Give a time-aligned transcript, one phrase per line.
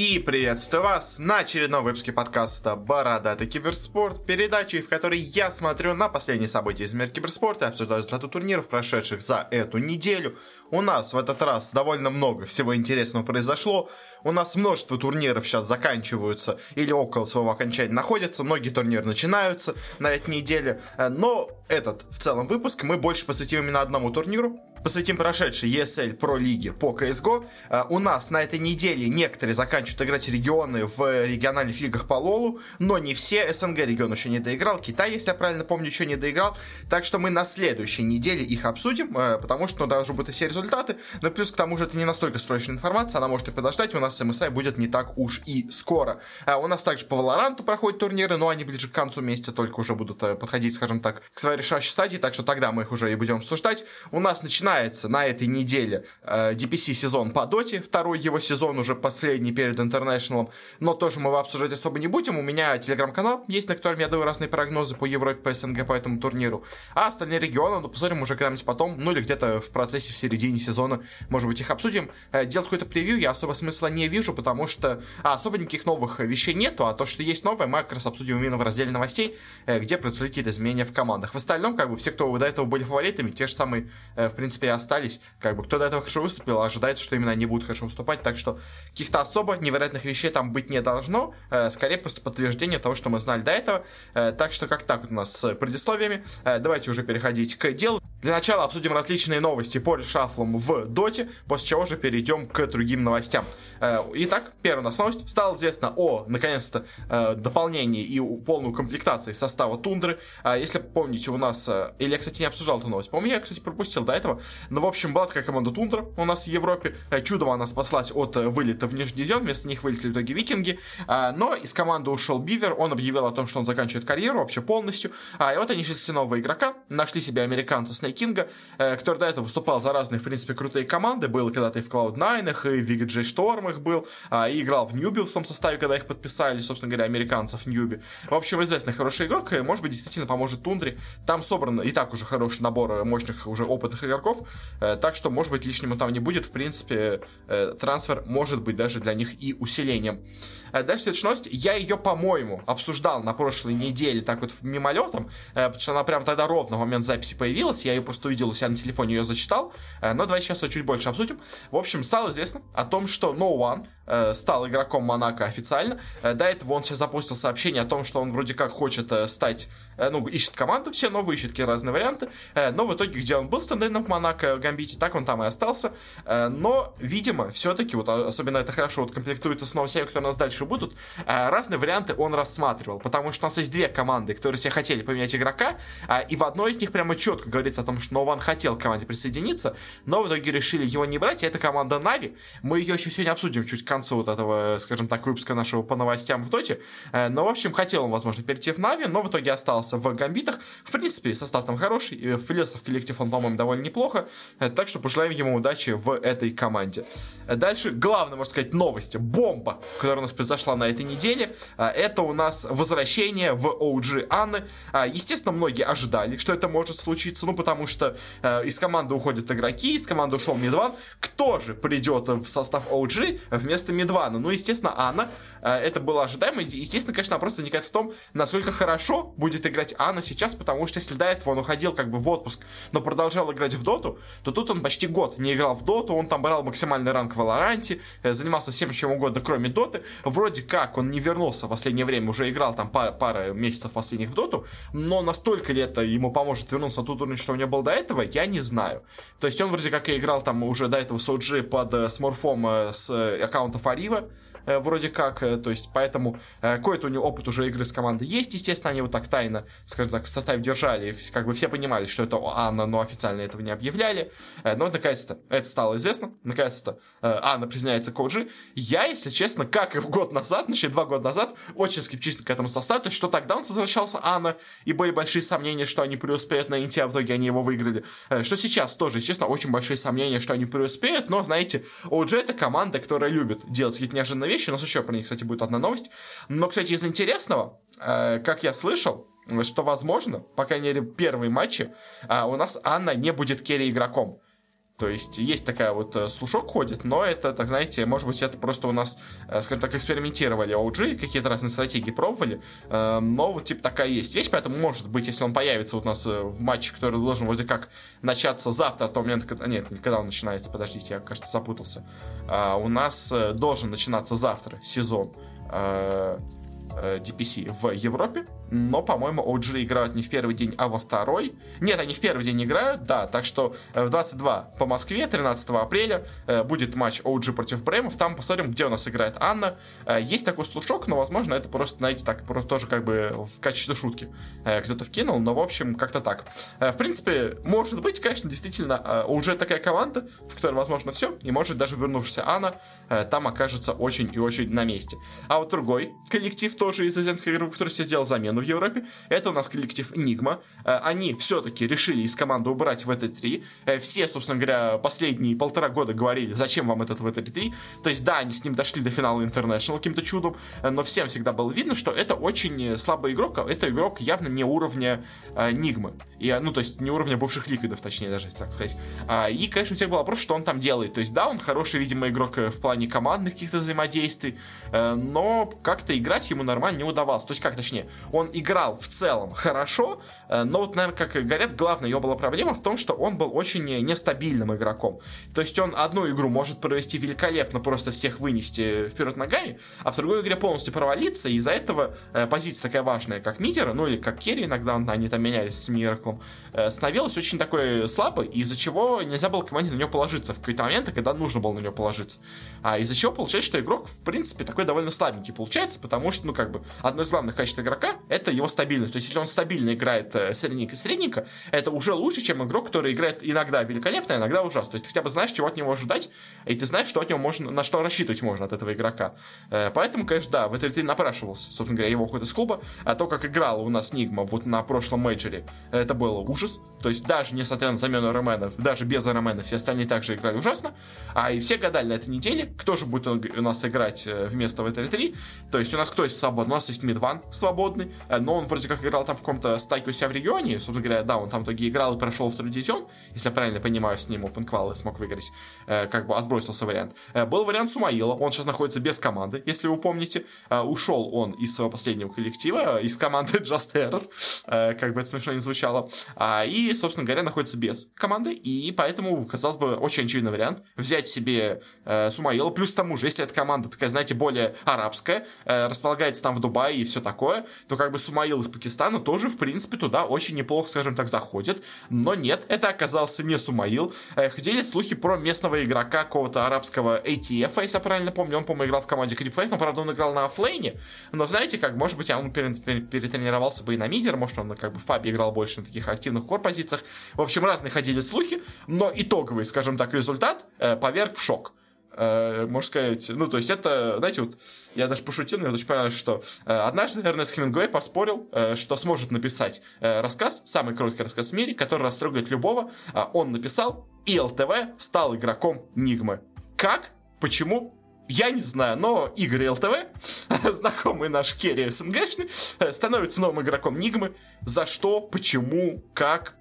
[0.00, 6.08] И приветствую вас на очередном выпуске подкаста «Бородатый киберспорт», передачи, в которой я смотрю на
[6.08, 10.38] последние события из мира киберспорта и обсуждаю результаты турниров, прошедших за эту неделю.
[10.70, 13.90] У нас в этот раз довольно много всего интересного произошло.
[14.22, 18.44] У нас множество турниров сейчас заканчиваются или около своего окончания находятся.
[18.44, 20.80] Многие турниры начинаются на этой неделе.
[20.96, 26.38] Но этот в целом выпуск мы больше посвятим именно одному турниру, посвятим прошедшей ESL Pro
[26.38, 27.46] лиге по CSGO.
[27.70, 32.60] Uh, у нас на этой неделе некоторые заканчивают играть регионы в региональных лигах по Лолу,
[32.78, 33.52] но не все.
[33.52, 36.56] СНГ регион еще не доиграл, Китай, если я правильно помню, еще не доиграл.
[36.88, 40.46] Так что мы на следующей неделе их обсудим, uh, потому что ну, должны быть все
[40.46, 40.96] результаты.
[41.22, 43.94] Но плюс к тому же это не настолько срочная информация, она может и подождать.
[43.94, 46.20] У нас MSI будет не так уж и скоро.
[46.46, 49.94] У нас также по Валоранту проходят турниры, но они ближе к концу месяца только уже
[49.94, 53.14] будут подходить, скажем так, к своей решающей стадии, так что тогда мы их уже и
[53.14, 53.84] будем обсуждать.
[54.10, 58.78] У нас начинается начинается на этой неделе э, DPC сезон по доте, второй его сезон
[58.78, 60.50] уже последний перед International,
[60.80, 62.38] но тоже мы его обсуждать особо не будем.
[62.38, 65.94] У меня телеграм-канал есть, на котором я даю разные прогнозы по Европе, по СНГ, по
[65.94, 66.64] этому турниру.
[66.94, 70.58] А остальные регионы, ну, посмотрим уже когда-нибудь потом, ну или где-то в процессе, в середине
[70.58, 72.10] сезона, может быть, их обсудим.
[72.32, 76.20] Э, делать какой-то превью я особо смысла не вижу, потому что а, особо никаких новых
[76.20, 79.38] вещей нету, а то, что есть новое, мы как раз обсудим именно в разделе новостей,
[79.66, 81.32] э, где произошли какие-то изменения в командах.
[81.32, 84.57] В остальном, как бы, все, кто до этого были фаворитами, те же самые, в принципе,
[84.58, 85.20] принципе, и остались.
[85.40, 88.22] Как бы кто до этого хорошо выступил, ожидается, что именно они будут хорошо выступать.
[88.22, 88.58] Так что
[88.90, 91.34] каких-то особо невероятных вещей там быть не должно.
[91.50, 93.84] Э, скорее, просто подтверждение того, что мы знали до этого.
[94.14, 96.24] Э, так что как так у нас с предисловиями.
[96.44, 98.00] Э, давайте уже переходить к делу.
[98.22, 103.04] Для начала обсудим различные новости по решафлам в Доте, после чего же перейдем к другим
[103.04, 103.44] новостям.
[103.80, 105.28] Итак, первая у нас новость.
[105.28, 106.84] Стало известно о, наконец-то,
[107.36, 110.18] дополнении и полной комплектации состава Тундры.
[110.44, 111.70] Если помните, у нас...
[112.00, 113.10] Или я, кстати, не обсуждал эту новость.
[113.10, 114.42] Помню, я, кстати, пропустил до этого.
[114.70, 116.96] Ну, в общем, была такая команда Тундра у нас в Европе.
[117.10, 120.34] Э, чудом она спаслась от э, вылета в Нижний дивизион, вместо них вылетели в итоге
[120.34, 120.78] Викинги.
[121.06, 124.60] А, но из команды ушел Бивер, он объявил о том, что он заканчивает карьеру вообще
[124.60, 125.12] полностью.
[125.38, 128.48] А, и вот они шли нового игрока, нашли себе американца Снейкинга,
[128.78, 131.28] э, который до этого выступал за разные, в принципе, крутые команды.
[131.28, 135.22] Был когда-то и в Cloud9, и в VGJ Storm был, а, и играл в Ньюби
[135.22, 138.00] в том составе, когда их подписали, собственно говоря, американцев Ньюби.
[138.28, 140.98] В общем, известный хороший игрок, может быть, действительно поможет Тундре.
[141.26, 144.37] Там собран и так уже хороший набор мощных, уже опытных игроков.
[144.80, 146.46] Э, так что, может быть, лишнему там не будет.
[146.46, 150.24] В принципе, э, трансфер может быть даже для них и усилением.
[150.72, 151.48] Э, дальше следующая новость.
[151.50, 156.46] Я ее, по-моему, обсуждал на прошлой неделе так вот мимолетом, потому что она прям тогда
[156.46, 157.84] ровно в момент записи появилась.
[157.84, 159.72] Я ее просто увидел у себя на телефоне, ее зачитал.
[160.02, 161.40] Но давай сейчас ее чуть больше обсудим.
[161.70, 163.86] В общем, стало известно о том, что No One
[164.34, 166.00] стал игроком Монако официально.
[166.22, 170.10] До этого он сейчас запустил сообщение о том, что он вроде как хочет стать Э,
[170.10, 173.48] ну, ищет команду все новые, ищет какие разные варианты, э, но в итоге, где он
[173.48, 175.92] был стендерном в Монако, Гамбите, так он там и остался,
[176.24, 180.36] э, но, видимо, все-таки, вот особенно это хорошо вот комплектуется с новостями, которые у нас
[180.36, 180.94] дальше будут,
[181.26, 185.34] разные варианты он рассматривал, потому что у нас есть две команды, которые все хотели поменять
[185.34, 185.76] игрока,
[186.28, 189.06] и в одной из них прямо четко говорится о том, что Нован хотел к команде
[189.06, 189.76] присоединиться,
[190.06, 193.32] но в итоге решили его не брать, и это команда Нави, мы ее еще сегодня
[193.32, 196.80] обсудим чуть концу вот этого, скажем так, выпуска нашего по новостям в Доте,
[197.12, 200.58] но, в общем, хотел он, возможно, перейти в Нави, но в итоге остался в гамбитах.
[200.84, 204.28] В принципе, состав там хороший, влился в коллектив он, по-моему, довольно неплохо,
[204.60, 207.04] э, так что пожелаем ему удачи в этой команде.
[207.46, 211.84] Э, дальше, главная, можно сказать, новость, бомба, которая у нас произошла на этой неделе, э,
[211.84, 214.62] это у нас возвращение в OG Анны.
[215.12, 218.16] Естественно, многие ожидали, что это может случиться, ну, потому что
[218.64, 220.92] из команды уходят игроки, из команды ушел Медван.
[221.20, 224.38] Кто же придет в состав OG вместо Медвана?
[224.38, 225.28] Ну, естественно, Анна.
[225.62, 226.62] Это было ожидаемо.
[226.62, 231.14] Естественно, конечно, вопрос возникает в том, насколько хорошо будет играть Анна сейчас, потому что если
[231.14, 232.60] до этого он уходил как бы в отпуск,
[232.92, 236.28] но продолжал играть в Доту, то тут он почти год не играл в Доту, он
[236.28, 240.02] там брал максимальный ранг в Валоранте, э, занимался всем чем угодно, кроме Доты.
[240.24, 244.30] Вроде как он не вернулся в последнее время, уже играл там пара, пара месяцев последних
[244.30, 247.68] в Доту, но настолько ли это ему поможет вернуться на тот уровень, что у него
[247.68, 249.02] был до этого, я не знаю.
[249.40, 252.08] То есть он вроде как и играл там уже до этого с OG под э,
[252.08, 253.10] сморфом э, с
[253.42, 257.66] аккаунта Фарива, Э, вроде как, э, то есть поэтому э, какой-то у него опыт уже
[257.66, 261.46] игры с командой есть, естественно, они вот так тайно, скажем так, в составе держали, как
[261.46, 264.30] бы все понимали, что это Анна, но официально этого не объявляли,
[264.64, 268.48] но наконец-то это стало известно, наконец-то Анна признается Коджи.
[268.74, 272.50] Я, если честно, как и в год назад, значит, два года назад, очень скептично к
[272.50, 276.16] этому составу, то есть что тогда он возвращался Анна, и были большие сомнения, что они
[276.16, 278.04] преуспеют на Инте, а в итоге они его выиграли,
[278.42, 282.98] что сейчас тоже, естественно, очень большие сомнения, что они преуспеют, но, знаете, OG это команда,
[282.98, 284.70] которая любит делать какие-то неожиданные вещи, вещи.
[284.70, 286.10] У нас еще про них, кстати, будет одна новость.
[286.48, 289.26] Но, кстати, из интересного, э, как я слышал,
[289.62, 291.90] что, возможно, по крайней мере, первые матчи,
[292.28, 294.40] э, у нас Анна не будет керри игроком.
[294.98, 298.58] То есть есть такая вот э, слушок ходит, но это, так знаете, может быть, это
[298.58, 299.16] просто у нас,
[299.46, 302.60] э, скажем так, экспериментировали OG, какие-то разные стратегии пробовали,
[302.90, 306.26] э, но вот типа такая есть вещь, поэтому может быть, если он появится у нас
[306.26, 307.90] в матче, который должен вроде как
[308.22, 309.68] начаться завтра, от того момента, когда...
[309.68, 312.04] Нет, когда он начинается, подождите, я, кажется, запутался.
[312.48, 315.30] А, у нас должен начинаться завтра сезон
[316.98, 321.54] DPC в Европе, но, по-моему, OG играют не в первый день, а во второй.
[321.80, 325.70] Нет, они в первый день играют, да, так что э, в 22 по Москве, 13
[325.70, 329.78] апреля э, будет матч OG против Бремов, там посмотрим, где у нас играет Анна.
[330.06, 333.60] Э, есть такой слушок, но, возможно, это просто, знаете, так, просто тоже как бы в
[333.60, 334.28] качестве шутки
[334.64, 336.44] кто-то вкинул, но, в общем, как-то так.
[336.78, 341.78] В принципе, может быть, конечно, действительно, уже такая команда, в которой, возможно, все, и может
[341.78, 342.74] даже вернувшаяся Анна
[343.30, 345.18] там окажется очень и очень на месте.
[345.48, 349.06] А вот другой коллектив тоже из азиатской игры, который себе сделал замену в Европе.
[349.28, 350.60] Это у нас коллектив Нигма.
[350.84, 353.64] Э, они все-таки решили из команды убрать в ВТ-3.
[353.86, 357.74] Э, все, собственно говоря, последние полтора года говорили, зачем вам этот ВТ-3.
[358.02, 361.28] То есть, да, они с ним дошли до финала International каким-то чудом, э, но всем
[361.28, 363.58] всегда было видно, что это очень слабый игрок.
[363.58, 365.24] А это игрок явно не уровня
[365.72, 366.12] Нигмы.
[366.38, 368.96] И, ну, то есть, не уровня бывших ликвидов, точнее, даже, так сказать.
[369.26, 371.14] А, и, конечно, у всех был вопрос, что он там делает.
[371.14, 374.58] То есть, да, он хороший, видимо, игрок в плане командных каких-то взаимодействий,
[374.92, 377.44] но как-то играть ему нормально не удавалось.
[377.44, 381.76] То есть, как, точнее, он играл в целом хорошо, э, но вот, наверное, как говорят,
[381.76, 385.20] главная его была проблема в том, что он был очень нестабильным игроком.
[385.54, 390.16] То есть он одну игру может провести великолепно, просто всех вынести вперед ногами, а в
[390.16, 394.16] другой игре полностью провалиться, и из-за этого э, позиция такая важная, как мидера, ну или
[394.16, 399.22] как керри, иногда они там менялись с Мираклом, э, становилась очень такой слабой, из-за чего
[399.22, 402.38] нельзя было команде на нее положиться в какой-то момент, когда нужно было на нее положиться.
[402.82, 406.52] А из-за чего получается, что игрок, в принципе, такой довольно слабенький получается, потому что, ну,
[406.52, 409.12] как бы, одно из главных качеств игрока— это его стабильность.
[409.12, 413.12] То есть, если он стабильно играет э, средненько средненько, это уже лучше, чем игрок, который
[413.12, 414.92] играет иногда великолепно, а иногда ужасно.
[414.92, 416.30] То есть, ты хотя бы знаешь, чего от него ожидать,
[416.64, 419.34] и ты знаешь, что от него можно, на что рассчитывать можно от этого игрока.
[419.70, 422.80] Э, поэтому, конечно, да, в этой ты напрашивался, собственно говоря, его уход из клуба.
[423.04, 426.80] А то, как играл у нас Нигма вот на прошлом мейджоре, это было ужас.
[427.00, 430.94] То есть, даже несмотря на замену Роменов, даже без Ромена, все остальные также играли ужасно.
[431.34, 434.82] А и все гадали на этой неделе, кто же будет у нас играть э, вместо
[434.82, 435.36] ВТР-3.
[435.70, 436.72] То есть, у нас кто есть свободный?
[436.72, 440.12] У нас есть Мидван свободный, но он вроде как играл там в каком-то стайке у
[440.12, 443.06] себя в регионе, собственно говоря, да, он там в итоге играл и прошел второй дивизион,
[443.32, 445.50] если я правильно понимаю, с ним OpenQual и смог выиграть,
[445.86, 447.14] э, как бы отбросился вариант.
[447.34, 451.52] Э, был вариант Сумаила, он сейчас находится без команды, если вы помните, э, ушел он
[451.52, 454.28] из своего последнего коллектива, из команды Just Error,
[454.66, 456.08] э, как бы это смешно не звучало,
[456.50, 461.28] а, и, собственно говоря, находится без команды, и поэтому, казалось бы, очень очевидный вариант взять
[461.28, 465.88] себе э, Сумаила, плюс к тому же, если эта команда такая, знаете, более арабская, э,
[465.88, 469.58] располагается там в Дубае и все такое, то как бы Сумаил из Пакистана тоже, в
[469.58, 471.84] принципе, туда очень неплохо, скажем так, заходит.
[472.08, 474.14] Но нет, это оказался не Сумаил.
[474.34, 478.56] Э, ходили слухи про местного игрока какого-то арабского ATF, если я правильно помню.
[478.56, 480.94] Он, по-моему, играл в команде Creep но, правда, он играл на оффлейне.
[481.30, 484.98] Но, знаете, как, может быть, он перетренировался бы и на мидер, может, он как бы
[484.98, 487.02] в пабе играл больше на таких активных кор-позициях.
[487.34, 491.72] В общем, разные ходили слухи, но итоговый, скажем так, результат э, поверг в шок
[492.18, 494.58] э, можно сказать, ну, то есть это, знаете, вот
[494.94, 499.30] я даже пошутил, мне очень понравилось, что э, однажды Эрнест Хемингуэй поспорил, э, что сможет
[499.30, 502.90] написать э, рассказ, самый короткий рассказ в мире, который растрогает любого.
[503.14, 506.40] Э, он написал, и ЛТВ стал игроком Нигмы.
[506.76, 507.10] Как?
[507.40, 507.97] Почему?
[508.28, 509.88] Я не знаю, но Игорь ЛТВ,
[510.72, 514.34] знакомый наш Керри СНГшный, э, становится новым игроком Нигмы.
[514.62, 516.54] За что, почему, как,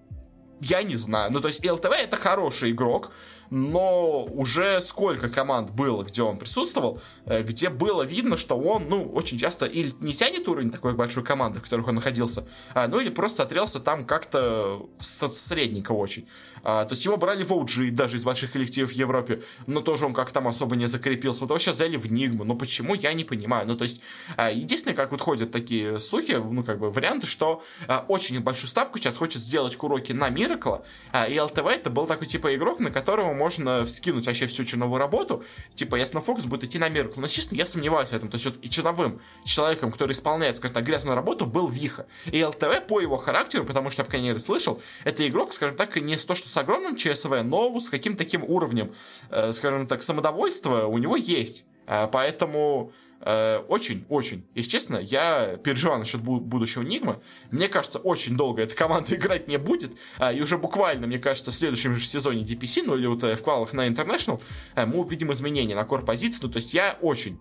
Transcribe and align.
я 0.62 0.82
не 0.84 0.96
знаю. 0.96 1.32
Ну, 1.32 1.42
то 1.42 1.50
есть 1.50 1.70
ЛТВ 1.70 1.92
это 1.92 2.16
хороший 2.16 2.72
игрок, 2.72 3.12
но 3.50 4.26
уже 4.26 4.82
сколько 4.82 5.30
команд 5.30 5.72
было, 5.72 6.04
где 6.04 6.22
он 6.22 6.38
присутствовал, 6.38 7.02
э, 7.26 7.44
где 7.44 7.70
было 7.70 8.04
видно, 8.04 8.38
что 8.38 8.58
он, 8.58 8.88
ну, 8.88 9.04
очень 9.04 9.38
часто 9.38 9.66
или 9.66 9.94
не 10.00 10.14
тянет 10.14 10.48
уровень 10.48 10.72
такой 10.72 10.94
большой 10.94 11.24
команды, 11.24 11.60
в 11.60 11.64
которых 11.64 11.88
он 11.88 11.96
находился, 11.96 12.48
а, 12.74 12.88
ну, 12.88 13.00
или 13.00 13.10
просто 13.10 13.38
смотрелся 13.38 13.80
там 13.80 14.06
как-то 14.06 14.88
средненько 15.00 15.92
очень. 15.92 16.28
А, 16.70 16.84
то 16.84 16.96
есть 16.96 17.06
его 17.06 17.16
брали 17.16 17.46
в 17.46 17.52
OG, 17.54 17.92
даже 17.92 18.18
из 18.18 18.26
больших 18.26 18.52
коллективов 18.52 18.92
в 18.92 18.94
Европе, 18.94 19.42
но 19.68 19.80
тоже 19.80 20.06
он 20.06 20.14
как 20.14 20.32
там 20.32 20.50
особо 20.50 20.76
не 20.76 20.86
закрепился. 20.86 21.40
Вот 21.40 21.50
его 21.50 21.60
сейчас 21.60 21.76
взяли 21.76 21.96
в 21.96 22.12
Нигму, 22.12 22.44
но 22.44 22.56
почему, 22.56 22.94
я 22.94 23.14
не 23.14 23.24
понимаю. 23.24 23.66
Ну, 23.66 23.78
то 23.78 23.84
есть, 23.84 24.02
а, 24.36 24.52
единственное, 24.52 24.94
как 24.94 25.12
вот 25.12 25.22
ходят 25.22 25.50
такие 25.50 26.02
слухи, 26.02 26.34
ну, 26.34 26.66
как 26.66 26.80
бы 26.80 26.92
варианты, 26.92 27.26
что 27.26 27.64
а, 27.88 28.04
очень 28.10 28.42
большую 28.42 28.68
ставку 28.68 28.98
сейчас 28.98 29.16
хочет 29.16 29.42
сделать 29.42 29.78
Куроки 29.78 30.12
на 30.12 30.28
Миракла, 30.28 30.84
и 31.30 31.40
ЛТВ 31.40 31.68
это 31.68 31.90
был 31.90 32.06
такой 32.06 32.28
типа 32.28 32.54
игрок, 32.54 32.82
на 32.82 32.92
которого 32.92 33.32
можно 33.32 33.86
вскинуть 33.86 34.28
вообще 34.28 34.46
всю 34.48 34.66
черновую 34.66 35.00
работу, 35.00 35.46
типа, 35.74 35.96
если 35.96 36.16
на 36.16 36.22
фокус 36.22 36.44
будет 36.44 36.66
идти 36.66 36.80
на 36.80 36.90
Миракл. 36.90 37.22
Но, 37.22 37.28
честно, 37.28 37.56
я 37.56 37.66
сомневаюсь 37.66 38.10
в 38.10 38.14
этом. 38.14 38.28
То 38.28 38.36
есть, 38.36 38.44
вот 38.44 38.58
и 38.62 38.70
черновым 38.70 39.22
человеком, 39.46 39.90
который 39.90 40.12
исполняет, 40.12 40.58
скажем 40.58 40.74
так, 40.74 40.84
грязную 40.84 41.16
работу, 41.16 41.46
был 41.46 41.70
Виха. 41.70 42.08
И 42.26 42.44
ЛТВ 42.44 42.88
по 42.90 43.00
его 43.00 43.16
характеру, 43.16 43.64
потому 43.64 43.90
что 43.90 44.02
я, 44.02 44.04
по 44.04 44.10
крайней 44.10 44.28
мере, 44.28 44.40
слышал, 44.40 44.82
это 45.06 45.26
игрок, 45.26 45.54
скажем 45.54 45.78
так, 45.78 45.96
не 45.96 46.18
то, 46.18 46.36
что 46.36 46.57
с 46.58 46.60
огромным 46.60 46.96
ЧСВ, 46.96 47.44
но 47.44 47.80
с 47.80 47.90
каким-то 47.90 48.18
таким 48.18 48.44
уровнем, 48.44 48.96
э, 49.30 49.54
скажем 49.54 49.88
так, 49.88 50.02
самодовольства 50.02 50.88
у 50.88 50.98
него 50.98 51.16
есть. 51.16 51.66
Э, 51.86 52.08
поэтому 52.12 52.92
очень-очень, 53.20 54.38
э, 54.38 54.42
если 54.54 54.70
честно, 54.70 54.98
я 54.98 55.58
переживаю 55.58 55.98
насчет 55.98 56.22
будущего 56.22 56.84
Нигма. 56.84 57.20
Мне 57.50 57.68
кажется, 57.68 57.98
очень 57.98 58.38
долго 58.38 58.62
эта 58.62 58.76
команда 58.76 59.16
играть 59.16 59.48
не 59.48 59.58
будет. 59.58 59.92
И 60.34 60.40
уже 60.40 60.60
буквально, 60.60 61.08
мне 61.08 61.18
кажется, 61.18 61.52
в 61.52 61.56
следующем 61.56 61.96
же 61.96 62.06
сезоне 62.06 62.44
DPC, 62.44 62.84
ну 62.86 62.96
или 62.96 63.08
вот 63.08 63.24
в 63.24 63.38
квалах 63.38 63.74
на 63.74 63.88
International, 63.88 64.40
мы 64.76 65.00
увидим 65.00 65.34
изменения 65.34 65.74
на 65.74 65.84
кор 65.84 66.06
позицию. 66.06 66.42
Ну, 66.44 66.50
то 66.50 66.58
есть 66.58 66.76
я 66.76 66.96
очень 67.02 67.40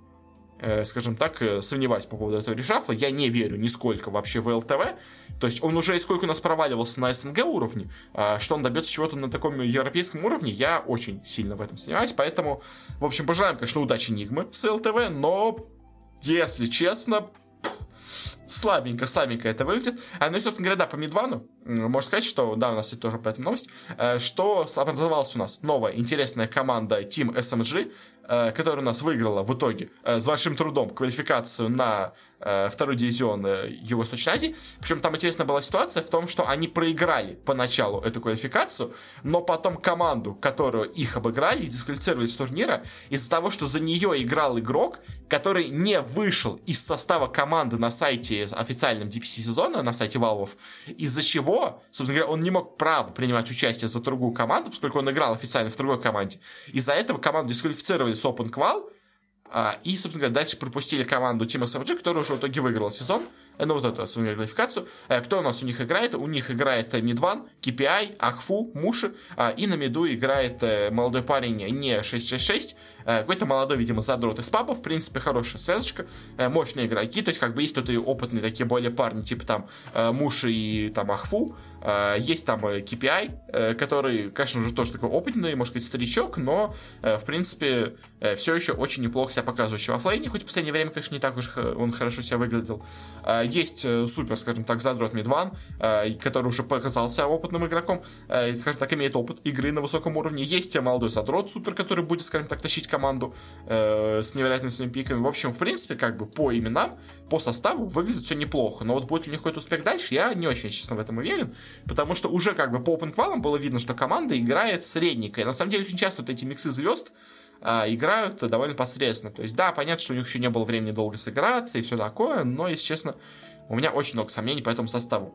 скажем 0.84 1.16
так, 1.16 1.42
э, 1.42 1.62
сомневаюсь 1.62 2.06
по 2.06 2.16
поводу 2.16 2.38
этого 2.38 2.54
решафла. 2.54 2.92
Я 2.92 3.10
не 3.10 3.28
верю 3.28 3.56
нисколько 3.56 4.10
вообще 4.10 4.40
в 4.40 4.48
ЛТВ. 4.48 4.96
То 5.40 5.46
есть 5.46 5.62
он 5.62 5.76
уже 5.76 5.98
сколько 6.00 6.24
у 6.24 6.26
нас 6.26 6.40
проваливался 6.40 7.00
на 7.00 7.12
СНГ 7.12 7.44
уровне, 7.44 7.90
э, 8.14 8.38
что 8.38 8.54
он 8.54 8.62
добьется 8.62 8.90
чего-то 8.90 9.16
на 9.16 9.30
таком 9.30 9.60
европейском 9.60 10.24
уровне, 10.24 10.50
я 10.50 10.80
очень 10.80 11.24
сильно 11.24 11.56
в 11.56 11.60
этом 11.60 11.76
сомневаюсь. 11.76 12.12
Поэтому, 12.12 12.62
в 13.00 13.04
общем, 13.04 13.26
пожелаем, 13.26 13.56
конечно, 13.56 13.80
удачи 13.80 14.10
Нигмы 14.10 14.48
с 14.50 14.64
ЛТВ, 14.64 15.10
но, 15.10 15.68
если 16.22 16.66
честно, 16.66 17.26
слабенько, 18.48 19.06
слабенько 19.06 19.48
это 19.48 19.64
выглядит. 19.64 20.00
А, 20.18 20.30
ну 20.30 20.38
и, 20.38 20.40
собственно 20.40 20.66
говоря, 20.66 20.84
да, 20.84 20.86
по 20.86 20.96
Мидвану, 20.96 21.46
можно 21.64 22.06
сказать, 22.06 22.24
что, 22.24 22.54
да, 22.56 22.72
у 22.72 22.74
нас 22.74 22.90
есть 22.90 23.02
тоже 23.02 23.18
по 23.18 23.28
этому 23.28 23.46
новость, 23.46 23.68
э, 23.98 24.18
что 24.18 24.66
образовалась 24.76 25.34
у 25.34 25.38
нас 25.38 25.62
новая 25.62 25.92
интересная 25.92 26.46
команда 26.46 27.02
Team 27.02 27.34
SMG, 27.36 27.90
э, 27.90 27.92
которая 28.54 28.80
у 28.80 28.84
нас 28.84 29.02
выиграла 29.02 29.42
в 29.42 29.54
итоге 29.54 29.90
э, 30.02 30.18
с 30.18 30.26
большим 30.26 30.56
трудом 30.56 30.90
квалификацию 30.90 31.68
на 31.68 32.12
э, 32.35 32.35
второй 32.38 32.96
дивизион 32.96 33.46
э, 33.46 33.68
Юго-Восточной 33.82 34.34
Азии. 34.34 34.56
Причем 34.80 35.00
там 35.00 35.16
интересная 35.16 35.46
была 35.46 35.62
ситуация 35.62 36.02
в 36.02 36.10
том, 36.10 36.28
что 36.28 36.48
они 36.48 36.68
проиграли 36.68 37.38
поначалу 37.44 38.00
эту 38.00 38.20
квалификацию, 38.20 38.94
но 39.22 39.40
потом 39.40 39.76
команду, 39.76 40.34
которую 40.34 40.88
их 40.90 41.16
обыграли, 41.16 41.66
дисквалифицировали 41.66 42.26
с 42.26 42.36
турнира 42.36 42.84
из-за 43.08 43.30
того, 43.30 43.50
что 43.50 43.66
за 43.66 43.80
нее 43.80 44.22
играл 44.22 44.58
игрок, 44.58 44.98
который 45.28 45.68
не 45.68 46.00
вышел 46.00 46.60
из 46.66 46.84
состава 46.84 47.26
команды 47.26 47.78
на 47.78 47.90
сайте 47.90 48.44
официальном 48.44 49.08
DPC 49.08 49.42
сезона, 49.42 49.82
на 49.82 49.92
сайте 49.92 50.18
Valve, 50.18 50.50
из-за 50.86 51.22
чего, 51.22 51.82
собственно 51.90 52.20
говоря, 52.20 52.32
он 52.32 52.42
не 52.42 52.50
мог 52.50 52.76
право 52.76 53.10
принимать 53.10 53.50
участие 53.50 53.88
за 53.88 54.00
другую 54.00 54.32
команду, 54.32 54.70
поскольку 54.70 54.98
он 54.98 55.10
играл 55.10 55.32
официально 55.32 55.70
в 55.70 55.76
другой 55.76 56.00
команде. 56.00 56.38
Из-за 56.68 56.92
этого 56.92 57.18
команду 57.18 57.52
дисквалифицировали 57.52 58.14
с 58.14 58.24
Open 58.24 58.50
Qual, 58.50 58.84
и, 59.84 59.96
собственно 59.96 60.26
говоря, 60.28 60.34
дальше 60.34 60.56
пропустили 60.56 61.04
команду 61.04 61.44
Team 61.44 61.62
SMG, 61.62 61.96
которая 61.96 62.22
уже 62.24 62.34
в 62.34 62.38
итоге 62.38 62.60
выиграла 62.60 62.90
сезон. 62.90 63.22
Э, 63.58 63.66
ну, 63.66 63.74
вот 63.74 63.84
эту, 63.84 63.96
собственно 63.96 64.26
говоря, 64.26 64.36
квалификацию. 64.36 64.88
Э, 65.08 65.20
кто 65.20 65.38
у 65.38 65.42
нас 65.42 65.62
у 65.62 65.66
них 65.66 65.80
играет? 65.80 66.14
У 66.14 66.26
них 66.26 66.50
играет 66.50 66.92
Мидван, 66.94 67.48
KPI, 67.62 68.16
Ахфу, 68.18 68.70
Муши. 68.74 69.14
А, 69.36 69.50
и 69.50 69.66
на 69.66 69.74
Миду 69.74 70.06
играет 70.06 70.62
э, 70.62 70.90
молодой 70.90 71.22
парень 71.22 71.56
не 71.56 72.02
666, 72.02 72.76
какой-то 73.04 73.46
молодой, 73.46 73.76
видимо, 73.76 74.00
задрот 74.00 74.38
из 74.40 74.48
папа. 74.48 74.74
В 74.74 74.82
принципе, 74.82 75.20
хорошая 75.20 75.62
связочка, 75.62 76.06
мощные 76.38 76.86
игроки. 76.86 77.22
То 77.22 77.28
есть, 77.28 77.38
как 77.38 77.54
бы 77.54 77.62
есть 77.62 77.74
тут 77.74 77.88
и 77.88 77.96
опытные 77.96 78.42
такие 78.42 78.66
более 78.66 78.90
парни, 78.90 79.22
типа 79.22 79.46
там 79.46 79.68
Муши 79.94 80.52
и 80.52 80.88
там 80.90 81.12
Ахфу. 81.12 81.56
Э, 81.86 82.16
есть 82.18 82.44
там 82.44 82.66
э, 82.66 82.80
KPI, 82.80 83.30
э, 83.52 83.74
который, 83.74 84.30
конечно, 84.30 84.60
уже 84.60 84.72
тоже 84.72 84.92
такой 84.92 85.08
опытный, 85.08 85.54
может 85.54 85.72
сказать, 85.72 85.86
старичок, 85.86 86.36
но, 86.36 86.74
в 87.02 87.24
принципе, 87.24 87.96
все 88.36 88.54
еще 88.54 88.72
очень 88.72 89.02
неплохо 89.02 89.32
себя 89.32 89.42
показывающий 89.44 89.92
в 89.92 89.96
оффлейне, 89.96 90.28
хоть 90.28 90.42
в 90.42 90.46
последнее 90.46 90.72
время, 90.72 90.90
конечно, 90.90 91.14
не 91.14 91.20
так 91.20 91.36
уж 91.36 91.56
он 91.56 91.92
хорошо 91.92 92.22
себя 92.22 92.38
выглядел. 92.38 92.82
Есть 93.44 93.80
супер, 94.08 94.36
скажем 94.36 94.64
так, 94.64 94.80
задрот 94.80 95.12
Мидван, 95.12 95.52
который 96.20 96.46
уже 96.46 96.62
показался 96.62 97.26
опытным 97.26 97.66
игроком, 97.66 98.02
скажем 98.26 98.78
так, 98.78 98.92
имеет 98.94 99.14
опыт 99.16 99.40
игры 99.44 99.70
на 99.70 99.80
высоком 99.80 100.16
уровне. 100.16 100.42
Есть 100.42 100.78
молодой 100.80 101.10
задрот 101.10 101.50
супер, 101.50 101.74
который 101.74 102.04
будет, 102.04 102.24
скажем 102.24 102.48
так, 102.48 102.60
тащить 102.60 102.86
команду 102.86 103.34
с 103.66 104.34
невероятными 104.34 104.70
своими 104.70 104.92
пиками. 104.92 105.20
В 105.20 105.26
общем, 105.26 105.52
в 105.52 105.58
принципе, 105.58 105.94
как 105.94 106.16
бы 106.16 106.26
по 106.26 106.56
именам, 106.56 106.94
по 107.28 107.38
составу 107.38 107.86
выглядит 107.86 108.24
все 108.24 108.34
неплохо. 108.34 108.84
Но 108.84 108.94
вот 108.94 109.04
будет 109.04 109.28
у 109.28 109.30
них 109.30 109.40
какой-то 109.40 109.58
успех 109.58 109.84
дальше, 109.84 110.14
я 110.14 110.32
не 110.34 110.46
очень, 110.46 110.70
честно, 110.70 110.96
в 110.96 111.00
этом 111.00 111.18
уверен. 111.18 111.54
Потому 111.86 112.14
что 112.14 112.28
уже 112.28 112.54
как 112.54 112.70
бы 112.70 112.82
по 112.82 112.96
OpenQual 112.96 113.38
было 113.38 113.56
видно, 113.56 113.78
что 113.78 113.94
команда 113.94 114.38
играет 114.38 114.82
средненько. 114.82 115.40
И 115.40 115.44
на 115.44 115.52
самом 115.52 115.70
деле 115.70 115.84
очень 115.84 115.96
часто 115.96 116.22
вот 116.22 116.30
эти 116.30 116.44
миксы 116.44 116.70
звезд 116.70 117.12
а, 117.60 117.84
играют 117.88 118.38
довольно 118.38 118.74
посредственно. 118.74 119.32
То 119.32 119.42
есть, 119.42 119.54
да, 119.54 119.72
понятно, 119.72 120.02
что 120.02 120.12
у 120.12 120.16
них 120.16 120.26
еще 120.26 120.38
не 120.38 120.50
было 120.50 120.64
времени 120.64 120.92
долго 120.92 121.16
сыграться 121.16 121.78
и 121.78 121.82
все 121.82 121.96
такое, 121.96 122.44
но, 122.44 122.68
если 122.68 122.84
честно, 122.84 123.16
у 123.68 123.76
меня 123.76 123.90
очень 123.90 124.14
много 124.14 124.30
сомнений 124.30 124.62
по 124.62 124.70
этому 124.70 124.88
составу. 124.88 125.34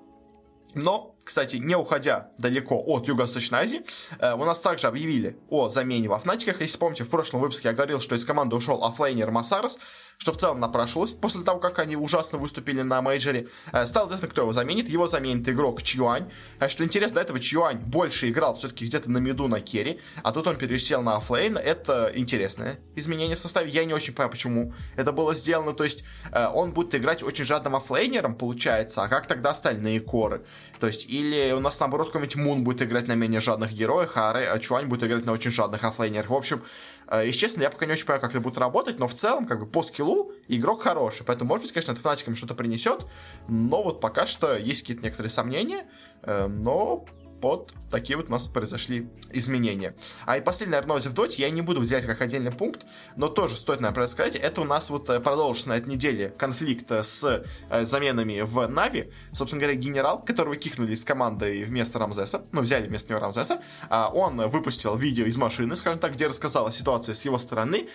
Но, 0.74 1.16
кстати, 1.24 1.58
не 1.58 1.76
уходя 1.76 2.30
далеко 2.38 2.82
от 2.86 3.08
Юго-Восточной 3.08 3.60
Азии, 3.60 3.82
э, 4.20 4.34
у 4.34 4.46
нас 4.46 4.60
также 4.60 4.88
объявили 4.88 5.38
о 5.50 5.70
замене 5.70 6.10
во 6.10 6.20
Фнатиках. 6.20 6.62
Если 6.62 6.78
помните, 6.78 7.04
в 7.04 7.10
прошлом 7.10 7.42
выпуске 7.42 7.70
я 7.70 7.74
говорил, 7.74 8.00
что 8.00 8.16
из 8.16 8.26
команды 8.26 8.56
ушел 8.56 8.84
оффлейнер 8.84 9.32
Masaros, 9.32 9.78
что 10.18 10.32
в 10.32 10.38
целом 10.38 10.60
напрашивалось 10.60 11.12
после 11.12 11.42
того, 11.42 11.60
как 11.60 11.80
они 11.80 11.96
ужасно 11.96 12.38
выступили 12.38 12.84
на 12.84 13.02
мейджоре. 13.02 13.48
Э, 13.72 13.86
стало 13.86 14.08
известно, 14.08 14.28
кто 14.28 14.42
его 14.42 14.52
заменит. 14.52 14.88
Его 14.90 15.08
заменит 15.08 15.48
игрок 15.50 15.82
ChYuan. 15.82 16.32
Э, 16.60 16.68
что 16.70 16.84
интересно, 16.84 17.16
до 17.16 17.22
этого 17.22 17.40
ChYuan 17.40 17.78
больше 17.78 18.30
играл 18.30 18.56
все-таки 18.58 18.86
где-то 18.86 19.10
на 19.10 19.18
миду, 19.18 19.48
на 19.48 19.62
керри, 19.62 20.00
а 20.24 20.32
тут 20.32 20.48
он 20.48 20.58
пересел 20.58 21.02
на 21.02 21.18
оффлейн. 21.18 21.58
Это 21.58 22.12
интересное 22.14 22.80
изменение 22.96 23.36
в 23.36 23.40
составе. 23.40 23.72
Я 23.72 23.86
не 23.86 23.94
очень 23.94 24.14
понимаю, 24.14 24.32
почему 24.32 24.74
это 24.96 25.12
было 25.12 25.34
сделано. 25.34 25.74
То 25.74 25.84
есть 25.84 26.04
э, 26.32 26.48
он 26.54 26.74
будет 26.74 26.94
играть 26.94 27.24
очень 27.24 27.46
жадным 27.46 27.76
оффлейнером, 27.76 28.36
получается, 28.36 29.04
а 29.04 29.08
как 29.08 29.28
тогда 29.28 29.52
остальные 29.52 30.02
коры? 30.02 30.46
То 30.82 30.88
есть, 30.88 31.06
или 31.08 31.52
у 31.52 31.60
нас 31.60 31.80
наоборот 31.80 32.08
какой-нибудь 32.08 32.36
Мун 32.38 32.64
будет 32.64 32.82
играть 32.82 33.08
на 33.08 33.14
менее 33.14 33.40
жадных 33.40 33.72
героях, 33.72 34.14
а, 34.16 34.34
Рэ, 34.34 34.50
а 34.50 34.58
Чуань 34.58 34.88
будет 34.88 35.04
играть 35.04 35.26
на 35.26 35.32
очень 35.32 35.52
жадных 35.52 35.84
оффлейнерах. 35.84 36.32
В 36.32 36.34
общем, 36.34 36.64
э, 37.08 37.28
если 37.28 37.38
честно, 37.38 37.62
я 37.62 37.70
пока 37.70 37.86
не 37.86 37.92
очень 37.92 38.08
понимаю, 38.08 38.22
как 38.22 38.32
это 38.32 38.40
будет 38.40 38.58
работать, 38.58 38.98
но 38.98 39.08
в 39.08 39.14
целом, 39.14 39.46
как 39.46 39.60
бы 39.60 39.68
по 39.68 39.84
скиллу, 39.84 40.32
игрок 40.48 40.82
хороший. 40.82 41.24
Поэтому, 41.24 41.50
может 41.50 41.66
быть, 41.66 41.72
конечно, 41.72 41.92
это 41.92 42.02
фанатикам 42.02 42.36
что-то 42.36 42.56
принесет, 42.56 43.06
но 43.48 43.84
вот 43.84 44.02
пока 44.02 44.26
что 44.26 44.58
есть 44.58 44.82
какие-то 44.82 45.04
некоторые 45.04 45.30
сомнения, 45.30 45.86
э, 46.24 46.48
но 46.48 47.06
под 47.42 47.74
такие 47.92 48.18
вот 48.18 48.30
у 48.30 48.32
нас 48.32 48.48
произошли 48.48 49.10
изменения. 49.32 49.96
А 50.26 50.38
и 50.38 50.42
последняя, 50.42 50.82
новость 50.82 51.08
в 51.08 51.14
доте, 51.14 51.42
я 51.42 51.50
не 51.50 51.62
буду 51.62 51.82
взять 51.82 52.06
как 52.06 52.22
отдельный 52.22 52.52
пункт, 52.52 52.86
но 53.16 53.28
тоже 53.28 53.56
стоит, 53.56 53.82
наверное, 53.82 54.08
сказать, 54.08 54.36
это 54.36 54.62
у 54.62 54.64
нас 54.64 54.90
вот 54.90 55.10
э, 55.10 55.20
продолжится 55.20 55.70
на 55.70 55.78
этой 55.78 55.90
неделе 55.90 56.34
конфликт 56.38 56.92
э, 56.92 57.04
с 57.04 57.44
э, 57.70 57.86
заменами 57.86 58.42
в 58.42 58.68
Нави. 58.68 59.12
Собственно 59.34 59.62
говоря, 59.62 59.78
генерал, 59.78 60.24
которого 60.24 60.56
кикнули 60.56 60.94
из 60.94 61.04
команды 61.04 61.64
вместо 61.66 62.00
Рамзеса, 62.00 62.46
ну, 62.52 62.62
взяли 62.62 62.88
вместо 62.88 63.10
него 63.12 63.22
Рамзеса, 63.22 63.62
э, 63.90 64.04
он 64.14 64.50
выпустил 64.50 64.96
видео 64.96 65.26
из 65.26 65.38
машины, 65.38 65.76
скажем 65.76 66.00
так, 66.00 66.14
где 66.14 66.28
рассказал 66.28 66.68
о 66.68 66.72
ситуации 66.72 67.14
с 67.14 67.26
его 67.26 67.38
стороны, 67.38 67.90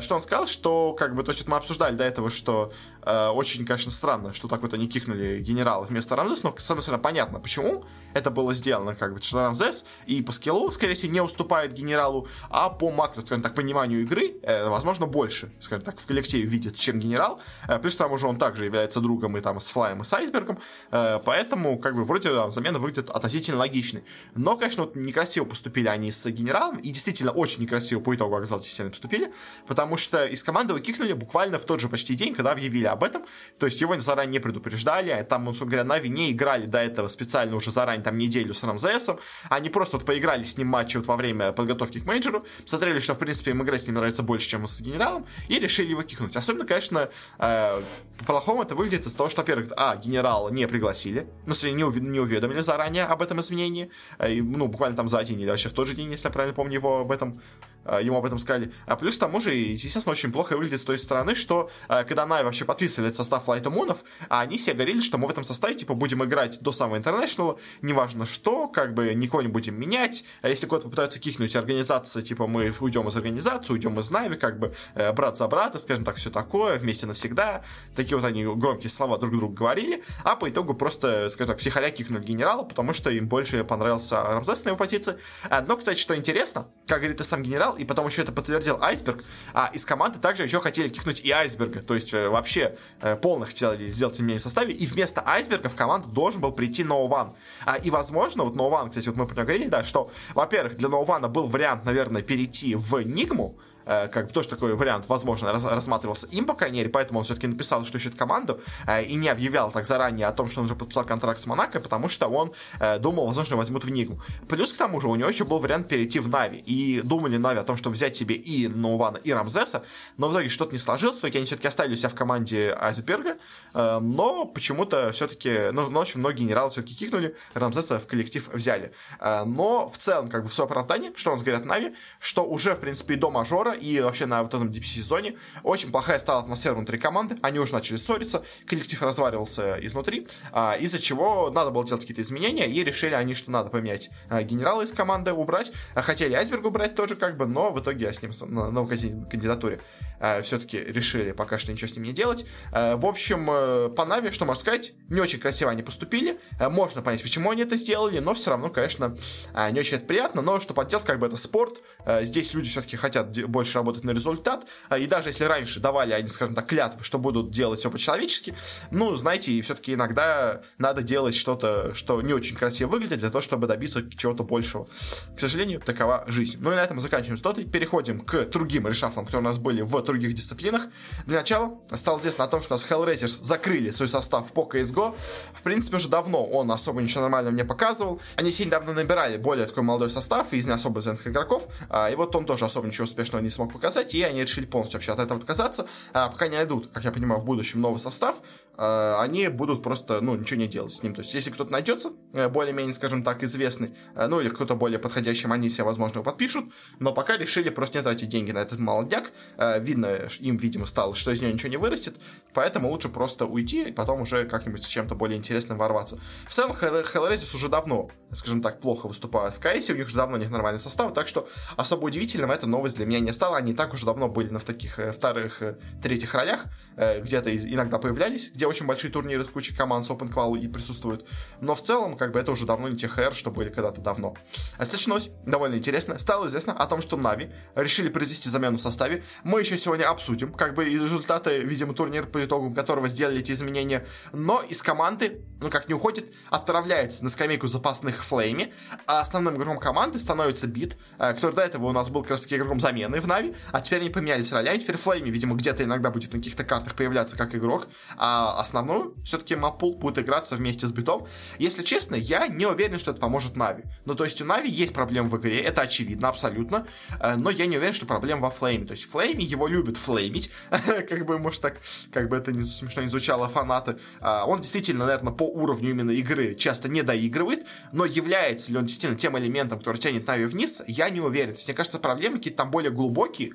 что 0.00 0.14
он 0.14 0.22
сказал, 0.22 0.46
что, 0.46 0.94
как 0.94 1.14
бы, 1.14 1.22
то 1.22 1.32
есть 1.32 1.46
мы 1.46 1.56
обсуждали 1.56 1.94
до 1.96 2.04
этого, 2.04 2.30
что 2.30 2.72
очень, 3.04 3.66
конечно, 3.66 3.90
странно, 3.90 4.32
что 4.32 4.48
так 4.48 4.62
вот 4.62 4.74
они 4.74 4.86
кикнули 4.86 5.40
генерала 5.40 5.84
вместо 5.84 6.16
Рамзеса, 6.16 6.40
но, 6.44 6.54
с 6.56 6.70
одной 6.70 6.82
стороны, 6.82 7.02
понятно, 7.02 7.40
почему 7.40 7.84
это 8.14 8.30
было 8.30 8.54
сделано, 8.54 8.94
как 8.94 9.14
бы, 9.14 9.20
что 9.20 9.41
Рамзес 9.42 9.84
и 10.06 10.22
по 10.22 10.32
скиллу, 10.32 10.70
скорее 10.72 10.94
всего, 10.94 11.12
не 11.12 11.20
уступает 11.20 11.72
генералу, 11.72 12.28
а 12.50 12.70
по 12.70 12.90
макро, 12.90 13.20
скажем 13.20 13.42
так, 13.42 13.54
пониманию 13.54 14.02
игры, 14.02 14.36
э, 14.42 14.68
возможно, 14.68 15.06
больше, 15.06 15.52
скажем 15.60 15.84
так, 15.84 16.00
в 16.00 16.06
коллективе 16.06 16.44
видит, 16.44 16.78
чем 16.78 16.98
генерал. 16.98 17.40
Э, 17.68 17.78
плюс 17.78 17.94
к 17.94 17.98
тому 17.98 18.18
же 18.18 18.26
он 18.26 18.38
также 18.38 18.64
является 18.64 19.00
другом 19.00 19.36
и 19.36 19.40
там 19.40 19.60
с 19.60 19.68
Флаем 19.68 20.02
и 20.02 20.04
с 20.04 20.12
Айсбергом, 20.12 20.58
э, 20.90 21.20
поэтому, 21.24 21.78
как 21.78 21.94
бы, 21.94 22.04
вроде 22.04 22.50
замена 22.50 22.78
выглядит 22.78 23.10
относительно 23.10 23.58
логичной. 23.58 24.04
Но, 24.34 24.56
конечно, 24.56 24.84
вот 24.84 24.96
некрасиво 24.96 25.44
поступили 25.44 25.88
они 25.88 26.10
с 26.10 26.24
генералом, 26.30 26.78
и 26.78 26.90
действительно 26.90 27.32
очень 27.32 27.62
некрасиво 27.62 28.00
по 28.00 28.14
итогу 28.14 28.36
оказалось, 28.36 28.64
действительно 28.64 28.90
поступили, 28.90 29.32
потому 29.66 29.96
что 29.96 30.26
из 30.26 30.42
команды 30.42 30.74
его 30.74 31.16
буквально 31.16 31.58
в 31.58 31.64
тот 31.64 31.80
же 31.80 31.88
почти 31.88 32.14
день, 32.14 32.34
когда 32.34 32.52
объявили 32.52 32.86
об 32.86 33.04
этом, 33.04 33.24
то 33.58 33.66
есть 33.66 33.80
его 33.80 33.98
заранее 34.00 34.32
не 34.32 34.38
предупреждали, 34.38 35.26
там, 35.28 35.46
собственно 35.46 35.70
говоря, 35.70 35.84
Нави 35.84 36.08
не 36.08 36.32
играли 36.32 36.66
до 36.66 36.78
этого 36.78 37.08
специально 37.08 37.56
уже 37.56 37.70
заранее 37.70 38.04
там 38.04 38.18
неделю 38.18 38.54
с 38.54 38.62
Рамзесом, 38.62 39.18
они 39.48 39.68
просто 39.68 39.96
вот 39.96 40.06
поиграли 40.06 40.44
с 40.44 40.56
ним 40.56 40.68
матчи 40.68 40.96
вот 40.96 41.06
во 41.06 41.16
время 41.16 41.52
подготовки 41.52 42.00
к 42.00 42.04
мейджору, 42.04 42.44
смотрели, 42.64 42.98
что, 42.98 43.14
в 43.14 43.18
принципе, 43.18 43.50
им 43.52 43.62
играть 43.62 43.82
с 43.82 43.86
ним 43.86 43.96
нравится 43.96 44.22
больше, 44.22 44.48
чем 44.48 44.66
с 44.66 44.80
генералом, 44.80 45.26
и 45.48 45.58
решили 45.58 45.90
его 45.90 46.02
кикнуть. 46.02 46.36
Особенно, 46.36 46.64
конечно, 46.64 47.08
э, 47.38 47.80
по-плохому 48.18 48.62
это 48.62 48.74
выглядит 48.74 49.06
из 49.06 49.14
того, 49.14 49.28
что, 49.28 49.40
во-первых, 49.40 49.72
а, 49.76 49.96
генерала 49.96 50.48
не 50.50 50.66
пригласили, 50.66 51.26
ну, 51.46 51.52
если 51.52 51.70
не, 51.70 51.82
ув- 51.82 52.00
не 52.00 52.20
уведомили 52.20 52.60
заранее 52.60 53.04
об 53.04 53.22
этом 53.22 53.40
изменении, 53.40 53.90
э, 54.18 54.40
ну, 54.42 54.68
буквально 54.68 54.96
там 54.96 55.08
за 55.08 55.22
день 55.24 55.40
или 55.40 55.50
вообще 55.50 55.68
в 55.68 55.72
тот 55.72 55.88
же 55.88 55.94
день, 55.94 56.10
если 56.10 56.26
я 56.26 56.32
правильно 56.32 56.54
помню, 56.54 56.74
его 56.74 57.00
об 57.00 57.12
этом 57.12 57.40
ему 58.00 58.18
об 58.18 58.24
этом 58.24 58.38
сказали. 58.38 58.72
А 58.86 58.96
плюс 58.96 59.16
к 59.16 59.20
тому 59.20 59.40
же, 59.40 59.54
естественно, 59.54 60.12
очень 60.12 60.32
плохо 60.32 60.56
выглядит 60.56 60.80
с 60.80 60.84
той 60.84 60.98
стороны, 60.98 61.34
что 61.34 61.70
э, 61.88 62.04
когда 62.04 62.26
Най 62.26 62.44
вообще 62.44 62.64
подписывали 62.64 63.12
состав 63.12 63.48
Light 63.48 63.68
Мунов, 63.68 64.04
а 64.28 64.40
они 64.40 64.58
все 64.58 64.72
говорили, 64.72 65.00
что 65.00 65.18
мы 65.18 65.26
в 65.26 65.30
этом 65.30 65.44
составе, 65.44 65.74
типа, 65.74 65.94
будем 65.94 66.24
играть 66.24 66.60
до 66.60 66.72
самого 66.72 66.98
International, 66.98 67.58
неважно 67.82 68.26
что, 68.26 68.68
как 68.68 68.94
бы 68.94 69.14
никого 69.14 69.42
не 69.42 69.48
будем 69.48 69.78
менять, 69.78 70.24
а 70.42 70.48
если 70.48 70.66
кого-то 70.66 70.84
попытаются 70.84 71.20
кихнуть 71.20 71.56
организация, 71.56 72.22
типа, 72.22 72.46
мы 72.46 72.72
уйдем 72.80 73.08
из 73.08 73.16
организации, 73.16 73.72
уйдем 73.72 73.98
из 73.98 74.10
Нави, 74.10 74.36
как 74.36 74.58
бы, 74.58 74.74
э, 74.94 75.12
брат 75.12 75.36
за 75.36 75.48
брата, 75.48 75.78
скажем 75.78 76.04
так, 76.04 76.16
все 76.16 76.30
такое, 76.30 76.78
вместе 76.78 77.06
навсегда, 77.06 77.62
такие 77.96 78.16
вот 78.16 78.26
они 78.26 78.44
громкие 78.44 78.90
слова 78.90 79.18
друг 79.18 79.32
другу 79.32 79.54
говорили, 79.54 80.02
а 80.24 80.36
по 80.36 80.48
итогу 80.48 80.74
просто, 80.74 81.28
скажем 81.30 81.48
так, 81.48 81.58
психоля 81.58 81.90
кихнули 81.90 82.22
генерала, 82.22 82.62
потому 82.62 82.92
что 82.92 83.10
им 83.10 83.28
больше 83.28 83.64
понравился 83.64 84.22
Рамзес 84.22 84.64
на 84.64 84.70
его 84.70 84.78
позиции. 84.78 85.16
Но, 85.66 85.76
кстати, 85.76 85.98
что 85.98 86.16
интересно, 86.16 86.66
как 86.86 86.98
говорит 86.98 87.20
и 87.20 87.24
сам 87.24 87.42
генерал, 87.42 87.71
и 87.76 87.84
потом 87.84 88.06
еще 88.06 88.22
это 88.22 88.32
подтвердил 88.32 88.78
Айсберг, 88.80 89.22
а 89.52 89.70
из 89.72 89.84
команды 89.84 90.18
также 90.18 90.42
еще 90.42 90.60
хотели 90.60 90.88
кикнуть 90.88 91.20
и 91.20 91.30
Айсберга, 91.30 91.82
то 91.82 91.94
есть 91.94 92.12
э, 92.14 92.28
вообще 92.28 92.76
э, 93.00 93.16
полно 93.16 93.46
хотели 93.46 93.90
сделать 93.90 94.16
изменение 94.16 94.40
в 94.40 94.42
составе, 94.42 94.74
и 94.74 94.86
вместо 94.86 95.22
Айсберга 95.26 95.68
в 95.68 95.74
команду 95.74 96.08
должен 96.08 96.40
был 96.40 96.52
прийти 96.52 96.84
Ноуван. 96.84 97.34
А, 97.64 97.76
и 97.76 97.90
возможно, 97.90 98.44
вот 98.44 98.56
Ноуван, 98.56 98.90
кстати, 98.90 99.08
вот 99.08 99.16
мы 99.16 99.26
про 99.26 99.34
него 99.34 99.44
говорили, 99.46 99.68
да, 99.68 99.84
что, 99.84 100.10
во-первых, 100.34 100.76
для 100.76 100.88
Ноувана 100.88 101.28
был 101.28 101.46
вариант, 101.46 101.84
наверное, 101.84 102.22
перейти 102.22 102.74
в 102.74 103.00
Нигму, 103.02 103.56
как 103.84 104.26
бы 104.26 104.32
тоже 104.32 104.48
такой 104.48 104.74
вариант, 104.74 105.06
возможно, 105.08 105.52
рассматривался 105.52 106.26
им, 106.28 106.44
по 106.44 106.54
крайней 106.54 106.78
мере, 106.78 106.90
поэтому 106.90 107.18
он 107.18 107.24
все-таки 107.24 107.46
написал, 107.46 107.84
что 107.84 107.98
ищет 107.98 108.14
команду, 108.14 108.60
э, 108.86 109.04
и 109.04 109.14
не 109.14 109.28
объявлял 109.28 109.70
так 109.70 109.86
заранее 109.86 110.26
о 110.26 110.32
том, 110.32 110.48
что 110.48 110.60
он 110.60 110.66
уже 110.66 110.74
подписал 110.74 111.04
контракт 111.04 111.40
с 111.40 111.46
Монако, 111.46 111.80
потому 111.80 112.08
что 112.08 112.28
он 112.28 112.52
э, 112.80 112.98
думал, 112.98 113.26
возможно, 113.26 113.56
возьмут 113.56 113.84
в 113.84 113.90
Нигу. 113.90 114.20
Плюс 114.48 114.72
к 114.72 114.76
тому 114.76 115.00
же 115.00 115.08
у 115.08 115.14
него 115.16 115.28
еще 115.28 115.44
был 115.44 115.58
вариант 115.58 115.88
перейти 115.88 116.18
в 116.18 116.28
Нави, 116.28 116.58
и 116.58 117.00
думали 117.02 117.36
Нави 117.36 117.58
о 117.58 117.64
том, 117.64 117.76
что 117.76 117.90
взять 117.90 118.16
себе 118.16 118.34
и 118.34 118.68
Ноувана, 118.68 119.18
и 119.18 119.32
Рамзеса, 119.32 119.82
но 120.16 120.28
в 120.28 120.32
итоге 120.32 120.48
что-то 120.48 120.72
не 120.72 120.78
сложилось, 120.78 121.18
итоге 121.18 121.38
они 121.38 121.46
все-таки 121.46 121.68
оставили 121.68 121.96
себя 121.96 122.08
в 122.08 122.14
команде 122.14 122.76
Айсберга, 122.78 123.36
э, 123.74 123.98
но 124.00 124.44
почему-то 124.44 125.12
все-таки, 125.12 125.70
ну, 125.72 125.88
ночью 125.90 126.20
многие 126.20 126.42
генералы 126.44 126.70
все-таки 126.70 126.94
кикнули, 126.94 127.36
Рамзеса 127.54 127.98
в 127.98 128.06
коллектив 128.06 128.48
взяли. 128.52 128.92
Э, 129.20 129.44
но 129.44 129.88
в 129.88 129.98
целом, 129.98 130.28
как 130.28 130.44
бы, 130.44 130.48
все 130.48 130.64
оправдание, 130.64 131.12
что 131.14 131.32
он 131.32 131.38
говорят 131.38 131.64
Нави, 131.64 131.94
что 132.20 132.44
уже, 132.44 132.74
в 132.74 132.80
принципе, 132.80 133.16
до 133.16 133.30
мажора, 133.30 133.71
и 133.72 134.00
вообще 134.00 134.26
на 134.26 134.42
вот 134.42 134.52
этом 134.52 134.70
дип-сезоне 134.70 135.36
очень 135.62 135.90
плохая 135.90 136.18
стала 136.18 136.40
атмосфера 136.40 136.74
внутри 136.74 136.98
команды, 136.98 137.36
они 137.42 137.58
уже 137.58 137.72
начали 137.72 137.96
ссориться, 137.96 138.42
коллектив 138.66 139.00
разваливался 139.02 139.78
изнутри, 139.80 140.26
а, 140.52 140.76
из-за 140.80 140.98
чего 140.98 141.50
надо 141.50 141.70
было 141.70 141.86
делать 141.86 142.02
какие-то 142.02 142.22
изменения, 142.22 142.66
и 142.66 142.84
решили 142.84 143.14
они, 143.14 143.34
что 143.34 143.50
надо 143.50 143.70
поменять 143.70 144.10
а, 144.28 144.42
генерала 144.42 144.82
из 144.82 144.92
команды, 144.92 145.32
убрать, 145.32 145.72
а, 145.94 146.02
хотели 146.02 146.34
Айсберг 146.34 146.64
убрать 146.64 146.94
тоже, 146.94 147.16
как 147.16 147.36
бы, 147.36 147.46
но 147.46 147.70
в 147.70 147.80
итоге 147.80 148.06
я 148.06 148.12
с 148.12 148.22
ним 148.22 148.32
на, 148.48 148.70
на 148.70 148.86
кандидатуре 148.86 149.80
все-таки 150.44 150.78
решили 150.78 151.32
пока 151.32 151.58
что 151.58 151.72
ничего 151.72 151.88
с 151.88 151.96
ним 151.96 152.04
не 152.04 152.12
делать. 152.12 152.46
В 152.70 153.06
общем, 153.06 153.50
э, 153.50 153.88
по 153.88 154.04
Нави, 154.04 154.30
что 154.30 154.44
можно 154.44 154.60
сказать, 154.60 154.92
не 155.08 155.20
очень 155.20 155.40
красиво 155.40 155.68
они 155.68 155.82
поступили, 155.82 156.38
можно 156.60 157.02
понять, 157.02 157.22
почему 157.22 157.50
они 157.50 157.62
это 157.62 157.74
сделали, 157.74 158.20
но 158.20 158.32
все 158.34 158.50
равно, 158.50 158.68
конечно, 158.68 159.16
не 159.72 159.80
очень 159.80 159.96
это 159.96 160.06
приятно, 160.06 160.40
но 160.40 160.60
что 160.60 160.74
поделать, 160.74 161.04
как 161.04 161.18
бы 161.18 161.26
это 161.26 161.36
спорт, 161.36 161.80
здесь 162.20 162.54
люди 162.54 162.68
все-таки 162.68 162.96
хотят 162.96 163.36
больше 163.46 163.61
работать 163.74 164.04
на 164.04 164.10
результат, 164.10 164.66
и 164.96 165.06
даже 165.06 165.30
если 165.30 165.44
раньше 165.44 165.80
давали 165.80 166.12
они, 166.12 166.28
скажем 166.28 166.54
так, 166.54 166.66
клятвы, 166.66 167.04
что 167.04 167.18
будут 167.18 167.50
делать 167.50 167.80
все 167.80 167.90
по-человечески, 167.90 168.54
ну, 168.90 169.14
знаете, 169.16 169.60
все-таки 169.62 169.94
иногда 169.94 170.62
надо 170.78 171.02
делать 171.02 171.34
что-то, 171.34 171.94
что 171.94 172.20
не 172.22 172.32
очень 172.32 172.56
красиво 172.56 172.90
выглядит, 172.90 173.20
для 173.20 173.30
того, 173.30 173.40
чтобы 173.40 173.66
добиться 173.66 174.08
чего-то 174.10 174.44
большего. 174.44 174.86
К 175.36 175.40
сожалению, 175.40 175.80
такова 175.80 176.24
жизнь. 176.26 176.58
Ну 176.60 176.72
и 176.72 176.74
на 176.74 176.84
этом 176.84 177.00
заканчиваем 177.00 177.38
с 177.38 177.42
тотой, 177.42 177.64
переходим 177.64 178.20
к 178.20 178.46
другим 178.46 178.86
решафлам, 178.88 179.24
которые 179.24 179.44
у 179.44 179.48
нас 179.48 179.58
были 179.58 179.82
в 179.82 180.02
других 180.02 180.34
дисциплинах. 180.34 180.84
Для 181.26 181.38
начала 181.38 181.78
стало 181.94 182.18
известно 182.18 182.44
о 182.44 182.48
том, 182.48 182.62
что 182.62 182.74
у 182.74 182.76
нас 182.76 182.86
Hellraisers 182.88 183.44
закрыли 183.44 183.90
свой 183.90 184.08
состав 184.08 184.52
по 184.52 184.62
CSGO. 184.62 185.14
В 185.54 185.62
принципе, 185.62 185.96
уже 185.96 186.08
давно 186.08 186.44
он 186.44 186.70
особо 186.70 187.02
ничего 187.02 187.22
нормального 187.22 187.54
не 187.54 187.64
показывал. 187.64 188.20
Они 188.36 188.50
сильно 188.50 188.72
давно 188.72 188.92
набирали 188.92 189.36
более 189.36 189.66
такой 189.66 189.82
молодой 189.82 190.10
состав 190.10 190.52
из 190.52 190.66
не 190.66 190.72
особо 190.72 191.00
известных 191.00 191.28
игроков, 191.28 191.68
а, 191.88 192.10
и 192.10 192.14
вот 192.14 192.34
он 192.34 192.44
тоже 192.44 192.64
особо 192.64 192.86
ничего 192.86 193.04
успешного 193.04 193.42
не 193.42 193.50
смог 193.52 193.72
показать, 193.72 194.14
и 194.14 194.22
они 194.22 194.42
решили 194.42 194.66
полностью 194.66 194.98
вообще 194.98 195.12
от 195.12 195.18
этого 195.18 195.38
отказаться, 195.38 195.86
а, 196.12 196.28
пока 196.28 196.48
не 196.48 196.56
найдут, 196.56 196.90
как 196.92 197.04
я 197.04 197.12
понимаю, 197.12 197.40
в 197.40 197.44
будущем 197.44 197.80
новый 197.80 197.98
состав, 197.98 198.40
они 198.76 199.48
будут 199.48 199.82
просто, 199.82 200.20
ну, 200.20 200.34
ничего 200.34 200.58
не 200.58 200.66
делать 200.66 200.92
с 200.92 201.02
ним. 201.02 201.14
То 201.14 201.20
есть, 201.20 201.34
если 201.34 201.50
кто-то 201.50 201.70
найдется, 201.70 202.12
э, 202.32 202.48
более-менее, 202.48 202.94
скажем 202.94 203.22
так, 203.22 203.42
известный, 203.42 203.94
э, 204.14 204.26
ну, 204.26 204.40
или 204.40 204.48
кто-то 204.48 204.74
более 204.74 204.98
подходящий, 204.98 205.46
они 205.46 205.68
все, 205.68 205.84
возможно, 205.84 206.22
подпишут, 206.22 206.72
но 206.98 207.12
пока 207.12 207.36
решили 207.36 207.68
просто 207.68 207.98
не 207.98 208.02
тратить 208.02 208.28
деньги 208.28 208.50
на 208.50 208.58
этот 208.58 208.78
молодняк. 208.78 209.32
Видно, 209.80 210.28
им, 210.40 210.56
видимо, 210.56 210.86
стало, 210.86 211.14
что 211.14 211.30
из 211.30 211.42
него 211.42 211.52
ничего 211.52 211.68
не 211.68 211.76
вырастет, 211.76 212.16
поэтому 212.54 212.90
лучше 212.90 213.08
просто 213.08 213.44
уйти, 213.44 213.88
и 213.88 213.92
потом 213.92 214.22
уже 214.22 214.46
как-нибудь 214.46 214.82
с 214.82 214.86
чем-то 214.86 215.14
более 215.14 215.38
интересным 215.38 215.76
ворваться. 215.76 216.18
В 216.48 216.54
целом, 216.54 216.72
Hellraiser 216.72 217.54
уже 217.54 217.68
давно, 217.68 218.08
скажем 218.32 218.62
так, 218.62 218.80
плохо 218.80 219.06
выступают 219.06 219.54
в 219.54 219.60
КС, 219.60 219.90
у 219.90 219.94
них 219.94 220.06
уже 220.06 220.16
давно 220.16 220.38
нет 220.38 220.50
нормальный 220.50 220.80
состав, 220.80 221.12
так 221.12 221.28
что 221.28 221.48
особо 221.76 222.06
удивительным 222.06 222.50
эта 222.50 222.66
новость 222.66 222.96
для 222.96 223.06
меня 223.06 223.20
не 223.20 223.32
стала. 223.32 223.58
Они 223.58 223.74
так 223.74 223.92
уже 223.92 224.06
давно 224.06 224.28
были 224.28 224.48
на 224.48 224.60
таких 224.60 224.98
вторых, 225.12 225.62
третьих 226.02 226.34
ролях, 226.34 226.64
где-то 226.96 227.54
иногда 227.54 227.98
появлялись, 227.98 228.50
где 228.62 228.68
очень 228.68 228.86
большие 228.86 229.10
турниры 229.10 229.44
с 229.44 229.48
кучей 229.48 229.74
команд 229.74 230.06
с 230.06 230.10
Open 230.10 230.32
Qual 230.32 230.56
и 230.56 230.68
присутствуют. 230.68 231.26
Но 231.60 231.74
в 231.74 231.82
целом, 231.82 232.16
как 232.16 232.30
бы 232.30 232.38
это 232.38 232.52
уже 232.52 232.64
давно 232.64 232.88
не 232.88 232.96
те 232.96 233.08
ХР, 233.08 233.34
что 233.34 233.50
были 233.50 233.70
когда-то 233.70 234.00
давно. 234.00 234.36
А 234.78 234.84
следующая 234.84 235.08
новость 235.08 235.32
довольно 235.44 235.74
интересная. 235.74 236.18
Стало 236.18 236.46
известно 236.46 236.72
о 236.72 236.86
том, 236.86 237.02
что 237.02 237.16
Нави 237.16 237.50
решили 237.74 238.08
произвести 238.08 238.48
замену 238.48 238.78
в 238.78 238.80
составе. 238.80 239.24
Мы 239.42 239.58
еще 239.58 239.76
сегодня 239.76 240.08
обсудим, 240.08 240.52
как 240.52 240.74
бы 240.74 240.84
результаты, 240.84 241.64
видимо, 241.64 241.92
турнира 241.92 242.24
по 242.24 242.44
итогам 242.44 242.72
которого 242.72 243.08
сделали 243.08 243.40
эти 243.40 243.50
изменения. 243.50 244.06
Но 244.32 244.62
из 244.62 244.80
команды, 244.80 245.44
ну 245.60 245.68
как 245.68 245.88
не 245.88 245.94
уходит, 245.94 246.32
отправляется 246.48 247.24
на 247.24 247.30
скамейку 247.30 247.66
запасных 247.66 248.22
Флейми, 248.22 248.72
а 249.08 249.22
основным 249.22 249.56
игроком 249.56 249.80
команды 249.80 250.20
становится 250.20 250.68
Бит, 250.68 250.96
э, 251.18 251.34
который 251.34 251.56
до 251.56 251.62
этого 251.62 251.86
у 251.86 251.92
нас 251.92 252.10
был 252.10 252.22
как 252.22 252.32
раз 252.32 252.42
таки 252.42 252.54
игроком 252.54 252.78
замены 252.78 253.20
в 253.20 253.26
Нави, 253.26 253.56
а 253.72 253.80
теперь 253.80 254.02
они 254.02 254.10
поменялись 254.10 254.52
ролями, 254.52 254.78
теперь 254.78 254.98
Флейми, 254.98 255.30
видимо, 255.30 255.56
где-то 255.56 255.82
иногда 255.82 256.12
будет 256.12 256.32
на 256.32 256.38
каких-то 256.38 256.62
картах 256.62 256.94
появляться 256.94 257.36
как 257.36 257.56
игрок, 257.56 257.88
а 258.16 258.51
основной 258.58 259.14
все-таки 259.24 259.56
map 259.56 259.72
pool 259.72 259.94
будет 259.94 260.18
играться 260.18 260.56
вместе 260.56 260.86
с 260.86 260.92
битом. 260.92 261.26
Если 261.58 261.82
честно, 261.82 262.14
я 262.14 262.46
не 262.48 262.66
уверен, 262.66 262.98
что 262.98 263.10
это 263.10 263.20
поможет 263.20 263.56
Нави. 263.56 263.84
Ну, 264.04 264.14
то 264.14 264.24
есть 264.24 264.40
у 264.40 264.44
Нави 264.44 264.70
есть 264.70 264.92
проблемы 264.92 265.30
в 265.30 265.36
игре, 265.38 265.60
это 265.60 265.82
очевидно, 265.82 266.28
абсолютно, 266.28 266.86
э, 267.20 267.36
но 267.36 267.50
я 267.50 267.66
не 267.66 267.76
уверен, 267.76 267.94
что 267.94 268.06
проблема 268.06 268.42
во 268.42 268.50
Флейме. 268.50 268.86
То 268.86 268.92
есть 268.92 269.04
Флейме 269.10 269.44
его 269.44 269.66
любят 269.66 269.96
флеймить, 269.96 270.50
как 271.08 271.26
бы, 271.26 271.38
может, 271.38 271.60
так, 271.60 271.80
как 272.12 272.28
бы 272.28 272.36
это 272.36 272.52
не 272.52 272.62
смешно 272.62 273.02
не 273.02 273.08
звучало, 273.08 273.48
фанаты. 273.48 273.98
А, 274.20 274.44
он 274.46 274.60
действительно, 274.60 275.06
наверное, 275.06 275.32
по 275.32 275.44
уровню 275.44 275.90
именно 275.90 276.10
игры 276.10 276.54
часто 276.54 276.88
не 276.88 277.02
доигрывает, 277.02 277.66
но 277.92 278.04
является 278.04 278.70
ли 278.70 278.78
он 278.78 278.86
действительно 278.86 279.18
тем 279.18 279.38
элементом, 279.38 279.78
который 279.78 279.98
тянет 279.98 280.26
Нави 280.26 280.46
вниз, 280.46 280.82
я 280.86 281.10
не 281.10 281.20
уверен. 281.20 281.52
То 281.52 281.58
есть, 281.58 281.68
мне 281.68 281.76
кажется, 281.76 281.98
проблемы 281.98 282.38
какие-то 282.38 282.58
там 282.58 282.70
более 282.70 282.90
глубокие, 282.90 283.52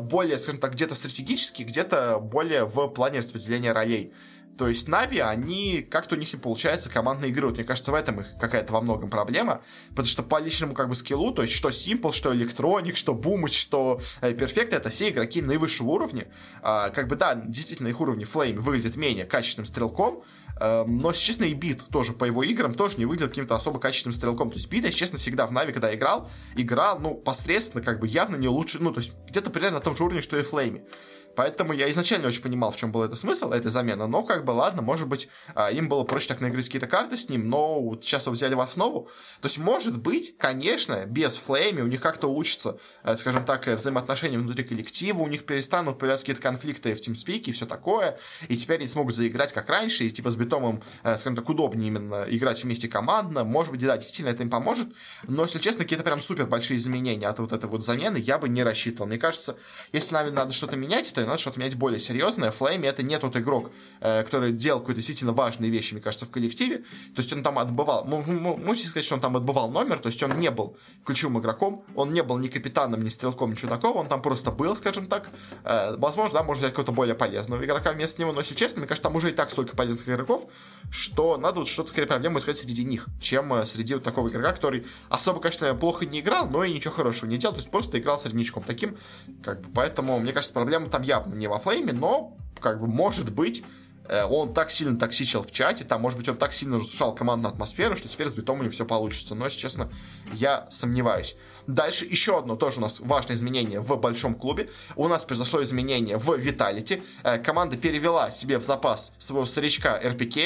более, 0.00 0.38
скажем 0.38 0.60
так, 0.60 0.72
где-то 0.72 0.94
стратегические, 0.94 1.66
где-то 1.66 2.18
более 2.20 2.64
в 2.64 2.88
плане 2.88 3.20
распределения 3.20 3.72
ролей. 3.72 4.12
То 4.60 4.68
есть 4.68 4.88
Нави, 4.88 5.20
они 5.20 5.80
как-то 5.80 6.16
у 6.16 6.18
них 6.18 6.34
не 6.34 6.38
получается 6.38 6.90
командно 6.90 7.24
игры. 7.24 7.46
Вот, 7.46 7.56
мне 7.56 7.64
кажется, 7.64 7.92
в 7.92 7.94
этом 7.94 8.20
их 8.20 8.26
какая-то 8.38 8.74
во 8.74 8.82
многом 8.82 9.08
проблема. 9.08 9.62
Потому 9.88 10.06
что 10.06 10.22
по 10.22 10.38
личному 10.38 10.74
как 10.74 10.90
бы 10.90 10.94
скиллу, 10.94 11.32
то 11.32 11.40
есть 11.40 11.54
что 11.54 11.70
Simple, 11.70 12.12
что 12.12 12.34
Electronic, 12.34 12.94
что 12.94 13.14
Boomage, 13.14 13.54
что 13.54 14.02
э, 14.20 14.32
Perfect, 14.32 14.74
это 14.74 14.90
все 14.90 15.08
игроки 15.08 15.40
наивысшего 15.40 15.88
уровня. 15.88 16.26
А, 16.60 16.90
как 16.90 17.08
бы 17.08 17.16
да, 17.16 17.36
действительно 17.36 17.88
на 17.88 17.94
их 17.94 18.02
уровне 18.02 18.26
Flamie 18.26 18.58
выглядит 18.58 18.96
менее 18.96 19.24
качественным 19.24 19.64
стрелком, 19.64 20.24
но, 20.60 21.08
если 21.08 21.22
честно, 21.22 21.44
и 21.44 21.54
Бит 21.54 21.82
тоже 21.90 22.12
по 22.12 22.24
его 22.24 22.42
играм 22.42 22.74
тоже 22.74 22.98
не 22.98 23.06
выглядел 23.06 23.28
каким-то 23.28 23.56
особо 23.56 23.80
качественным 23.80 24.14
стрелком. 24.14 24.50
То 24.50 24.56
есть 24.56 24.70
Бит, 24.70 24.84
если 24.84 24.98
честно, 24.98 25.18
всегда 25.18 25.46
в 25.46 25.52
Нави, 25.52 25.72
когда 25.72 25.94
играл, 25.94 26.30
играл, 26.54 26.98
ну, 26.98 27.14
посредственно, 27.14 27.82
как 27.82 27.98
бы 27.98 28.06
явно 28.06 28.36
не 28.36 28.48
лучше, 28.48 28.78
ну, 28.80 28.92
то 28.92 29.00
есть 29.00 29.12
где-то 29.28 29.50
примерно 29.50 29.78
на 29.78 29.82
том 29.82 29.96
же 29.96 30.04
уровне, 30.04 30.20
что 30.20 30.38
и 30.38 30.42
Флейми. 30.42 30.84
Поэтому 31.40 31.72
я 31.72 31.90
изначально 31.90 32.28
не 32.28 32.32
очень 32.32 32.42
понимал, 32.42 32.70
в 32.70 32.76
чем 32.76 32.92
был 32.92 33.02
это 33.02 33.16
смысл, 33.16 33.52
этой 33.52 33.70
замены. 33.70 34.06
Но 34.06 34.22
как 34.24 34.44
бы 34.44 34.50
ладно, 34.50 34.82
может 34.82 35.08
быть, 35.08 35.30
а, 35.54 35.72
им 35.72 35.88
было 35.88 36.04
проще 36.04 36.28
так 36.28 36.42
наиграть 36.42 36.66
какие-то 36.66 36.86
карты 36.86 37.16
с 37.16 37.30
ним, 37.30 37.48
но 37.48 37.80
вот 37.80 38.04
сейчас 38.04 38.26
его 38.26 38.34
взяли 38.34 38.52
в 38.52 38.60
основу. 38.60 39.08
То 39.40 39.48
есть, 39.48 39.56
может 39.56 39.96
быть, 39.96 40.36
конечно, 40.36 41.06
без 41.06 41.36
флейми 41.36 41.80
у 41.80 41.86
них 41.86 42.02
как-то 42.02 42.26
улучшится, 42.26 42.76
э, 43.04 43.16
скажем 43.16 43.46
так, 43.46 43.66
э, 43.68 43.76
взаимоотношения 43.76 44.36
внутри 44.36 44.64
коллектива, 44.64 45.20
у 45.20 45.28
них 45.28 45.46
перестанут 45.46 45.98
появляться 45.98 46.26
какие-то 46.26 46.42
конфликты 46.42 46.94
в 46.94 47.00
тимспике 47.00 47.52
и 47.52 47.54
все 47.54 47.64
такое, 47.64 48.18
и 48.48 48.56
теперь 48.58 48.76
они 48.76 48.86
смогут 48.86 49.14
заиграть 49.14 49.54
как 49.54 49.70
раньше, 49.70 50.04
и 50.04 50.10
типа 50.10 50.30
с 50.30 50.36
битомом, 50.36 50.82
э, 51.04 51.16
скажем 51.16 51.36
так, 51.36 51.48
удобнее 51.48 51.88
именно 51.88 52.26
играть 52.28 52.62
вместе 52.62 52.86
командно. 52.86 53.44
Может 53.44 53.72
быть, 53.72 53.80
да, 53.80 53.96
действительно 53.96 54.34
это 54.34 54.42
им 54.42 54.50
поможет, 54.50 54.88
но, 55.22 55.44
если 55.44 55.58
честно, 55.58 55.84
какие-то 55.84 56.04
прям 56.04 56.20
супер 56.20 56.44
большие 56.44 56.76
изменения 56.76 57.28
от 57.28 57.38
вот 57.38 57.54
этой 57.54 57.70
вот 57.70 57.82
замены 57.82 58.18
я 58.18 58.36
бы 58.36 58.50
не 58.50 58.62
рассчитывал. 58.62 59.06
Мне 59.06 59.16
кажется, 59.16 59.56
если 59.90 60.12
нам 60.12 60.34
надо 60.34 60.52
что-то 60.52 60.76
менять, 60.76 61.10
то 61.14 61.29
надо 61.30 61.40
что-то 61.40 61.60
менять 61.60 61.76
более 61.76 62.00
серьезное. 62.00 62.50
Флейми 62.50 62.86
это 62.86 63.02
не 63.02 63.18
тот 63.18 63.36
игрок, 63.36 63.70
э, 64.00 64.22
который 64.22 64.52
делал 64.52 64.80
какие-то 64.80 64.98
действительно 64.98 65.32
важные 65.32 65.70
вещи, 65.70 65.94
мне 65.94 66.02
кажется, 66.02 66.26
в 66.26 66.30
коллективе. 66.30 66.78
То 67.14 67.22
есть 67.22 67.32
он 67.32 67.42
там 67.42 67.58
отбывал, 67.58 68.04
можете 68.04 68.88
сказать, 68.88 69.04
что 69.04 69.14
он 69.14 69.20
там 69.20 69.36
отбывал 69.36 69.70
номер, 69.70 69.98
то 69.98 70.08
есть 70.08 70.22
он 70.22 70.38
не 70.38 70.50
был 70.50 70.76
ключевым 71.04 71.40
игроком, 71.40 71.84
он 71.94 72.12
не 72.12 72.22
был 72.22 72.38
ни 72.38 72.48
капитаном, 72.48 73.02
ни 73.02 73.08
стрелком, 73.08 73.52
ни 73.52 73.54
чудаком, 73.54 73.96
он 73.96 74.08
там 74.08 74.22
просто 74.22 74.50
был, 74.50 74.76
скажем 74.76 75.06
так. 75.06 75.30
Э, 75.64 75.96
возможно, 75.96 76.38
да, 76.38 76.44
можно 76.44 76.60
взять 76.60 76.72
какого-то 76.72 76.92
более 76.92 77.14
полезного 77.14 77.64
игрока 77.64 77.92
вместо 77.92 78.20
него, 78.20 78.32
но 78.32 78.40
если 78.40 78.54
честно, 78.54 78.80
мне 78.80 78.88
кажется, 78.88 79.04
там 79.04 79.16
уже 79.16 79.30
и 79.30 79.32
так 79.32 79.50
столько 79.50 79.76
полезных 79.76 80.08
игроков, 80.08 80.46
что 80.90 81.36
надо 81.36 81.60
вот 81.60 81.68
что-то 81.68 81.90
скорее 81.90 82.06
проблему 82.06 82.38
искать 82.38 82.58
среди 82.58 82.84
них, 82.84 83.06
чем 83.20 83.52
э, 83.54 83.64
среди 83.64 83.94
вот 83.94 84.02
такого 84.02 84.28
игрока, 84.28 84.52
который 84.52 84.86
особо, 85.08 85.40
конечно, 85.40 85.74
плохо 85.74 86.06
не 86.06 86.20
играл, 86.20 86.48
но 86.48 86.64
и 86.64 86.72
ничего 86.72 86.92
хорошего 86.94 87.28
не 87.28 87.38
делал, 87.38 87.54
то 87.54 87.60
есть 87.60 87.70
просто 87.70 87.98
играл 87.98 88.18
среднячком 88.18 88.62
таким, 88.62 88.96
как 89.42 89.60
бы, 89.60 89.68
поэтому, 89.74 90.18
мне 90.18 90.32
кажется, 90.32 90.52
проблема 90.52 90.88
там 90.88 91.02
явно 91.10 91.34
не 91.34 91.48
во 91.48 91.58
флейме, 91.58 91.92
но, 91.92 92.36
как 92.60 92.80
бы, 92.80 92.86
может 92.86 93.32
быть, 93.32 93.62
э, 94.08 94.24
он 94.24 94.54
так 94.54 94.70
сильно 94.70 94.98
токсичил 94.98 95.42
в 95.42 95.50
чате, 95.52 95.84
там, 95.84 96.00
может 96.00 96.18
быть, 96.18 96.28
он 96.28 96.36
так 96.36 96.52
сильно 96.52 96.76
разрушал 96.76 97.14
командную 97.14 97.52
атмосферу, 97.52 97.96
что 97.96 98.08
теперь 98.08 98.28
с 98.28 98.34
битом 98.34 98.60
у 98.60 98.62
него 98.62 98.72
все 98.72 98.86
получится. 98.86 99.34
Но, 99.34 99.44
если 99.46 99.58
честно, 99.58 99.90
я 100.32 100.66
сомневаюсь. 100.70 101.36
Дальше 101.70 102.04
еще 102.04 102.38
одно 102.38 102.56
тоже 102.56 102.78
у 102.78 102.80
нас 102.80 102.98
важное 102.98 103.36
изменение 103.36 103.80
в 103.80 103.96
большом 103.96 104.34
клубе. 104.34 104.68
У 104.96 105.06
нас 105.06 105.24
произошло 105.24 105.62
изменение 105.62 106.16
в 106.16 106.36
Виталити. 106.36 107.02
Э, 107.22 107.38
команда 107.38 107.76
перевела 107.76 108.32
себе 108.32 108.58
в 108.58 108.64
запас 108.64 109.12
своего 109.18 109.46
старичка 109.46 110.00
РПК. 110.04 110.36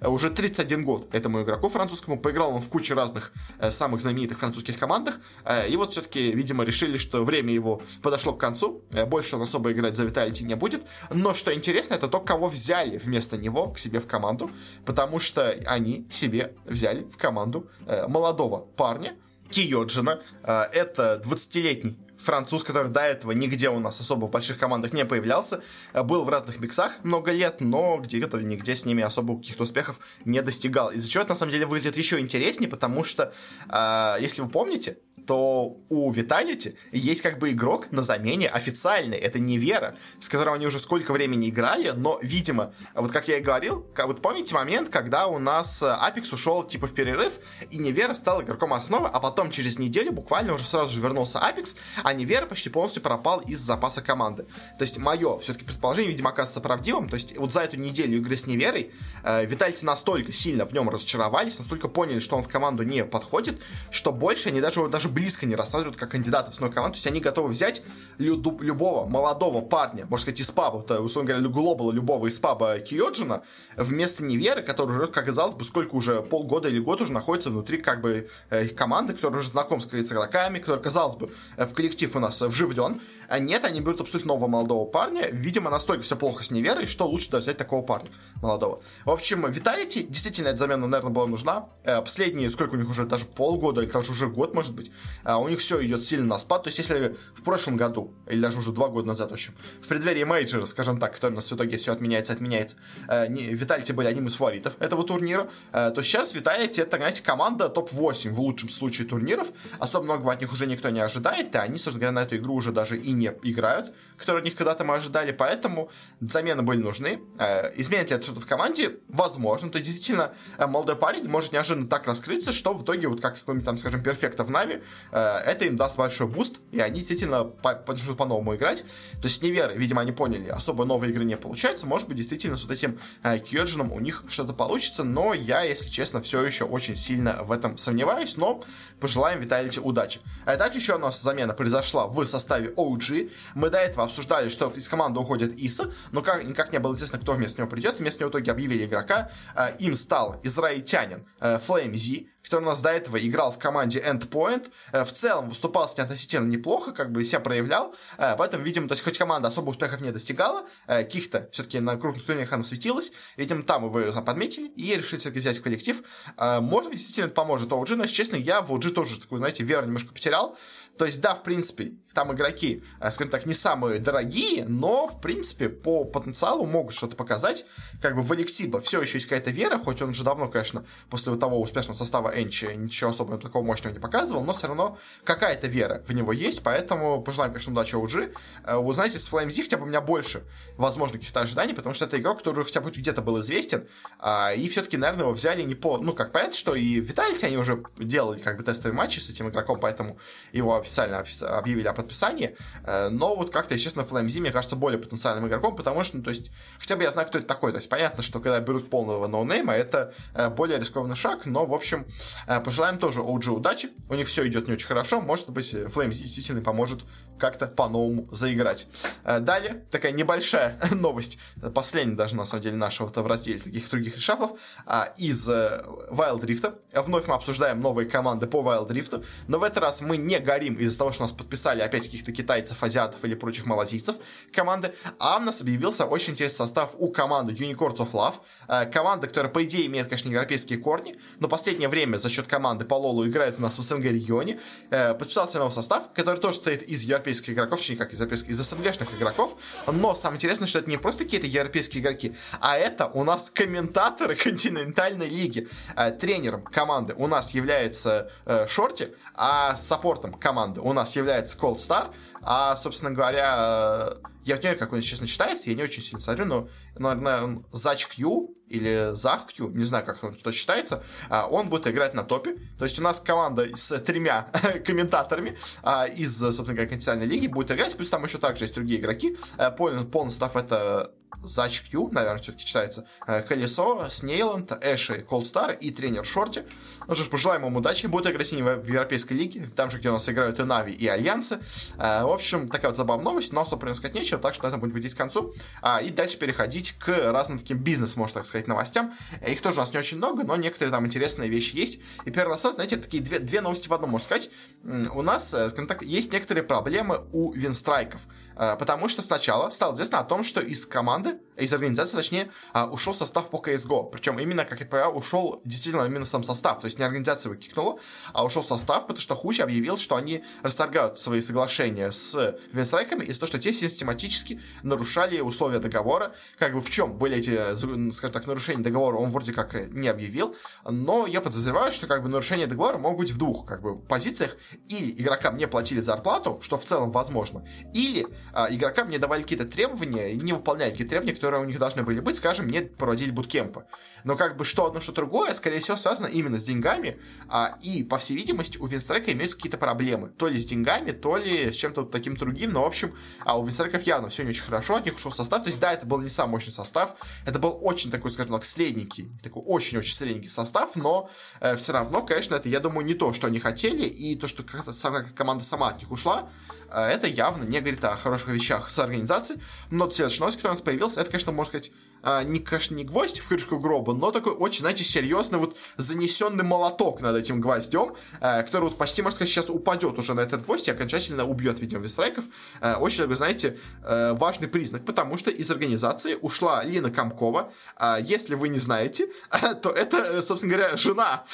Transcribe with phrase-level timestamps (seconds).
[0.00, 2.18] Э, уже 31 год этому игроку французскому.
[2.18, 5.20] Поиграл он в куче разных э, самых знаменитых французских командах.
[5.68, 8.82] И вот все-таки, видимо, решили, что время его подошло к концу.
[9.06, 10.82] Больше он особо играть за Виталити не будет.
[11.10, 14.50] Но что интересно, это то, кого взяли вместо него к себе в команду.
[14.84, 17.68] Потому что они себе взяли в команду
[18.08, 19.14] молодого парня,
[19.52, 20.20] Киоджина.
[20.42, 25.04] Э, это 20-летний француз, который до этого нигде у нас особо в больших командах не
[25.04, 25.62] появлялся.
[25.92, 29.98] Э, был в разных миксах много лет, но где-то нигде с ними особо каких-то успехов
[30.24, 30.90] не достигал.
[30.90, 33.32] Из-за чего это на самом деле выглядит еще интереснее, потому что,
[33.68, 39.16] э, если вы помните, то у Виталити есть как бы игрок на замене официальный.
[39.16, 43.38] Это не Вера, с которым они уже сколько времени играли, но, видимо, вот как я
[43.38, 47.38] и говорил, как, вот помните момент, когда у нас Апекс ушел типа в перерыв,
[47.70, 51.76] и Невера стал игроком основы, а потом через неделю буквально уже сразу же вернулся Апекс,
[52.02, 54.44] а Невера почти полностью пропал из запаса команды.
[54.78, 57.08] То есть мое все-таки предположение, видимо, оказывается правдивым.
[57.08, 58.92] То есть вот за эту неделю игры с Неверой
[59.24, 63.60] э, Витальти настолько сильно в нем разочаровались, настолько поняли, что он в команду не подходит,
[63.90, 66.94] что больше они даже, даже близко не рассматривают как кандидата в свою команду.
[66.94, 67.82] То есть они готовы взять
[68.18, 72.78] лю- любого молодого парня, можно сказать, из паба, то, условно говоря, глобала любого из паба
[72.78, 73.42] Киоджина,
[73.76, 77.78] вместо Неверы, который уже, как казалось бы, сколько уже полгода или год уже находится внутри
[77.78, 82.16] как бы э, команды, который уже знаком с, игроками, который, казалось бы, э, в коллектив
[82.16, 83.00] у нас вживлен.
[83.28, 85.28] А нет, они берут абсолютно нового молодого парня.
[85.32, 88.10] Видимо, настолько все плохо с Неверой, что лучше взять такого парня
[88.42, 88.80] молодого.
[89.04, 91.66] В общем, Виталити, действительно, эта замена, наверное, была нужна.
[91.84, 94.90] Э, последние, сколько у них уже, даже полгода, или даже уже год, может быть,
[95.24, 96.64] э, у них все идет сильно на спад.
[96.64, 99.86] То есть, если в прошлом году, или даже уже два года назад, в общем, в
[99.86, 102.76] преддверии мейджора, скажем так, который у нас в итоге все отменяется, отменяется,
[103.08, 108.30] э, Виталити были одним из фаворитов этого турнира, то сейчас Виталити это, знаете, команда топ-8
[108.30, 109.48] в лучшем случае турниров.
[109.78, 112.54] Особо многого от них уже никто не ожидает, и они, собственно говоря, на эту игру
[112.54, 117.20] уже даже и не играют, которые от них когда-то мы ожидали, поэтому замены были нужны.
[117.38, 118.98] Э, изменит ли это что-то в команде?
[119.08, 119.70] Возможно.
[119.70, 123.38] То есть, действительно, э, молодой парень может неожиданно так раскрыться, что в итоге, вот как
[123.38, 124.82] какой-нибудь там, скажем, Perfecto в Нави,
[125.12, 127.52] э, это им даст большой буст, и они действительно
[127.86, 128.84] начнут по-новому играть.
[129.20, 131.86] То есть, Ниверы, видимо, они поняли, особо новой игры не получается.
[131.86, 135.88] Может быть, действительно, с вот этим Kyojin ом у них что-то получится, но я, если
[135.88, 138.62] честно, все еще очень сильно в этом сомневаюсь, но
[139.00, 140.20] пожелаем Виталити удачи.
[140.44, 143.30] А также еще у нас замена произошла в составе OG.
[143.54, 147.18] Мы до этого обсуждали, что из команды уходит Issaa, но как, никак не было известно,
[147.18, 147.98] кто вместо него придет.
[147.98, 149.30] Вместо него в итоге объявили игрока.
[149.56, 154.70] Э, им стал израильтянин э, flameZ, который у нас до этого играл в команде Endpoint,
[154.92, 158.88] э, в целом выступал с ней относительно неплохо, как бы себя проявлял, э, поэтому, видимо,
[158.88, 162.62] то есть хоть команда особо успехов не достигала, э, каких-то все-таки на крупных турнирах она
[162.62, 166.02] светилась, видимо, там его подметили и решили все-таки взять в коллектив.
[166.36, 169.64] Может быть, действительно это поможет OG, но, если честно, я в OG тоже такую, знаете,
[169.64, 170.56] веру немножко потерял,
[171.02, 175.20] то есть, да, в принципе, там игроки, э, скажем так, не самые дорогие, но, в
[175.20, 177.64] принципе, по потенциалу могут что-то показать.
[178.00, 181.34] Как бы в Алексиба все еще есть какая-то вера, хоть он уже давно, конечно, после
[181.36, 186.04] того успешного состава Энчи ничего особо такого мощного не показывал, но все равно какая-то вера
[186.06, 188.34] в него есть, поэтому пожелаем, конечно, удачи OG.
[188.64, 190.44] Э, вы знаете, с FlameZ хотя бы у меня больше,
[190.76, 193.88] возможно, каких-то ожиданий, потому что это игрок, который хотя бы где-то был известен,
[194.20, 195.98] а, и все-таки, наверное, его взяли не по...
[195.98, 199.48] Ну, как понятно, что и Виталити они уже делали как бы тестовые матчи с этим
[199.48, 200.18] игроком, поэтому
[200.52, 202.56] его официально объявили о подписании.
[202.84, 206.30] Э, но вот как-то, естественно, FlameZ, мне кажется, более потенциальным игроком, потому что, ну, то
[206.30, 207.72] есть, хотя бы я знаю, кто это такой.
[207.72, 211.74] То есть, понятно, что когда берут полного ноунейма, это э, более рискованный шаг, но, в
[211.74, 212.06] общем,
[212.46, 213.90] э, пожелаем тоже OG удачи.
[214.08, 215.20] У них все идет не очень хорошо.
[215.20, 217.02] Может быть, FlameZ действительно поможет
[217.38, 218.86] как-то по-новому заиграть.
[219.24, 221.38] Далее, такая небольшая новость,
[221.74, 224.52] последняя даже, на самом деле, нашего-то в разделе таких других решафлов,
[224.86, 226.78] а, из Wild Rift.
[226.94, 230.74] Вновь мы обсуждаем новые команды по Wild Rift, но в этот раз мы не горим
[230.74, 234.16] из-за того, что нас подписали опять каких-то китайцев, азиатов или прочих малазийцев
[234.52, 238.34] команды, а у нас объявился очень интересный состав у команды Unicorns of Love.
[238.68, 242.84] Э, команда, которая, по идее, имеет, конечно, европейские корни, но последнее время за счет команды
[242.84, 244.60] по Лолу играет у нас в СНГ регионе.
[244.90, 248.58] Э, подписался новый состав, который тоже состоит из европейских игроков, точнее, как из европейских, из
[248.58, 249.56] СНГшных игроков.
[249.86, 254.34] Но самое интересное, что это не просто какие-то европейские игроки, а это у нас комментаторы
[254.36, 255.68] континентальной лиги.
[255.96, 258.30] Э, тренером команды у нас является
[258.68, 264.14] Шорти, а саппортом команды у нас является Cold Star, а, собственно говоря,
[264.44, 268.06] я не знаю, как он, честно, читается, я не очень сильно смотрю, но, наверное, Зач
[268.08, 272.24] Кью или Зах Кью, не знаю, как он что читается, а, он будет играть на
[272.24, 272.56] топе.
[272.78, 274.48] То есть у нас команда с тремя
[274.86, 279.00] комментаторами а, из, собственно говоря, континентальной лиги будет играть, плюс там еще также есть другие
[279.00, 279.36] игроки.
[279.76, 285.90] Полный, полный состав это за HQ, наверное, все-таки читается, э, Колесо, Снейланд, Эши, Колстар и
[285.90, 286.62] тренер Шорти.
[287.06, 288.06] Ну что ж, пожелаем им удачи.
[288.06, 291.06] Будет играть они в Европейской лиге, там же, где у нас играют и Нави, и
[291.06, 291.60] Альянсы.
[291.98, 294.80] Э, в общем, такая вот забавная новость, но особо сказать нечего, так что на этом
[294.80, 295.54] будем подходить к концу.
[295.80, 299.14] А, и дальше переходить к разным таким бизнес, можно так сказать, новостям.
[299.46, 302.00] Их тоже у нас не очень много, но некоторые там интересные вещи есть.
[302.24, 304.50] И первый раз, знаете, такие две, две новости в одном, можно сказать.
[304.84, 308.20] У нас, скажем так, есть некоторые проблемы у винстрайков.
[308.56, 312.84] Э, потому что сначала стало известно о том, что из команды, из организации, точнее, э,
[312.84, 314.10] ушел состав по CSGO.
[314.10, 316.80] Причем именно, как я понимаю, ушел действительно именно сам состав.
[316.80, 317.98] То есть не организация его кикнула,
[318.32, 323.40] а ушел состав, потому что Хуч объявил, что они расторгают свои соглашения с Винстрайками из-за
[323.40, 326.34] того, что те систематически нарушали условия договора.
[326.58, 327.74] Как бы в чем были эти,
[328.12, 332.28] скажем так, нарушения договора, он вроде как не объявил, но я подозреваю, что как бы
[332.28, 334.56] нарушения договора могут быть в двух как бы позициях.
[334.88, 339.64] Или игрокам не платили зарплату, что в целом возможно, или а, игрокам не давали какие-то
[339.64, 343.84] требования, не выполняли какие-то требования, которые у них должны были быть, скажем, не проводили буткемпы.
[344.24, 348.02] Но как бы что одно, что другое, скорее всего, связано именно с деньгами, а, и,
[348.02, 350.28] по всей видимости, у Винстрека имеются какие-то проблемы.
[350.28, 353.64] То ли с деньгами, то ли с чем-то таким другим, но, в общем, а у
[353.64, 356.20] Винстреков явно все не очень хорошо, от них ушел состав, то есть, да, это был
[356.20, 360.96] не самый мощный состав, это был очень такой, скажем так, средненький, такой очень-очень средненький состав,
[360.96, 361.30] но
[361.60, 364.62] э, все равно, конечно, это, я думаю, не то, что они хотели, и то, что
[364.62, 366.48] как-то сама команда сама от них ушла,
[366.90, 370.78] э, это явно не говорит о хороших вещах с организацией, но следующая новость, которая у
[370.78, 374.30] нас появилась, это, конечно, можно сказать, а, не, конечно, не гвоздь в крышку гроба, но
[374.30, 379.36] такой очень, знаете, серьезный вот занесенный молоток над этим гвоздем, а, который вот почти, можно
[379.36, 382.44] сказать, сейчас упадет уже на этот гвоздь и окончательно убьет, видимо, вестрайков.
[382.80, 387.72] А, очень такой, знаете, а, важный признак, потому что из организации ушла Лина Комкова.
[387.96, 389.28] А, если вы не знаете,
[389.82, 391.44] то это, собственно говоря, жена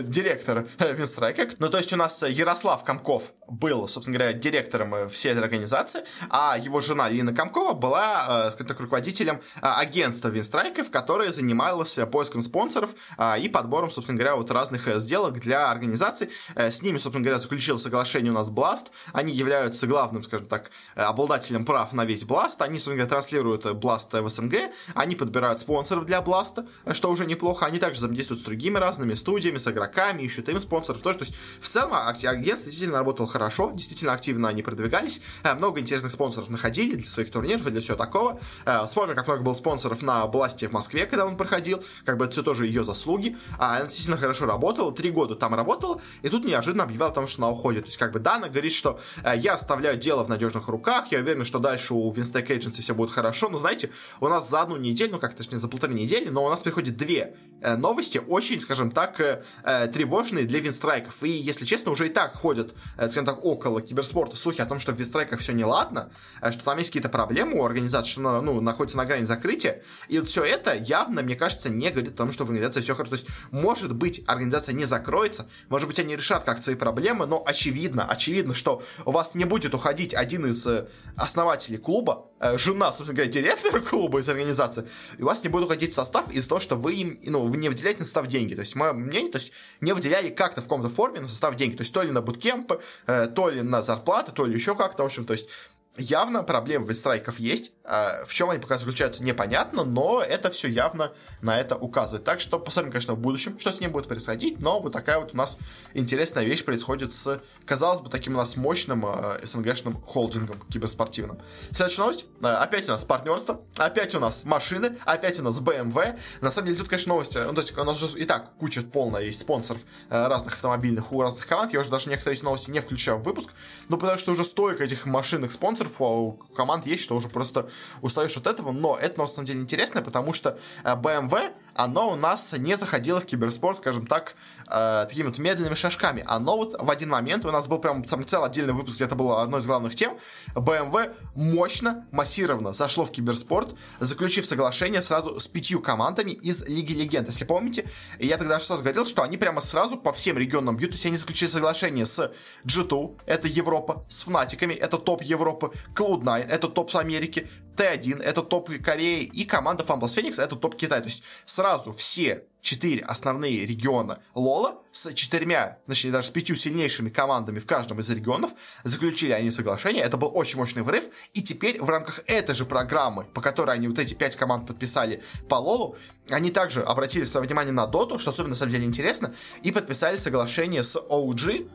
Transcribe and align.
директора 0.00 0.66
Винстрайка. 0.78 1.48
Ну, 1.58 1.68
то 1.68 1.78
есть 1.78 1.92
у 1.92 1.96
нас 1.96 2.22
Ярослав 2.22 2.84
Комков 2.84 3.32
был, 3.48 3.86
собственно 3.88 4.18
говоря, 4.18 4.32
директором 4.32 5.08
всей 5.08 5.32
этой 5.32 5.42
организации, 5.42 6.04
а 6.28 6.58
его 6.58 6.80
жена 6.80 7.08
Лина 7.08 7.32
Комкова 7.32 7.74
была, 7.74 8.50
скажем 8.50 8.66
так, 8.66 8.80
руководителем 8.80 9.40
агентства 9.60 10.15
агентство 10.16 10.28
Винстрайков, 10.28 10.90
которое 10.90 11.30
занималось 11.30 11.98
поиском 12.10 12.42
спонсоров 12.42 12.90
а, 13.18 13.36
и 13.38 13.48
подбором, 13.48 13.90
собственно 13.90 14.18
говоря, 14.18 14.36
вот 14.36 14.50
разных 14.50 14.88
э, 14.88 14.98
сделок 14.98 15.40
для 15.40 15.70
организаций. 15.70 16.30
Э, 16.54 16.70
с 16.70 16.82
ними, 16.82 16.98
собственно 16.98 17.24
говоря, 17.24 17.38
заключил 17.38 17.78
соглашение 17.78 18.32
у 18.32 18.34
нас 18.34 18.48
Blast. 18.48 18.86
Они 19.12 19.32
являются 19.32 19.86
главным, 19.86 20.22
скажем 20.24 20.46
так, 20.46 20.70
э, 20.94 21.02
обладателем 21.02 21.64
прав 21.64 21.92
на 21.92 22.04
весь 22.04 22.24
Blast. 22.24 22.56
Они, 22.60 22.78
собственно 22.78 22.96
говоря, 22.96 23.10
транслируют 23.10 23.66
Blast 23.66 24.20
в 24.20 24.28
СНГ. 24.28 24.54
Они 24.94 25.16
подбирают 25.16 25.60
спонсоров 25.60 26.06
для 26.06 26.20
Blast, 26.20 26.66
что 26.92 27.10
уже 27.10 27.26
неплохо. 27.26 27.66
Они 27.66 27.78
также 27.78 27.98
взаимодействуют 27.98 28.40
с 28.40 28.44
другими 28.44 28.78
разными 28.78 29.14
студиями, 29.14 29.58
с 29.58 29.68
игроками, 29.68 30.22
ищут 30.22 30.48
им 30.48 30.60
спонсоров. 30.60 31.02
То 31.02 31.10
есть, 31.10 31.34
в 31.60 31.68
целом, 31.68 31.94
агентство 31.94 32.70
действительно 32.70 32.98
работало 32.98 33.28
хорошо, 33.28 33.72
действительно 33.74 34.12
активно 34.12 34.48
они 34.48 34.62
продвигались. 34.62 35.20
Много 35.56 35.80
интересных 35.80 36.12
спонсоров 36.12 36.48
находили 36.48 36.96
для 36.96 37.06
своих 37.06 37.30
турниров 37.30 37.66
и 37.66 37.70
для 37.70 37.80
всего 37.80 37.96
такого. 37.96 38.40
Вспомню, 38.86 39.14
как 39.14 39.26
много 39.26 39.42
было 39.42 39.54
спонсоров 39.54 40.02
на 40.06 40.26
Бласте 40.26 40.68
в 40.68 40.72
Москве, 40.72 41.04
когда 41.04 41.26
он 41.26 41.36
проходил, 41.36 41.84
как 42.04 42.16
бы 42.16 42.24
это 42.24 42.32
все 42.32 42.42
тоже 42.42 42.66
ее 42.66 42.84
заслуги, 42.84 43.36
а 43.58 43.76
она 43.76 43.84
действительно 43.84 44.16
хорошо 44.16 44.46
работала, 44.46 44.92
три 44.92 45.10
года 45.10 45.34
там 45.34 45.54
работала, 45.54 46.00
и 46.22 46.28
тут 46.30 46.44
неожиданно 46.44 46.84
объявила 46.84 47.08
о 47.08 47.12
том, 47.12 47.28
что 47.28 47.42
она 47.42 47.50
уходит. 47.50 47.82
То 47.82 47.88
есть, 47.88 47.98
как 47.98 48.12
бы, 48.12 48.20
да, 48.20 48.36
она 48.36 48.48
говорит, 48.48 48.72
что 48.72 48.98
э, 49.22 49.36
я 49.36 49.54
оставляю 49.54 49.98
дело 49.98 50.24
в 50.24 50.28
надежных 50.28 50.68
руках, 50.68 51.12
я 51.12 51.18
уверен, 51.18 51.44
что 51.44 51.58
дальше 51.58 51.92
у 51.92 52.10
Винстек 52.10 52.50
Agency 52.50 52.80
все 52.80 52.94
будет 52.94 53.10
хорошо, 53.10 53.48
но 53.48 53.58
знаете, 53.58 53.90
у 54.20 54.28
нас 54.28 54.48
за 54.48 54.62
одну 54.62 54.76
неделю, 54.76 55.12
ну 55.12 55.18
как, 55.18 55.34
точнее, 55.34 55.58
за 55.58 55.68
полторы 55.68 55.92
недели, 55.92 56.28
но 56.28 56.44
у 56.44 56.48
нас 56.48 56.60
приходит 56.60 56.96
две 56.96 57.36
новости, 57.76 58.18
очень, 58.18 58.60
скажем 58.60 58.90
так, 58.90 59.20
э, 59.20 59.44
э, 59.64 59.88
тревожные 59.88 60.44
для 60.44 60.60
винстрайков. 60.60 61.22
И, 61.22 61.30
если 61.30 61.64
честно, 61.64 61.90
уже 61.92 62.06
и 62.06 62.10
так 62.10 62.34
ходят, 62.34 62.74
э, 62.98 63.08
скажем 63.08 63.26
так, 63.26 63.44
около 63.44 63.80
киберспорта 63.80 64.36
слухи 64.36 64.60
о 64.60 64.66
том, 64.66 64.78
что 64.78 64.92
в 64.92 64.96
винстрайках 64.96 65.40
все 65.40 65.52
неладно, 65.52 66.10
э, 66.42 66.52
что 66.52 66.64
там 66.64 66.78
есть 66.78 66.90
какие-то 66.90 67.08
проблемы 67.08 67.58
у 67.60 67.64
организации, 67.64 68.10
что 68.10 68.20
она, 68.20 68.42
ну, 68.42 68.60
находится 68.60 68.98
на 68.98 69.06
грани 69.06 69.24
закрытия. 69.24 69.82
И 70.08 70.18
вот 70.18 70.28
все 70.28 70.44
это 70.44 70.74
явно, 70.74 71.22
мне 71.22 71.34
кажется, 71.34 71.70
не 71.70 71.90
говорит 71.90 72.12
о 72.12 72.16
том, 72.16 72.32
что 72.32 72.44
в 72.44 72.50
организации 72.50 72.82
все 72.82 72.94
хорошо. 72.94 73.16
То 73.16 73.22
есть, 73.22 73.28
может 73.50 73.94
быть, 73.94 74.22
организация 74.26 74.74
не 74.74 74.84
закроется, 74.84 75.48
может 75.68 75.88
быть, 75.88 75.98
они 75.98 76.14
решат 76.14 76.44
как 76.44 76.62
свои 76.62 76.74
проблемы, 76.76 77.26
но 77.26 77.42
очевидно, 77.46 78.04
очевидно, 78.04 78.54
что 78.54 78.82
у 79.04 79.12
вас 79.12 79.34
не 79.34 79.44
будет 79.44 79.74
уходить 79.74 80.14
один 80.14 80.46
из 80.46 80.66
э, 80.66 80.88
основателей 81.16 81.78
клуба, 81.78 82.26
э, 82.35 82.35
жена, 82.40 82.86
собственно 82.88 83.14
говоря, 83.14 83.30
директора 83.30 83.80
клуба 83.80 84.20
из 84.20 84.28
организации, 84.28 84.88
и 85.18 85.22
у 85.22 85.26
вас 85.26 85.42
не 85.42 85.48
будет 85.48 85.64
уходить 85.64 85.94
состав 85.94 86.30
из-за 86.30 86.48
того, 86.48 86.60
что 86.60 86.76
вы 86.76 86.94
им, 86.94 87.20
ну, 87.24 87.46
вы 87.46 87.56
не 87.56 87.68
выделяете 87.68 88.00
на 88.00 88.04
состав 88.04 88.26
деньги. 88.26 88.54
То 88.54 88.60
есть, 88.60 88.74
мое 88.74 88.92
мнение, 88.92 89.30
то 89.30 89.38
есть, 89.38 89.52
не 89.80 89.92
выделяли 89.92 90.30
как-то 90.30 90.60
в 90.60 90.64
каком-то 90.64 90.88
форме 90.88 91.20
на 91.20 91.28
состав 91.28 91.56
деньги. 91.56 91.76
То 91.76 91.82
есть, 91.82 91.94
то 91.94 92.02
ли 92.02 92.10
на 92.10 92.20
буткемпы, 92.20 92.80
э, 93.06 93.26
то 93.28 93.48
ли 93.48 93.62
на 93.62 93.82
зарплаты, 93.82 94.32
то 94.32 94.44
ли 94.44 94.54
еще 94.54 94.74
как-то, 94.74 95.02
в 95.02 95.06
общем, 95.06 95.24
то 95.24 95.32
есть, 95.32 95.48
явно 95.96 96.42
проблемы 96.42 96.86
вестрайков 96.86 97.38
есть. 97.38 97.72
А, 97.88 98.24
в 98.24 98.34
чем 98.34 98.50
они 98.50 98.58
пока 98.58 98.78
заключаются, 98.78 99.22
непонятно, 99.22 99.84
но 99.84 100.20
это 100.20 100.50
все 100.50 100.66
явно 100.66 101.12
на 101.40 101.60
это 101.60 101.76
указывает. 101.76 102.24
Так 102.24 102.40
что 102.40 102.58
посмотрим, 102.58 102.90
конечно, 102.90 103.14
в 103.14 103.18
будущем, 103.18 103.60
что 103.60 103.70
с 103.70 103.78
ним 103.78 103.92
будет 103.92 104.08
происходить. 104.08 104.58
Но 104.58 104.80
вот 104.80 104.92
такая 104.92 105.20
вот 105.20 105.34
у 105.34 105.36
нас 105.36 105.56
интересная 105.94 106.42
вещь 106.42 106.64
происходит 106.64 107.12
с, 107.12 107.40
казалось 107.64 108.00
бы, 108.00 108.10
таким 108.10 108.34
у 108.34 108.38
нас 108.38 108.56
мощным 108.56 109.06
э, 109.06 109.38
СНГшным 109.44 110.02
холдингом 110.02 110.60
киберспортивным. 110.68 111.38
Следующая 111.70 112.00
новость. 112.00 112.26
А, 112.42 112.60
опять 112.60 112.88
у 112.88 112.92
нас 112.92 113.04
партнерство, 113.04 113.60
опять 113.76 114.16
у 114.16 114.18
нас 114.18 114.44
машины, 114.44 114.98
опять 115.04 115.38
у 115.38 115.44
нас 115.44 115.60
BMW. 115.60 116.18
На 116.40 116.50
самом 116.50 116.66
деле 116.66 116.80
тут, 116.80 116.88
конечно, 116.88 117.10
новости. 117.10 117.38
Ну, 117.38 117.54
то 117.54 117.60
есть 117.60 117.78
у 117.78 117.84
нас 117.84 118.02
уже 118.02 118.18
и 118.18 118.24
так 118.24 118.50
куча 118.58 118.82
полная 118.82 119.22
есть 119.22 119.40
спонсоров 119.40 119.82
э, 120.10 120.26
разных 120.26 120.54
автомобильных 120.54 121.12
у 121.12 121.22
разных 121.22 121.46
команд. 121.46 121.72
Я 121.72 121.80
уже 121.80 121.90
даже 121.90 122.10
некоторые 122.10 122.36
эти 122.36 122.44
новости 122.44 122.68
не 122.68 122.80
включаю 122.80 123.18
в 123.18 123.22
выпуск. 123.22 123.50
Но 123.88 123.96
потому 123.96 124.18
что 124.18 124.32
уже 124.32 124.42
столько 124.42 124.82
этих 124.82 125.06
машинных 125.06 125.52
спонсоров 125.52 126.00
у 126.00 126.32
команд 126.56 126.84
есть, 126.86 127.04
что 127.04 127.14
уже 127.14 127.28
просто 127.28 127.70
устаешь 128.02 128.36
от 128.36 128.46
этого, 128.46 128.72
но 128.72 128.96
это 128.96 129.20
на 129.20 129.26
самом 129.26 129.46
деле 129.46 129.60
интересно, 129.60 130.02
потому 130.02 130.32
что 130.32 130.58
BMW, 130.84 131.36
э, 131.36 131.52
оно 131.74 132.10
у 132.10 132.16
нас 132.16 132.54
не 132.56 132.76
заходило 132.76 133.20
в 133.20 133.26
киберспорт, 133.26 133.78
скажем 133.78 134.06
так, 134.06 134.34
э, 134.66 135.06
такими 135.08 135.26
вот 135.26 135.38
медленными 135.38 135.74
шажками. 135.74 136.24
Оно 136.26 136.56
вот 136.56 136.74
в 136.80 136.90
один 136.90 137.10
момент, 137.10 137.44
у 137.44 137.50
нас 137.50 137.66
был 137.68 137.78
прям 137.78 138.06
сам 138.06 138.26
целый 138.26 138.48
отдельный 138.48 138.72
выпуск, 138.72 139.00
это 139.00 139.14
было 139.14 139.42
одной 139.42 139.60
из 139.60 139.66
главных 139.66 139.94
тем, 139.94 140.18
BMW 140.54 141.14
мощно, 141.34 142.06
массированно 142.12 142.72
зашло 142.72 143.04
в 143.04 143.12
киберспорт, 143.12 143.74
заключив 144.00 144.46
соглашение 144.46 145.02
сразу 145.02 145.38
с 145.38 145.46
пятью 145.46 145.80
командами 145.80 146.30
из 146.30 146.66
Лиги 146.66 146.92
Легенд. 146.92 147.28
Если 147.28 147.44
помните, 147.44 147.90
я 148.18 148.38
тогда 148.38 148.58
сразу 148.60 148.82
говорил, 148.82 149.06
что 149.06 149.22
они 149.22 149.36
прямо 149.36 149.60
сразу 149.60 149.96
по 149.96 150.12
всем 150.12 150.38
регионам 150.38 150.76
бьют, 150.76 150.92
то 150.92 150.94
есть 150.94 151.06
они 151.06 151.16
заключили 151.16 151.48
соглашение 151.48 152.06
с 152.06 152.32
G2, 152.64 153.20
это 153.26 153.48
Европа, 153.48 154.06
с 154.08 154.22
Фнатиками, 154.22 154.74
это 154.74 154.98
топ 154.98 155.22
Европы, 155.22 155.72
Cloud9, 155.94 156.46
это 156.48 156.68
топ 156.68 156.90
с 156.90 156.96
Америки, 156.96 157.48
Т1, 157.76 158.22
это 158.22 158.42
топ 158.42 158.70
Кореи, 158.82 159.24
и 159.24 159.44
команда 159.44 159.84
Fumbles 159.84 160.16
Phoenix, 160.16 160.40
это 160.42 160.56
топ 160.56 160.76
Китая. 160.76 161.00
То 161.00 161.08
есть 161.08 161.22
сразу 161.44 161.92
все 161.92 162.44
четыре 162.66 163.02
основные 163.02 163.64
региона 163.64 164.18
Лола 164.34 164.82
с 164.90 165.12
четырьмя, 165.14 165.78
точнее 165.86 166.10
даже 166.10 166.28
с 166.28 166.30
пятью 166.30 166.56
сильнейшими 166.56 167.10
командами 167.10 167.60
в 167.60 167.66
каждом 167.66 168.00
из 168.00 168.10
регионов, 168.10 168.50
заключили 168.82 169.30
они 169.30 169.52
соглашение, 169.52 170.02
это 170.02 170.16
был 170.16 170.30
очень 170.34 170.58
мощный 170.58 170.82
врыв, 170.82 171.04
и 171.32 171.42
теперь 171.42 171.80
в 171.80 171.88
рамках 171.88 172.22
этой 172.26 172.54
же 172.54 172.64
программы, 172.64 173.24
по 173.24 173.40
которой 173.40 173.76
они 173.76 173.86
вот 173.86 174.00
эти 174.00 174.14
пять 174.14 174.34
команд 174.34 174.66
подписали 174.66 175.22
по 175.48 175.54
Лолу, 175.54 175.96
они 176.28 176.50
также 176.50 176.82
обратили 176.82 177.24
свое 177.24 177.46
внимание 177.46 177.72
на 177.72 177.86
Доту, 177.86 178.18
что 178.18 178.30
особенно 178.30 178.50
на 178.50 178.56
самом 178.56 178.72
деле 178.72 178.84
интересно, 178.84 179.32
и 179.62 179.70
подписали 179.70 180.16
соглашение 180.16 180.82
с 180.82 180.96
OG, 180.96 181.70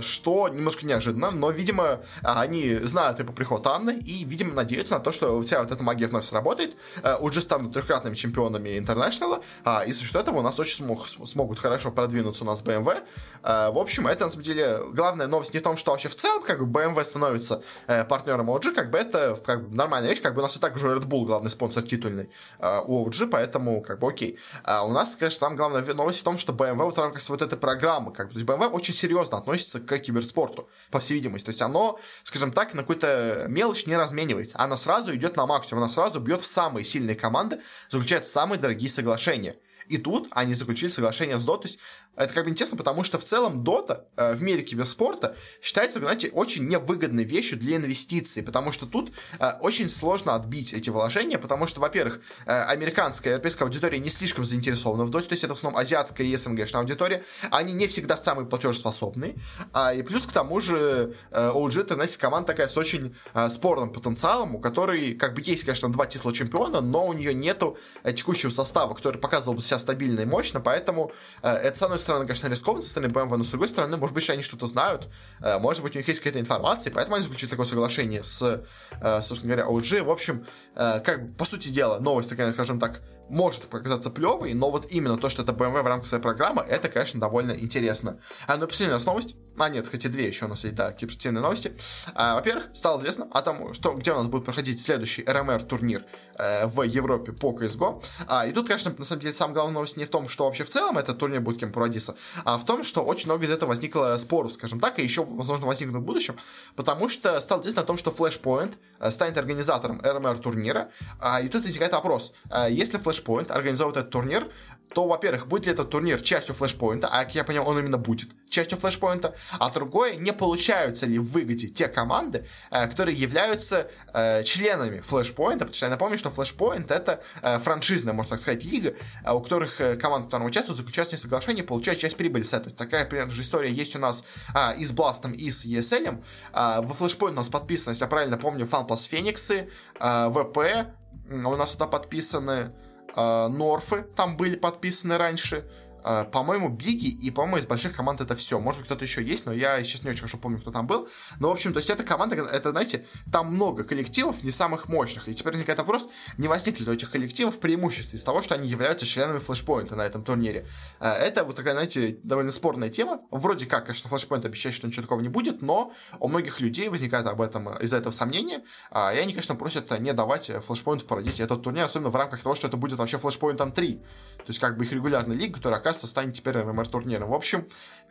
что 0.00 0.48
немножко 0.48 0.86
неожиданно, 0.86 1.30
но, 1.30 1.50
видимо, 1.50 2.00
они 2.22 2.74
знают 2.82 3.18
по 3.18 3.32
приход 3.32 3.66
Анны 3.66 3.98
и, 3.98 4.24
видимо, 4.24 4.54
надеются 4.54 4.94
на 4.94 5.00
то, 5.00 5.12
что 5.12 5.40
вся 5.42 5.60
вот 5.60 5.72
эта 5.72 5.82
магия 5.82 6.06
вновь 6.06 6.24
сработает, 6.24 6.76
э, 7.02 7.16
уже 7.16 7.40
станут 7.40 7.72
трехкратными 7.72 8.14
чемпионами 8.14 8.78
интернешнала, 8.78 9.42
и 9.86 9.92
за 9.92 10.04
счет 10.04 10.16
этого 10.16 10.38
у 10.38 10.42
нас 10.42 10.58
очень 10.58 10.76
смог, 10.76 11.06
смогут 11.08 11.58
хорошо 11.58 11.90
продвинуться 11.90 12.44
у 12.44 12.46
нас 12.46 12.62
BMW. 12.62 13.02
Э, 13.42 13.70
в 13.70 13.78
общем, 13.78 14.06
это, 14.06 14.24
на 14.24 14.30
самом 14.30 14.44
деле, 14.44 14.80
главная 14.92 15.26
новость 15.26 15.54
не 15.54 15.60
в 15.60 15.62
том, 15.62 15.76
что 15.76 15.90
вообще 15.90 16.08
в 16.08 16.16
целом, 16.16 16.42
как 16.42 16.64
бы, 16.64 16.80
BMW 16.80 17.04
становится 17.04 17.62
партнером 18.08 18.50
OG, 18.50 18.74
как 18.74 18.90
бы 18.90 18.98
это 18.98 19.38
как 19.44 19.68
бы, 19.68 19.76
нормальная 19.76 20.10
вещь, 20.10 20.22
как 20.22 20.34
бы 20.34 20.40
у 20.40 20.42
нас 20.42 20.56
и 20.56 20.60
так 20.60 20.76
уже 20.76 20.88
Red 20.88 21.04
Bull 21.04 21.24
главный 21.24 21.50
спонсор 21.50 21.82
титульный 21.82 22.30
у 22.60 23.06
OG, 23.06 23.26
поэтому, 23.26 23.80
как 23.82 23.98
бы, 23.98 24.08
окей. 24.08 24.38
А 24.64 24.84
у 24.84 24.92
нас, 24.92 25.16
конечно, 25.16 25.40
самая 25.40 25.56
главная 25.56 25.94
новость 25.94 26.20
в 26.20 26.22
том, 26.22 26.38
что 26.38 26.52
BMW 26.52 26.84
вот 26.84 26.98
рамках 26.98 27.28
вот 27.28 27.42
этой 27.42 27.58
программы, 27.58 28.12
как 28.12 28.28
бы, 28.28 28.32
то 28.34 28.38
есть 28.38 28.48
BMW 28.48 28.68
очень 28.70 28.94
серьезно 28.94 29.38
относится 29.38 29.57
относится 29.58 29.80
к 29.80 29.98
киберспорту, 29.98 30.68
по 30.90 31.00
всей 31.00 31.14
видимости. 31.14 31.46
То 31.46 31.50
есть 31.50 31.62
оно, 31.62 31.98
скажем 32.22 32.52
так, 32.52 32.74
на 32.74 32.82
какую-то 32.82 33.46
мелочь 33.48 33.86
не 33.86 33.96
разменивается. 33.96 34.58
Оно 34.58 34.76
сразу 34.76 35.14
идет 35.14 35.36
на 35.36 35.46
максимум, 35.46 35.82
оно 35.84 35.92
сразу 35.92 36.20
бьет 36.20 36.42
в 36.42 36.46
самые 36.46 36.84
сильные 36.84 37.16
команды, 37.16 37.60
заключает 37.90 38.26
самые 38.26 38.58
дорогие 38.58 38.90
соглашения. 38.90 39.56
И 39.88 39.98
тут 39.98 40.28
они 40.32 40.54
заключили 40.54 40.90
соглашение 40.90 41.38
с 41.38 41.46
Dota. 41.46 41.62
То 41.62 41.68
есть 41.68 41.78
это 42.18 42.34
как 42.34 42.44
бы 42.44 42.50
интересно, 42.50 42.76
потому 42.76 43.04
что 43.04 43.18
в 43.18 43.24
целом 43.24 43.62
Dota 43.62 44.04
э, 44.16 44.34
в 44.34 44.42
мире 44.42 44.62
киберспорта 44.62 45.36
считается, 45.62 45.98
знаете, 45.98 46.30
очень 46.30 46.66
невыгодной 46.66 47.24
вещью 47.24 47.58
для 47.58 47.76
инвестиций, 47.76 48.42
потому 48.42 48.72
что 48.72 48.86
тут 48.86 49.12
э, 49.38 49.52
очень 49.60 49.88
сложно 49.88 50.34
отбить 50.34 50.72
эти 50.72 50.90
вложения, 50.90 51.38
потому 51.38 51.66
что, 51.66 51.80
во-первых, 51.80 52.20
э, 52.46 52.62
американская 52.64 53.34
европейская 53.34 53.64
аудитория 53.64 53.98
не 53.98 54.10
слишком 54.10 54.44
заинтересована 54.44 55.04
в 55.04 55.10
Dota, 55.10 55.28
то 55.28 55.32
есть 55.32 55.44
это 55.44 55.54
в 55.54 55.58
основном 55.58 55.80
азиатская 55.80 56.26
и 56.26 56.36
СНГшная 56.36 56.80
аудитория, 56.80 57.24
они 57.50 57.72
не 57.72 57.86
всегда 57.86 58.16
самые 58.16 58.46
платежеспособные, 58.46 59.36
а, 59.72 59.94
и 59.94 60.02
плюс 60.02 60.26
к 60.26 60.32
тому 60.32 60.60
же 60.60 61.14
э, 61.30 61.50
OG 61.50 61.80
это, 61.82 61.94
знаете, 61.94 62.18
команда 62.18 62.48
такая 62.48 62.68
с 62.68 62.76
очень 62.76 63.14
э, 63.34 63.48
спорным 63.50 63.92
потенциалом, 63.92 64.56
у 64.56 64.58
которой 64.60 65.14
как 65.14 65.34
бы 65.34 65.42
есть, 65.44 65.64
конечно, 65.64 65.90
два 65.90 66.06
титула 66.06 66.34
чемпиона, 66.34 66.80
но 66.80 67.06
у 67.06 67.12
нее 67.12 67.34
нету 67.34 67.76
э, 68.02 68.12
текущего 68.12 68.50
состава, 68.50 68.94
который 68.94 69.20
показывал 69.20 69.54
бы 69.54 69.60
себя 69.60 69.78
стабильно 69.78 70.20
и 70.20 70.24
мощно, 70.24 70.60
поэтому 70.60 71.12
э, 71.42 71.48
это, 71.48 71.78
с 71.78 71.82
одной 71.82 71.98
стороны, 72.08 72.24
конечно, 72.24 72.48
рискованно 72.48 72.82
со 72.82 72.88
стороны 72.88 73.12
BMW, 73.12 73.36
но 73.36 73.44
с 73.44 73.50
другой 73.50 73.68
стороны, 73.68 73.98
может 73.98 74.14
быть, 74.14 74.30
они 74.30 74.42
что-то 74.42 74.66
знают, 74.66 75.08
э, 75.42 75.58
может 75.58 75.82
быть, 75.82 75.94
у 75.94 75.98
них 75.98 76.08
есть 76.08 76.20
какая-то 76.20 76.40
информация, 76.40 76.90
поэтому 76.90 77.16
они 77.16 77.22
заключили 77.22 77.50
такое 77.50 77.66
соглашение 77.66 78.24
с, 78.24 78.64
э, 79.00 79.22
собственно 79.22 79.54
говоря, 79.54 79.68
OG. 79.68 80.02
В 80.04 80.10
общем, 80.10 80.46
э, 80.74 81.00
как 81.00 81.36
по 81.36 81.44
сути 81.44 81.68
дела, 81.68 81.98
новость 81.98 82.30
такая, 82.30 82.52
скажем 82.54 82.80
так, 82.80 83.02
может 83.28 83.64
показаться 83.64 84.08
плевой, 84.08 84.54
но 84.54 84.70
вот 84.70 84.90
именно 84.90 85.18
то, 85.18 85.28
что 85.28 85.42
это 85.42 85.52
BMW 85.52 85.82
в 85.82 85.86
рамках 85.86 86.06
своей 86.08 86.22
программы, 86.22 86.62
это, 86.62 86.88
конечно, 86.88 87.20
довольно 87.20 87.52
интересно. 87.52 88.18
А, 88.46 88.56
ну, 88.56 88.66
последняя 88.66 88.98
новость. 89.04 89.34
А, 89.58 89.68
нет, 89.68 89.88
хотя 89.88 90.08
две 90.08 90.28
еще 90.28 90.46
у 90.46 90.48
нас 90.48 90.64
есть, 90.64 90.76
да, 90.76 90.92
киберспортивные 90.92 91.42
новости. 91.42 91.72
А, 92.14 92.36
во-первых, 92.36 92.68
стало 92.72 93.00
известно 93.00 93.26
о 93.32 93.42
том, 93.42 93.74
что, 93.74 93.92
где 93.92 94.12
у 94.12 94.16
нас 94.16 94.26
будет 94.26 94.44
проходить 94.44 94.80
следующий 94.80 95.24
РМР-турнир 95.24 96.04
э, 96.38 96.66
в 96.66 96.82
Европе 96.82 97.32
по 97.32 97.52
CSGO. 97.52 98.02
А, 98.26 98.46
и 98.46 98.52
тут, 98.52 98.68
конечно, 98.68 98.94
на 98.96 99.04
самом 99.04 99.22
деле, 99.22 99.34
самая 99.34 99.54
главная 99.54 99.74
новость 99.74 99.96
не 99.96 100.04
в 100.04 100.10
том, 100.10 100.28
что 100.28 100.44
вообще 100.44 100.64
в 100.64 100.68
целом 100.68 100.98
этот 100.98 101.18
турнир 101.18 101.40
будет 101.40 101.58
кем 101.58 101.72
проводиться, 101.72 102.16
а 102.44 102.58
в 102.58 102.64
том, 102.64 102.84
что 102.84 103.02
очень 103.02 103.26
много 103.26 103.44
из 103.44 103.50
этого 103.50 103.70
возникло 103.70 104.16
споров, 104.18 104.52
скажем 104.52 104.80
так, 104.80 104.98
и 104.98 105.02
еще, 105.02 105.24
возможно, 105.24 105.66
возникнут 105.66 106.02
в 106.02 106.04
будущем, 106.04 106.36
потому 106.76 107.08
что 107.08 107.40
стало 107.40 107.60
известно 107.62 107.82
о 107.82 107.84
том, 107.84 107.98
что 107.98 108.10
Flashpoint 108.10 108.74
э, 109.00 109.10
станет 109.10 109.36
организатором 109.38 110.00
РМР-турнира, 110.00 110.90
а, 111.20 111.40
и 111.40 111.48
тут 111.48 111.64
возникает 111.64 111.92
вопрос, 111.92 112.32
а, 112.50 112.68
если 112.68 112.98
Flashpoint 113.00 113.50
организовывает 113.50 113.98
этот 113.98 114.10
турнир, 114.10 114.50
то, 114.94 115.06
во-первых, 115.06 115.46
будет 115.46 115.66
ли 115.66 115.72
этот 115.72 115.90
турнир 115.90 116.20
частью 116.20 116.54
флешпоинта, 116.54 117.08
а, 117.08 117.24
как 117.24 117.34
я 117.34 117.44
понял, 117.44 117.68
он 117.68 117.78
именно 117.78 117.98
будет 117.98 118.30
частью 118.48 118.78
флешпоинта, 118.78 119.34
а 119.58 119.70
другое, 119.70 120.16
не 120.16 120.32
получаются 120.32 121.06
ли 121.06 121.18
в 121.18 121.30
выгоде 121.30 121.68
те 121.68 121.88
команды, 121.88 122.46
э, 122.70 122.88
которые 122.88 123.16
являются 123.16 123.90
э, 124.14 124.42
членами 124.44 125.00
флешпоинта, 125.00 125.64
потому 125.64 125.74
что 125.74 125.86
я 125.86 125.90
напомню, 125.90 126.18
что 126.18 126.30
флешпоинт 126.30 126.90
это 126.90 127.22
э, 127.42 127.58
франшизная, 127.58 128.14
можно 128.14 128.30
так 128.30 128.40
сказать, 128.40 128.64
лига, 128.64 128.94
у 129.30 129.40
которых 129.40 129.78
команды, 129.98 130.26
которые 130.26 130.48
участвуют, 130.48 130.78
заключают 130.78 131.10
с 131.10 131.12
ней 131.12 131.18
соглашение, 131.18 131.64
получают 131.64 132.00
часть 132.00 132.16
прибыли 132.16 132.42
с 132.42 132.52
этого. 132.52 132.74
Такая, 132.74 133.04
примерно 133.04 133.32
же 133.32 133.42
история 133.42 133.70
есть 133.70 133.96
у 133.96 133.98
нас 133.98 134.24
э, 134.54 134.76
и 134.78 134.84
с 134.84 134.92
Бластом, 134.92 135.32
и 135.32 135.50
с 135.50 135.64
ESL. 135.64 136.22
Э, 136.52 136.80
во 136.80 136.94
флешпоинт 136.94 137.34
у 137.34 137.40
нас 137.40 137.48
подписано, 137.48 137.90
если 137.90 138.04
я 138.04 138.08
правильно 138.08 138.38
помню, 138.38 138.66
FunPlus 138.66 139.08
Фениксы, 139.08 139.70
э, 140.00 140.30
ВП, 140.30 140.88
у 141.30 141.56
нас 141.56 141.72
туда 141.72 141.86
подписаны 141.86 142.72
Норфы 143.16 144.02
там 144.14 144.36
были 144.36 144.56
подписаны 144.56 145.18
раньше. 145.18 145.68
Э, 146.04 146.24
по-моему, 146.24 146.68
Биги 146.68 147.08
и, 147.08 147.30
по-моему, 147.30 147.58
из 147.58 147.66
больших 147.66 147.94
команд 147.94 148.20
это 148.20 148.34
все. 148.34 148.58
Может 148.58 148.80
быть, 148.80 148.86
кто-то 148.86 149.04
еще 149.04 149.22
есть, 149.22 149.46
но 149.46 149.52
я 149.52 149.82
сейчас 149.82 150.04
не 150.04 150.10
очень 150.10 150.20
хорошо 150.20 150.38
помню, 150.38 150.60
кто 150.60 150.70
там 150.70 150.86
был. 150.86 151.08
Но, 151.40 151.48
в 151.48 151.52
общем, 151.52 151.72
то 151.72 151.78
есть 151.78 151.90
эта 151.90 152.02
команда, 152.02 152.36
это, 152.36 152.70
знаете, 152.70 153.06
там 153.30 153.54
много 153.54 153.84
коллективов 153.84 154.42
не 154.42 154.50
самых 154.50 154.88
мощных. 154.88 155.28
И 155.28 155.34
теперь 155.34 155.52
возникает 155.52 155.78
вопрос, 155.78 156.08
не 156.36 156.48
возникли 156.48 156.84
ли 156.84 156.90
у 156.90 156.94
этих 156.94 157.10
коллективов 157.10 157.58
преимуществ 157.58 158.14
из 158.14 158.22
того, 158.22 158.42
что 158.42 158.54
они 158.54 158.68
являются 158.68 159.06
членами 159.06 159.38
флешпоинта 159.38 159.96
на 159.96 160.02
этом 160.02 160.24
турнире. 160.24 160.66
Э, 161.00 161.10
это 161.12 161.44
вот 161.44 161.56
такая, 161.56 161.74
знаете, 161.74 162.18
довольно 162.22 162.52
спорная 162.52 162.88
тема. 162.88 163.20
Вроде 163.30 163.66
как, 163.66 163.86
конечно, 163.86 164.08
флешпоинт 164.08 164.44
обещает, 164.44 164.74
что 164.74 164.86
ничего 164.86 165.02
такого 165.02 165.20
не 165.20 165.28
будет, 165.28 165.62
но 165.62 165.92
у 166.20 166.28
многих 166.28 166.60
людей 166.60 166.88
возникает 166.88 167.26
об 167.26 167.40
этом 167.40 167.76
из-за 167.78 167.96
этого 167.96 168.12
сомнения. 168.12 168.62
А, 168.90 169.12
и 169.12 169.18
они, 169.18 169.32
конечно, 169.32 169.54
просят 169.54 169.90
не 170.00 170.12
давать 170.12 170.50
флешпоинту 170.66 171.06
породить 171.06 171.40
этот 171.40 171.62
турнир, 171.62 171.84
особенно 171.84 172.10
в 172.10 172.16
рамках 172.16 172.42
того, 172.42 172.54
что 172.54 172.68
это 172.68 172.76
будет 172.76 172.98
вообще 172.98 173.18
флешпоинтом 173.18 173.72
3. 173.72 174.02
То 174.48 174.52
есть, 174.52 174.60
как 174.60 174.78
бы 174.78 174.86
их 174.86 174.92
регулярная 174.92 175.36
лига, 175.36 175.56
которая, 175.56 175.78
оказывается, 175.78 176.06
станет 176.06 176.34
теперь 176.34 176.56
ММР-турниром. 176.56 177.28
В 177.28 177.34
общем, 177.34 177.68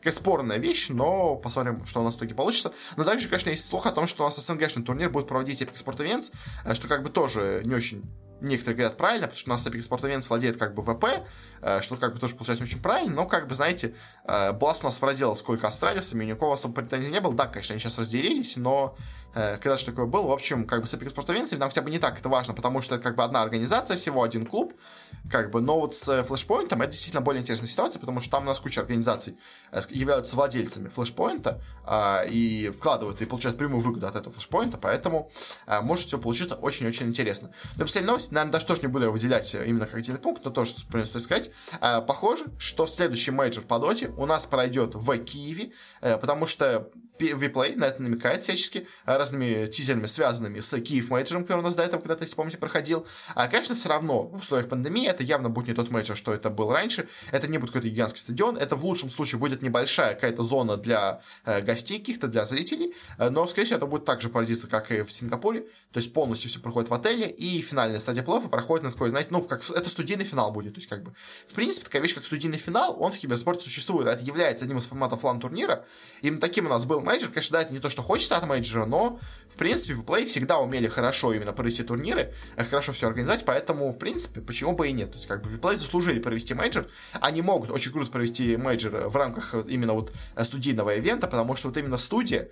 такая 0.08 0.20
спорная 0.20 0.58
вещь, 0.58 0.88
но 0.90 1.36
посмотрим, 1.36 1.86
что 1.86 2.00
у 2.00 2.04
нас 2.04 2.14
в 2.14 2.18
итоге 2.18 2.34
получится. 2.34 2.72
Но 2.96 3.04
также, 3.04 3.28
конечно, 3.28 3.50
есть 3.50 3.68
слух 3.68 3.86
о 3.86 3.92
том, 3.92 4.08
что 4.08 4.24
у 4.24 4.28
нас 4.28 4.38
СНГшный 4.38 4.84
турнир 4.84 5.10
будет 5.10 5.28
проводить 5.28 5.62
Epic 5.62 5.84
Sport 5.84 5.98
Events, 5.98 6.32
э, 6.64 6.74
что 6.76 6.88
как 6.88 7.04
бы 7.04 7.10
тоже 7.10 7.62
не 7.66 7.76
очень 7.76 8.04
некоторые 8.40 8.76
говорят 8.76 8.98
правильно, 8.98 9.28
потому 9.28 9.40
что 9.40 9.50
у 9.50 9.54
нас 9.54 9.66
Epic 9.66 9.90
Sport 9.90 10.02
Events 10.04 10.30
владеет 10.30 10.58
как 10.58 10.76
бы 10.76 10.82
ВП, 10.84 11.28
э, 11.62 11.82
что 11.82 11.98
как 11.98 12.14
бы 12.14 12.20
тоже 12.20 12.36
получается 12.36 12.64
очень 12.64 12.82
правильно, 12.82 13.16
но 13.16 13.26
как 13.26 13.48
бы, 13.48 13.56
знаете, 13.56 13.96
Бласт 14.26 14.84
у 14.84 14.88
нас 14.88 15.02
владел 15.02 15.36
сколько 15.36 15.68
Астралисами, 15.68 16.24
у 16.24 16.28
никого 16.28 16.54
особо 16.54 16.76
претензий 16.76 17.10
не 17.10 17.20
было, 17.20 17.34
да, 17.34 17.48
конечно, 17.48 17.74
они 17.74 17.82
сейчас 17.82 17.98
разделились, 17.98 18.56
но 18.56 18.96
Э, 19.38 19.58
когда 19.58 19.78
же 19.78 19.86
такое 19.86 20.08
было. 20.08 20.28
В 20.28 20.32
общем, 20.32 20.66
как 20.66 20.82
бы 20.82 20.88
с 20.88 20.94
Epic 20.96 21.14
Sports 21.14 21.28
Events 21.28 21.56
нам 21.58 21.70
хотя 21.70 21.84
бы 21.84 21.92
не 21.92 22.00
так 22.00 22.20
это 22.20 22.28
важно, 22.28 22.56
потому 22.56 22.82
что 22.82 22.96
это 22.96 23.04
как 23.04 23.16
бы 23.16 23.24
одна 23.24 23.44
организация, 23.44 23.96
всего 23.96 24.24
один 24.24 24.48
клуб, 24.48 24.74
как 25.30 25.52
бы, 25.52 25.62
но 25.62 25.80
вот 25.80 25.94
с 25.94 26.10
Flashpoint 26.24 26.68
это 26.68 26.88
действительно 26.88 27.22
более 27.22 27.44
интересная 27.44 27.68
ситуация, 27.68 28.00
потому 28.00 28.22
что 28.22 28.32
там 28.32 28.44
у 28.44 28.46
нас 28.48 28.60
куча 28.60 28.82
организаций 28.82 29.38
э, 29.72 29.82
являются 29.98 30.36
владельцами 30.36 30.92
Flashpoint 30.96 31.60
а, 31.84 32.24
и 32.28 32.70
вкладывают 32.70 33.22
и 33.22 33.26
получают 33.26 33.58
прямую 33.58 33.82
выгоду 33.82 34.08
от 34.08 34.16
этого 34.16 34.34
Flashpoint, 34.34 34.78
поэтому 34.82 35.32
а, 35.66 35.82
может 35.82 36.06
все 36.06 36.18
получиться 36.18 36.56
очень-очень 36.56 37.08
интересно. 37.08 37.52
Но 37.76 37.86
последняя 37.86 38.08
новость, 38.08 38.32
наверное, 38.32 38.54
даже 38.54 38.66
тоже 38.66 38.82
не 38.82 38.88
буду 38.88 39.12
выделять 39.12 39.54
именно 39.54 39.86
как 39.86 39.96
отдельный 39.96 40.20
пункт, 40.22 40.44
но 40.44 40.52
тоже 40.52 40.72
стоит 40.72 41.24
сказать. 41.24 41.52
А, 41.80 42.02
похоже, 42.02 42.46
что 42.60 42.88
следующий 42.88 43.32
мейджор 43.32 43.64
по 43.64 43.80
доте 43.80 44.10
у 44.18 44.26
нас 44.26 44.46
пройдет 44.46 44.96
в 44.96 45.18
Киеве, 45.18 45.72
потому 46.02 46.46
что 46.46 46.90
WePlay 47.20 47.76
на 47.76 47.86
это 47.86 48.02
намекает 48.02 48.44
всячески 48.44 48.88
разными 49.06 49.68
тизерами, 49.68 50.06
связанными 50.06 50.60
с 50.60 50.80
Киев 50.80 51.10
мейджером, 51.10 51.44
который 51.44 51.60
у 51.60 51.64
нас 51.64 51.76
до 51.76 51.84
этого 51.84 52.02
когда-то, 52.02 52.24
если 52.24 52.36
помните, 52.36 52.58
проходил. 52.58 53.06
А, 53.36 53.48
конечно, 53.48 53.76
все 53.76 53.90
равно 53.90 54.24
в 54.24 54.36
условиях 54.36 54.70
пандемии 54.70 55.08
это 55.08 55.24
явно 55.24 55.50
будет 55.50 55.68
не 55.68 55.74
тот 55.74 55.90
мейджор, 55.90 56.18
что 56.18 56.34
это 56.34 56.50
был 56.50 56.72
раньше. 56.72 57.08
Это 57.32 57.48
не 57.48 57.58
будет 57.58 57.72
какой-то 57.72 57.90
гигантский 57.90 58.22
стадион. 58.22 58.58
Это 58.58 58.76
в 58.76 58.86
лучшем 58.86 59.10
случае 59.10 59.40
будет 59.40 59.62
небольшая 59.62 60.16
какая-то 60.16 60.44
зона 60.44 60.78
для 60.78 61.22
э, 61.46 61.62
гостей 61.62 62.00
каких-то, 62.00 62.28
для 62.28 62.46
зрителей. 62.46 62.94
Э, 63.18 63.30
но, 63.30 63.48
скорее 63.48 63.66
всего, 63.66 63.78
это 63.78 63.88
будет 63.88 64.06
так 64.06 64.22
же 64.22 64.30
проводиться, 64.30 64.68
как 64.68 64.92
и 64.92 65.02
в 65.02 65.12
Сингапуре. 65.12 65.62
То 65.92 66.00
есть 66.00 66.14
полностью 66.14 66.50
все 66.50 66.60
проходит 66.60 66.90
в 66.90 66.94
отеле. 66.94 67.30
И 67.30 67.62
финальная 67.62 68.00
стадия 68.00 68.24
плей-офф 68.24 68.42
проходит 68.50 68.84
на 68.84 68.92
такой, 68.92 69.10
знаете, 69.10 69.30
ну, 69.32 69.42
как 69.42 69.68
это 69.70 69.90
студийный 69.90 70.26
финал 70.26 70.52
будет. 70.52 70.74
То 70.74 70.80
есть, 70.80 70.90
как 70.90 71.04
бы, 71.04 71.14
в 71.48 71.54
принципе, 71.54 71.86
такая 71.86 72.02
вещь, 72.02 72.14
как 72.14 72.26
студийный 72.26 72.58
финал, 72.58 72.96
он 73.02 73.12
в 73.12 73.18
киберспорте 73.18 73.64
существует. 73.64 74.08
Это 74.08 74.24
является 74.24 74.66
одним 74.66 74.78
из 74.78 74.84
форматов 74.84 75.24
лан-турнира. 75.24 75.86
Именно 76.22 76.42
таким 76.42 76.66
у 76.66 76.70
нас 76.70 76.86
был 76.86 77.00
мейджор, 77.08 77.30
конечно, 77.30 77.58
да, 77.58 77.64
это 77.64 77.74
не 77.74 77.80
то, 77.80 77.90
что 77.90 78.04
хочется 78.04 78.38
от 78.38 78.46
мейджора, 78.46 78.86
но, 78.86 79.20
в 79.50 79.58
принципе, 79.58 79.96
WePlay 79.96 80.26
всегда 80.26 80.60
умели 80.60 80.88
хорошо 80.88 81.34
именно 81.34 81.54
провести 81.54 81.84
турниры, 81.84 82.34
э, 82.56 82.64
хорошо 82.66 82.92
все 82.92 83.08
организовать, 83.08 83.46
поэтому, 83.46 83.92
в 83.92 83.98
принципе, 83.98 84.42
почему 84.42 84.74
бы 84.74 84.88
и 84.88 84.92
нет. 84.92 85.12
То 85.12 85.18
есть, 85.18 85.28
как 85.28 85.42
бы, 85.42 85.50
WePlay 85.50 85.76
заслужили 85.76 86.20
провести 86.20 86.54
мейджор, 86.54 86.88
они 87.14 87.42
могут 87.42 87.72
очень 87.72 87.92
круто 87.92 88.12
провести 88.12 88.58
мейджор 88.58 89.08
в 89.08 89.16
рамках 89.16 89.56
именно 89.68 89.94
вот 89.94 90.12
студийного 90.44 90.96
ивента, 90.96 91.28
потому 91.28 91.56
что 91.56 91.70
вот 91.70 91.78
именно 91.78 91.98
студия, 91.98 92.50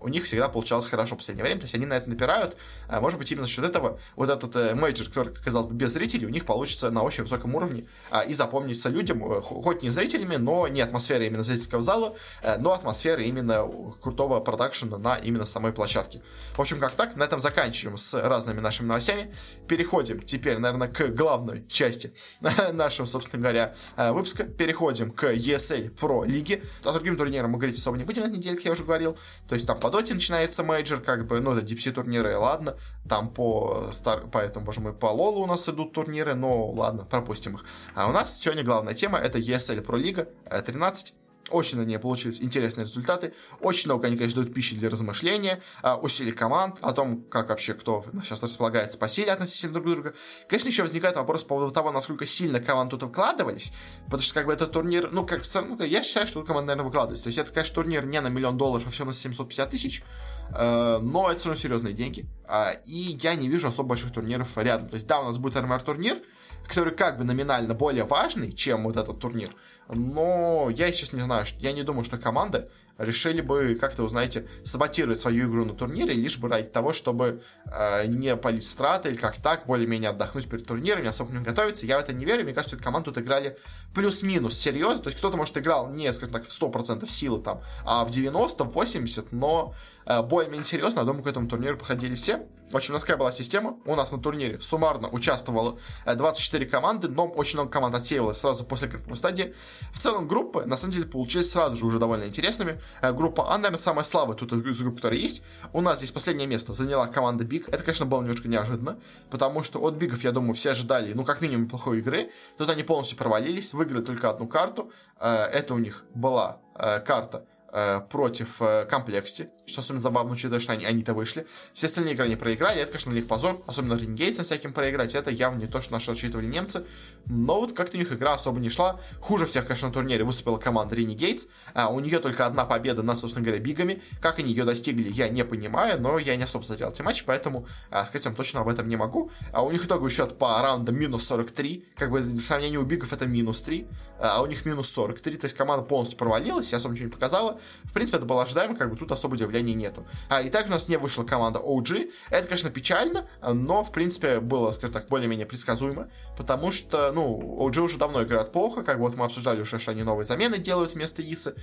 у 0.00 0.08
них 0.08 0.24
всегда 0.24 0.48
получалось 0.48 0.86
хорошо 0.86 1.14
в 1.14 1.18
последнее 1.18 1.44
время, 1.44 1.60
то 1.60 1.64
есть 1.64 1.74
они 1.74 1.86
на 1.86 1.94
это 1.94 2.08
напирают, 2.08 2.56
может 2.88 3.18
быть, 3.18 3.30
именно 3.32 3.46
за 3.46 3.52
счет 3.52 3.64
этого 3.64 3.98
вот 4.14 4.30
этот 4.30 4.74
мейджор, 4.74 5.08
который, 5.08 5.34
казалось 5.34 5.66
бы, 5.66 5.74
без 5.74 5.92
зрителей, 5.92 6.26
у 6.26 6.30
них 6.30 6.44
получится 6.44 6.90
на 6.90 7.02
очень 7.02 7.24
высоком 7.24 7.54
уровне 7.54 7.86
и 8.28 8.34
запомнится 8.34 8.88
людям, 8.88 9.24
э, 9.32 9.40
хоть 9.40 9.82
не 9.82 9.90
зрителями, 9.90 10.36
но 10.36 10.68
не 10.68 10.80
атмосфера 10.80 11.24
именно 11.24 11.42
зрительского 11.42 11.82
зала, 11.82 12.16
э, 12.42 12.58
но 12.58 12.72
атмосфера 12.72 13.22
именно 13.22 13.68
крутого 13.92 14.40
продакшена 14.40 14.98
на 14.98 15.16
именно 15.16 15.44
самой 15.44 15.72
площадке. 15.72 16.22
В 16.54 16.60
общем, 16.60 16.78
как 16.78 16.92
так, 16.92 17.16
на 17.16 17.24
этом 17.24 17.40
заканчиваем 17.40 17.98
с 17.98 18.14
разными 18.14 18.60
нашими 18.60 18.86
новостями. 18.86 19.32
Переходим 19.68 20.20
теперь, 20.20 20.58
наверное, 20.58 20.88
к 20.88 21.08
главной 21.08 21.66
части 21.68 22.14
нашего, 22.72 23.06
собственно 23.06 23.42
говоря, 23.42 23.74
э, 23.96 24.12
выпуска. 24.12 24.44
Переходим 24.44 25.10
к 25.10 25.24
ESL 25.24 25.94
Pro 25.94 26.26
League. 26.26 26.62
О 26.84 26.92
другим 26.92 27.16
турнирам 27.16 27.50
мы 27.50 27.58
говорить 27.58 27.78
особо 27.78 27.96
не 27.96 28.04
будем 28.04 28.22
на 28.22 28.28
неделе, 28.28 28.56
как 28.56 28.64
я 28.64 28.72
уже 28.72 28.84
говорил. 28.84 29.18
То 29.48 29.54
есть 29.54 29.66
там 29.66 29.78
по 29.78 29.90
доте 29.90 30.14
начинается 30.14 30.62
мейджор, 30.62 31.00
как 31.00 31.26
бы, 31.26 31.40
ну, 31.40 31.54
это 31.54 31.66
DPC 31.66 31.92
турниры, 31.92 32.36
ладно. 32.36 32.76
Там 33.08 33.30
по, 33.30 33.90
стар... 33.92 34.26
по 34.26 34.38
этому, 34.38 34.66
боже 34.66 34.80
мой, 34.80 34.92
по 34.92 35.06
Лолу 35.06 35.42
у 35.42 35.46
нас 35.46 35.68
идут 35.68 35.92
турниры, 35.92 36.34
но 36.34 36.70
ладно, 36.70 37.04
пропустим 37.04 37.56
их. 37.56 37.64
А 37.94 38.08
у 38.08 38.12
нас 38.12 38.38
сегодня 38.38 38.64
главная 38.64 38.94
тема 38.94 39.18
это 39.18 39.38
ESL 39.38 39.84
Pro 39.84 39.98
League 39.98 40.28
13. 40.48 41.14
Очень 41.50 41.78
на 41.78 41.82
ней 41.82 41.98
получились 41.98 42.40
интересные 42.40 42.86
результаты. 42.86 43.32
Очень 43.60 43.88
много 43.88 44.06
они, 44.08 44.16
конечно, 44.16 44.42
дают 44.42 44.54
пищи 44.54 44.74
для 44.74 44.90
размышления 44.90 45.62
о 45.82 46.06
силе 46.08 46.32
команд, 46.32 46.78
о 46.80 46.92
том, 46.92 47.22
как 47.22 47.50
вообще 47.50 47.74
кто 47.74 48.04
сейчас 48.22 48.42
располагается 48.42 48.98
по 48.98 49.08
силе 49.08 49.32
относительно 49.32 49.74
друг 49.74 49.86
друга. 49.86 50.14
Конечно, 50.48 50.68
еще 50.68 50.82
возникает 50.82 51.16
вопрос 51.16 51.42
по 51.42 51.50
поводу 51.50 51.72
того, 51.72 51.92
насколько 51.92 52.26
сильно 52.26 52.60
команды 52.60 52.96
тут 52.96 53.10
вкладывались. 53.10 53.72
Потому 54.06 54.22
что, 54.22 54.34
как 54.34 54.46
бы, 54.46 54.52
этот 54.52 54.72
турнир, 54.72 55.10
ну, 55.12 55.24
как, 55.24 55.42
ну, 55.54 55.82
я 55.82 56.02
считаю, 56.02 56.26
что 56.26 56.40
тут 56.40 56.48
команда, 56.48 56.68
наверное, 56.68 56.86
выкладывается. 56.86 57.24
То 57.24 57.28
есть, 57.28 57.38
это, 57.38 57.52
конечно, 57.52 57.74
турнир 57.74 58.04
не 58.06 58.20
на 58.20 58.28
миллион 58.28 58.56
долларов, 58.56 58.86
а 58.86 58.90
все 58.90 59.04
на 59.04 59.12
750 59.12 59.70
тысяч. 59.70 60.02
Э, 60.54 60.98
но 61.00 61.30
это 61.30 61.40
все 61.40 61.48
равно 61.48 61.60
серьезные 61.60 61.94
деньги. 61.94 62.26
А, 62.48 62.72
и 62.84 63.18
я 63.20 63.34
не 63.34 63.48
вижу 63.48 63.68
особо 63.68 63.90
больших 63.90 64.12
турниров 64.12 64.56
рядом. 64.56 64.88
То 64.88 64.94
есть, 64.94 65.06
да, 65.06 65.20
у 65.20 65.24
нас 65.24 65.38
будет 65.38 65.56
РМР-турнир, 65.56 66.18
который 66.66 66.94
как 66.94 67.18
бы 67.18 67.24
номинально 67.24 67.74
более 67.74 68.04
важный, 68.04 68.52
чем 68.52 68.84
вот 68.84 68.96
этот 68.96 69.18
турнир. 69.18 69.50
Но 69.88 70.68
я 70.70 70.92
сейчас 70.92 71.12
не 71.12 71.20
знаю, 71.20 71.46
я 71.58 71.72
не 71.72 71.82
думаю, 71.82 72.04
что 72.04 72.18
команды 72.18 72.68
решили 72.98 73.40
бы 73.40 73.76
как-то, 73.80 74.02
вы 74.02 74.08
знаете, 74.08 74.46
саботировать 74.64 75.20
свою 75.20 75.48
игру 75.48 75.64
на 75.64 75.74
турнире, 75.74 76.14
лишь 76.14 76.38
бы 76.38 76.48
ради 76.48 76.68
того, 76.68 76.92
чтобы 76.92 77.42
э, 77.66 78.06
не 78.06 78.36
полить 78.36 78.66
страты 78.66 79.10
или 79.10 79.16
как 79.16 79.36
так, 79.36 79.66
более-менее 79.66 80.10
отдохнуть 80.10 80.48
перед 80.48 80.66
турниром, 80.66 81.02
не 81.02 81.08
особо 81.08 81.32
не 81.32 81.44
готовиться. 81.44 81.86
Я 81.86 81.98
в 81.98 82.00
это 82.00 82.12
не 82.12 82.24
верю, 82.24 82.44
мне 82.44 82.54
кажется, 82.54 82.76
команды 82.76 83.10
тут 83.10 83.18
играли 83.18 83.58
плюс-минус 83.94 84.58
серьезно, 84.58 85.04
то 85.04 85.08
есть 85.08 85.18
кто-то, 85.18 85.36
может, 85.36 85.56
играл 85.56 85.88
не, 85.88 86.12
скажем 86.12 86.32
так, 86.32 86.44
в 86.44 86.62
100% 86.62 87.08
силы 87.08 87.40
там, 87.40 87.62
а 87.84 88.04
в 88.04 88.10
90, 88.10 88.64
в 88.64 88.72
80, 88.72 89.32
но 89.32 89.74
э, 90.04 90.22
более-менее 90.22 90.64
серьезно, 90.64 91.00
я 91.00 91.04
думаю, 91.04 91.22
к 91.22 91.26
этому 91.26 91.48
турниру 91.48 91.76
проходили 91.76 92.14
все. 92.14 92.46
В 92.70 92.76
общем, 92.76 92.96
была 93.16 93.30
система? 93.30 93.76
У 93.84 93.94
нас 93.94 94.10
на 94.10 94.18
турнире 94.18 94.60
суммарно 94.60 95.08
участвовало 95.08 95.78
24 96.04 96.66
команды, 96.66 97.06
но 97.08 97.28
очень 97.28 97.58
много 97.58 97.70
команд 97.70 97.94
отсеивалось 97.94 98.38
сразу 98.38 98.64
после 98.64 98.88
групповой 98.88 99.16
стадии. 99.16 99.54
В 99.92 100.00
целом 100.00 100.26
группы, 100.26 100.64
на 100.66 100.76
самом 100.76 100.94
деле, 100.94 101.06
получились 101.06 101.52
сразу 101.52 101.76
же 101.76 101.86
уже 101.86 102.00
довольно 102.00 102.24
интересными. 102.24 102.80
Э, 103.02 103.12
группа 103.12 103.54
А, 103.54 103.56
наверное, 103.56 103.78
самая 103.78 104.02
слабая 104.02 104.36
тут 104.36 104.52
из 104.52 104.82
групп, 104.82 104.96
которая 104.96 105.20
есть. 105.20 105.42
У 105.72 105.80
нас 105.80 105.98
здесь 105.98 106.10
последнее 106.10 106.48
место 106.48 106.72
заняла 106.72 107.06
команда 107.06 107.44
Биг. 107.44 107.68
Это, 107.68 107.84
конечно, 107.84 108.04
было 108.04 108.22
немножко 108.22 108.48
неожиданно, 108.48 108.98
потому 109.30 109.62
что 109.62 109.80
от 109.80 109.94
Бигов, 109.94 110.24
я 110.24 110.32
думаю, 110.32 110.54
все 110.54 110.72
ожидали, 110.72 111.12
ну, 111.12 111.24
как 111.24 111.40
минимум, 111.40 111.68
плохой 111.68 111.98
игры. 111.98 112.32
Тут 112.58 112.68
они 112.68 112.82
полностью 112.82 113.16
провалились, 113.16 113.74
выиграли 113.86 114.04
только 114.04 114.30
одну 114.30 114.46
карту. 114.46 114.92
Э, 115.20 115.44
это 115.44 115.74
у 115.74 115.78
них 115.78 116.04
была 116.14 116.60
э, 116.74 117.00
карта 117.00 117.46
Э, 117.78 118.00
против 118.00 118.62
комплекте, 118.88 119.50
что 119.66 119.82
особенно 119.82 120.00
забавно, 120.00 120.32
учитывая, 120.32 120.60
что 120.60 120.72
они, 120.72 120.86
они-то 120.86 121.12
вышли. 121.12 121.46
Все 121.74 121.88
остальные 121.88 122.14
игры 122.14 122.26
не 122.26 122.36
проиграли, 122.36 122.80
это, 122.80 122.92
конечно, 122.92 123.10
для 123.10 123.20
них 123.20 123.28
позор, 123.28 123.62
особенно 123.66 123.98
Рингейтсом 123.98 124.46
всяким 124.46 124.72
проиграть, 124.72 125.14
это 125.14 125.30
явно 125.30 125.58
не 125.58 125.66
то, 125.66 125.82
что 125.82 125.92
наши 125.92 126.10
рассчитывали 126.10 126.46
немцы, 126.46 126.86
но 127.26 127.60
вот 127.60 127.74
как-то 127.74 127.96
у 127.96 128.00
них 128.00 128.12
игра 128.12 128.34
особо 128.34 128.60
не 128.60 128.70
шла. 128.70 129.00
Хуже 129.20 129.46
всех, 129.46 129.66
конечно, 129.66 129.88
на 129.88 129.94
турнире 129.94 130.24
выступила 130.24 130.58
команда 130.58 130.96
Renegades, 130.96 131.48
а 131.74 131.88
у 131.88 132.00
нее 132.00 132.18
только 132.20 132.46
одна 132.46 132.64
победа 132.64 133.02
над, 133.02 133.18
собственно 133.18 133.44
говоря, 133.44 133.62
бигами, 133.62 134.02
как 134.20 134.38
они 134.38 134.50
ее 134.50 134.64
достигли, 134.64 135.10
я 135.10 135.28
не 135.28 135.44
понимаю, 135.44 136.00
но 136.00 136.18
я 136.18 136.36
не 136.36 136.44
особо 136.44 136.62
смотрел 136.62 136.90
эти 136.90 137.02
матчи, 137.02 137.24
поэтому 137.26 137.66
а, 137.90 138.04
сказать 138.06 138.26
вам 138.26 138.34
точно 138.34 138.60
об 138.60 138.68
этом 138.68 138.88
не 138.88 138.96
могу. 138.96 139.30
А 139.52 139.62
у 139.64 139.70
них 139.70 139.84
итоговый 139.84 140.10
счет 140.10 140.38
по 140.38 140.60
раундам 140.60 140.96
минус 140.96 141.26
43, 141.26 141.84
как 141.96 142.10
бы 142.10 142.18
в 142.18 142.38
сравнении 142.38 142.76
у 142.76 142.84
бигов 142.84 143.12
это 143.12 143.26
минус 143.26 143.62
3, 143.62 143.86
а 144.18 144.42
у 144.42 144.46
них 144.46 144.64
минус 144.64 144.88
43, 144.90 145.36
то 145.36 145.44
есть 145.44 145.56
команда 145.56 145.84
полностью 145.84 146.18
провалилась, 146.18 146.70
я 146.72 146.78
особо 146.78 146.94
ничего 146.94 147.06
не 147.06 147.12
показала. 147.12 147.60
В 147.84 147.92
принципе, 147.92 148.18
это 148.18 148.26
было 148.26 148.42
ожидаемо, 148.42 148.76
как 148.76 148.90
бы 148.90 148.96
тут 148.96 149.12
особо 149.12 149.34
удивления 149.34 149.74
нету. 149.74 150.06
А, 150.28 150.42
и 150.42 150.50
также 150.50 150.72
у 150.72 150.74
нас 150.74 150.88
не 150.88 150.96
вышла 150.96 151.24
команда 151.24 151.58
OG. 151.58 152.10
Это, 152.30 152.46
конечно, 152.46 152.70
печально, 152.70 153.28
но, 153.42 153.84
в 153.84 153.92
принципе, 153.92 154.40
было, 154.40 154.70
скажем 154.70 154.94
так, 154.94 155.08
более-менее 155.08 155.46
предсказуемо, 155.46 156.08
потому 156.36 156.72
что, 156.72 157.12
ну, 157.16 157.56
OG 157.66 157.80
уже 157.80 157.96
давно 157.96 158.22
играют 158.22 158.52
плохо, 158.52 158.82
как 158.82 158.98
вот 158.98 159.16
мы 159.16 159.24
обсуждали 159.24 159.62
уже, 159.62 159.78
что 159.78 159.90
они 159.90 160.02
новые 160.02 160.26
замены 160.26 160.58
делают 160.58 160.92
вместо 160.92 161.22
Исы, 161.22 161.54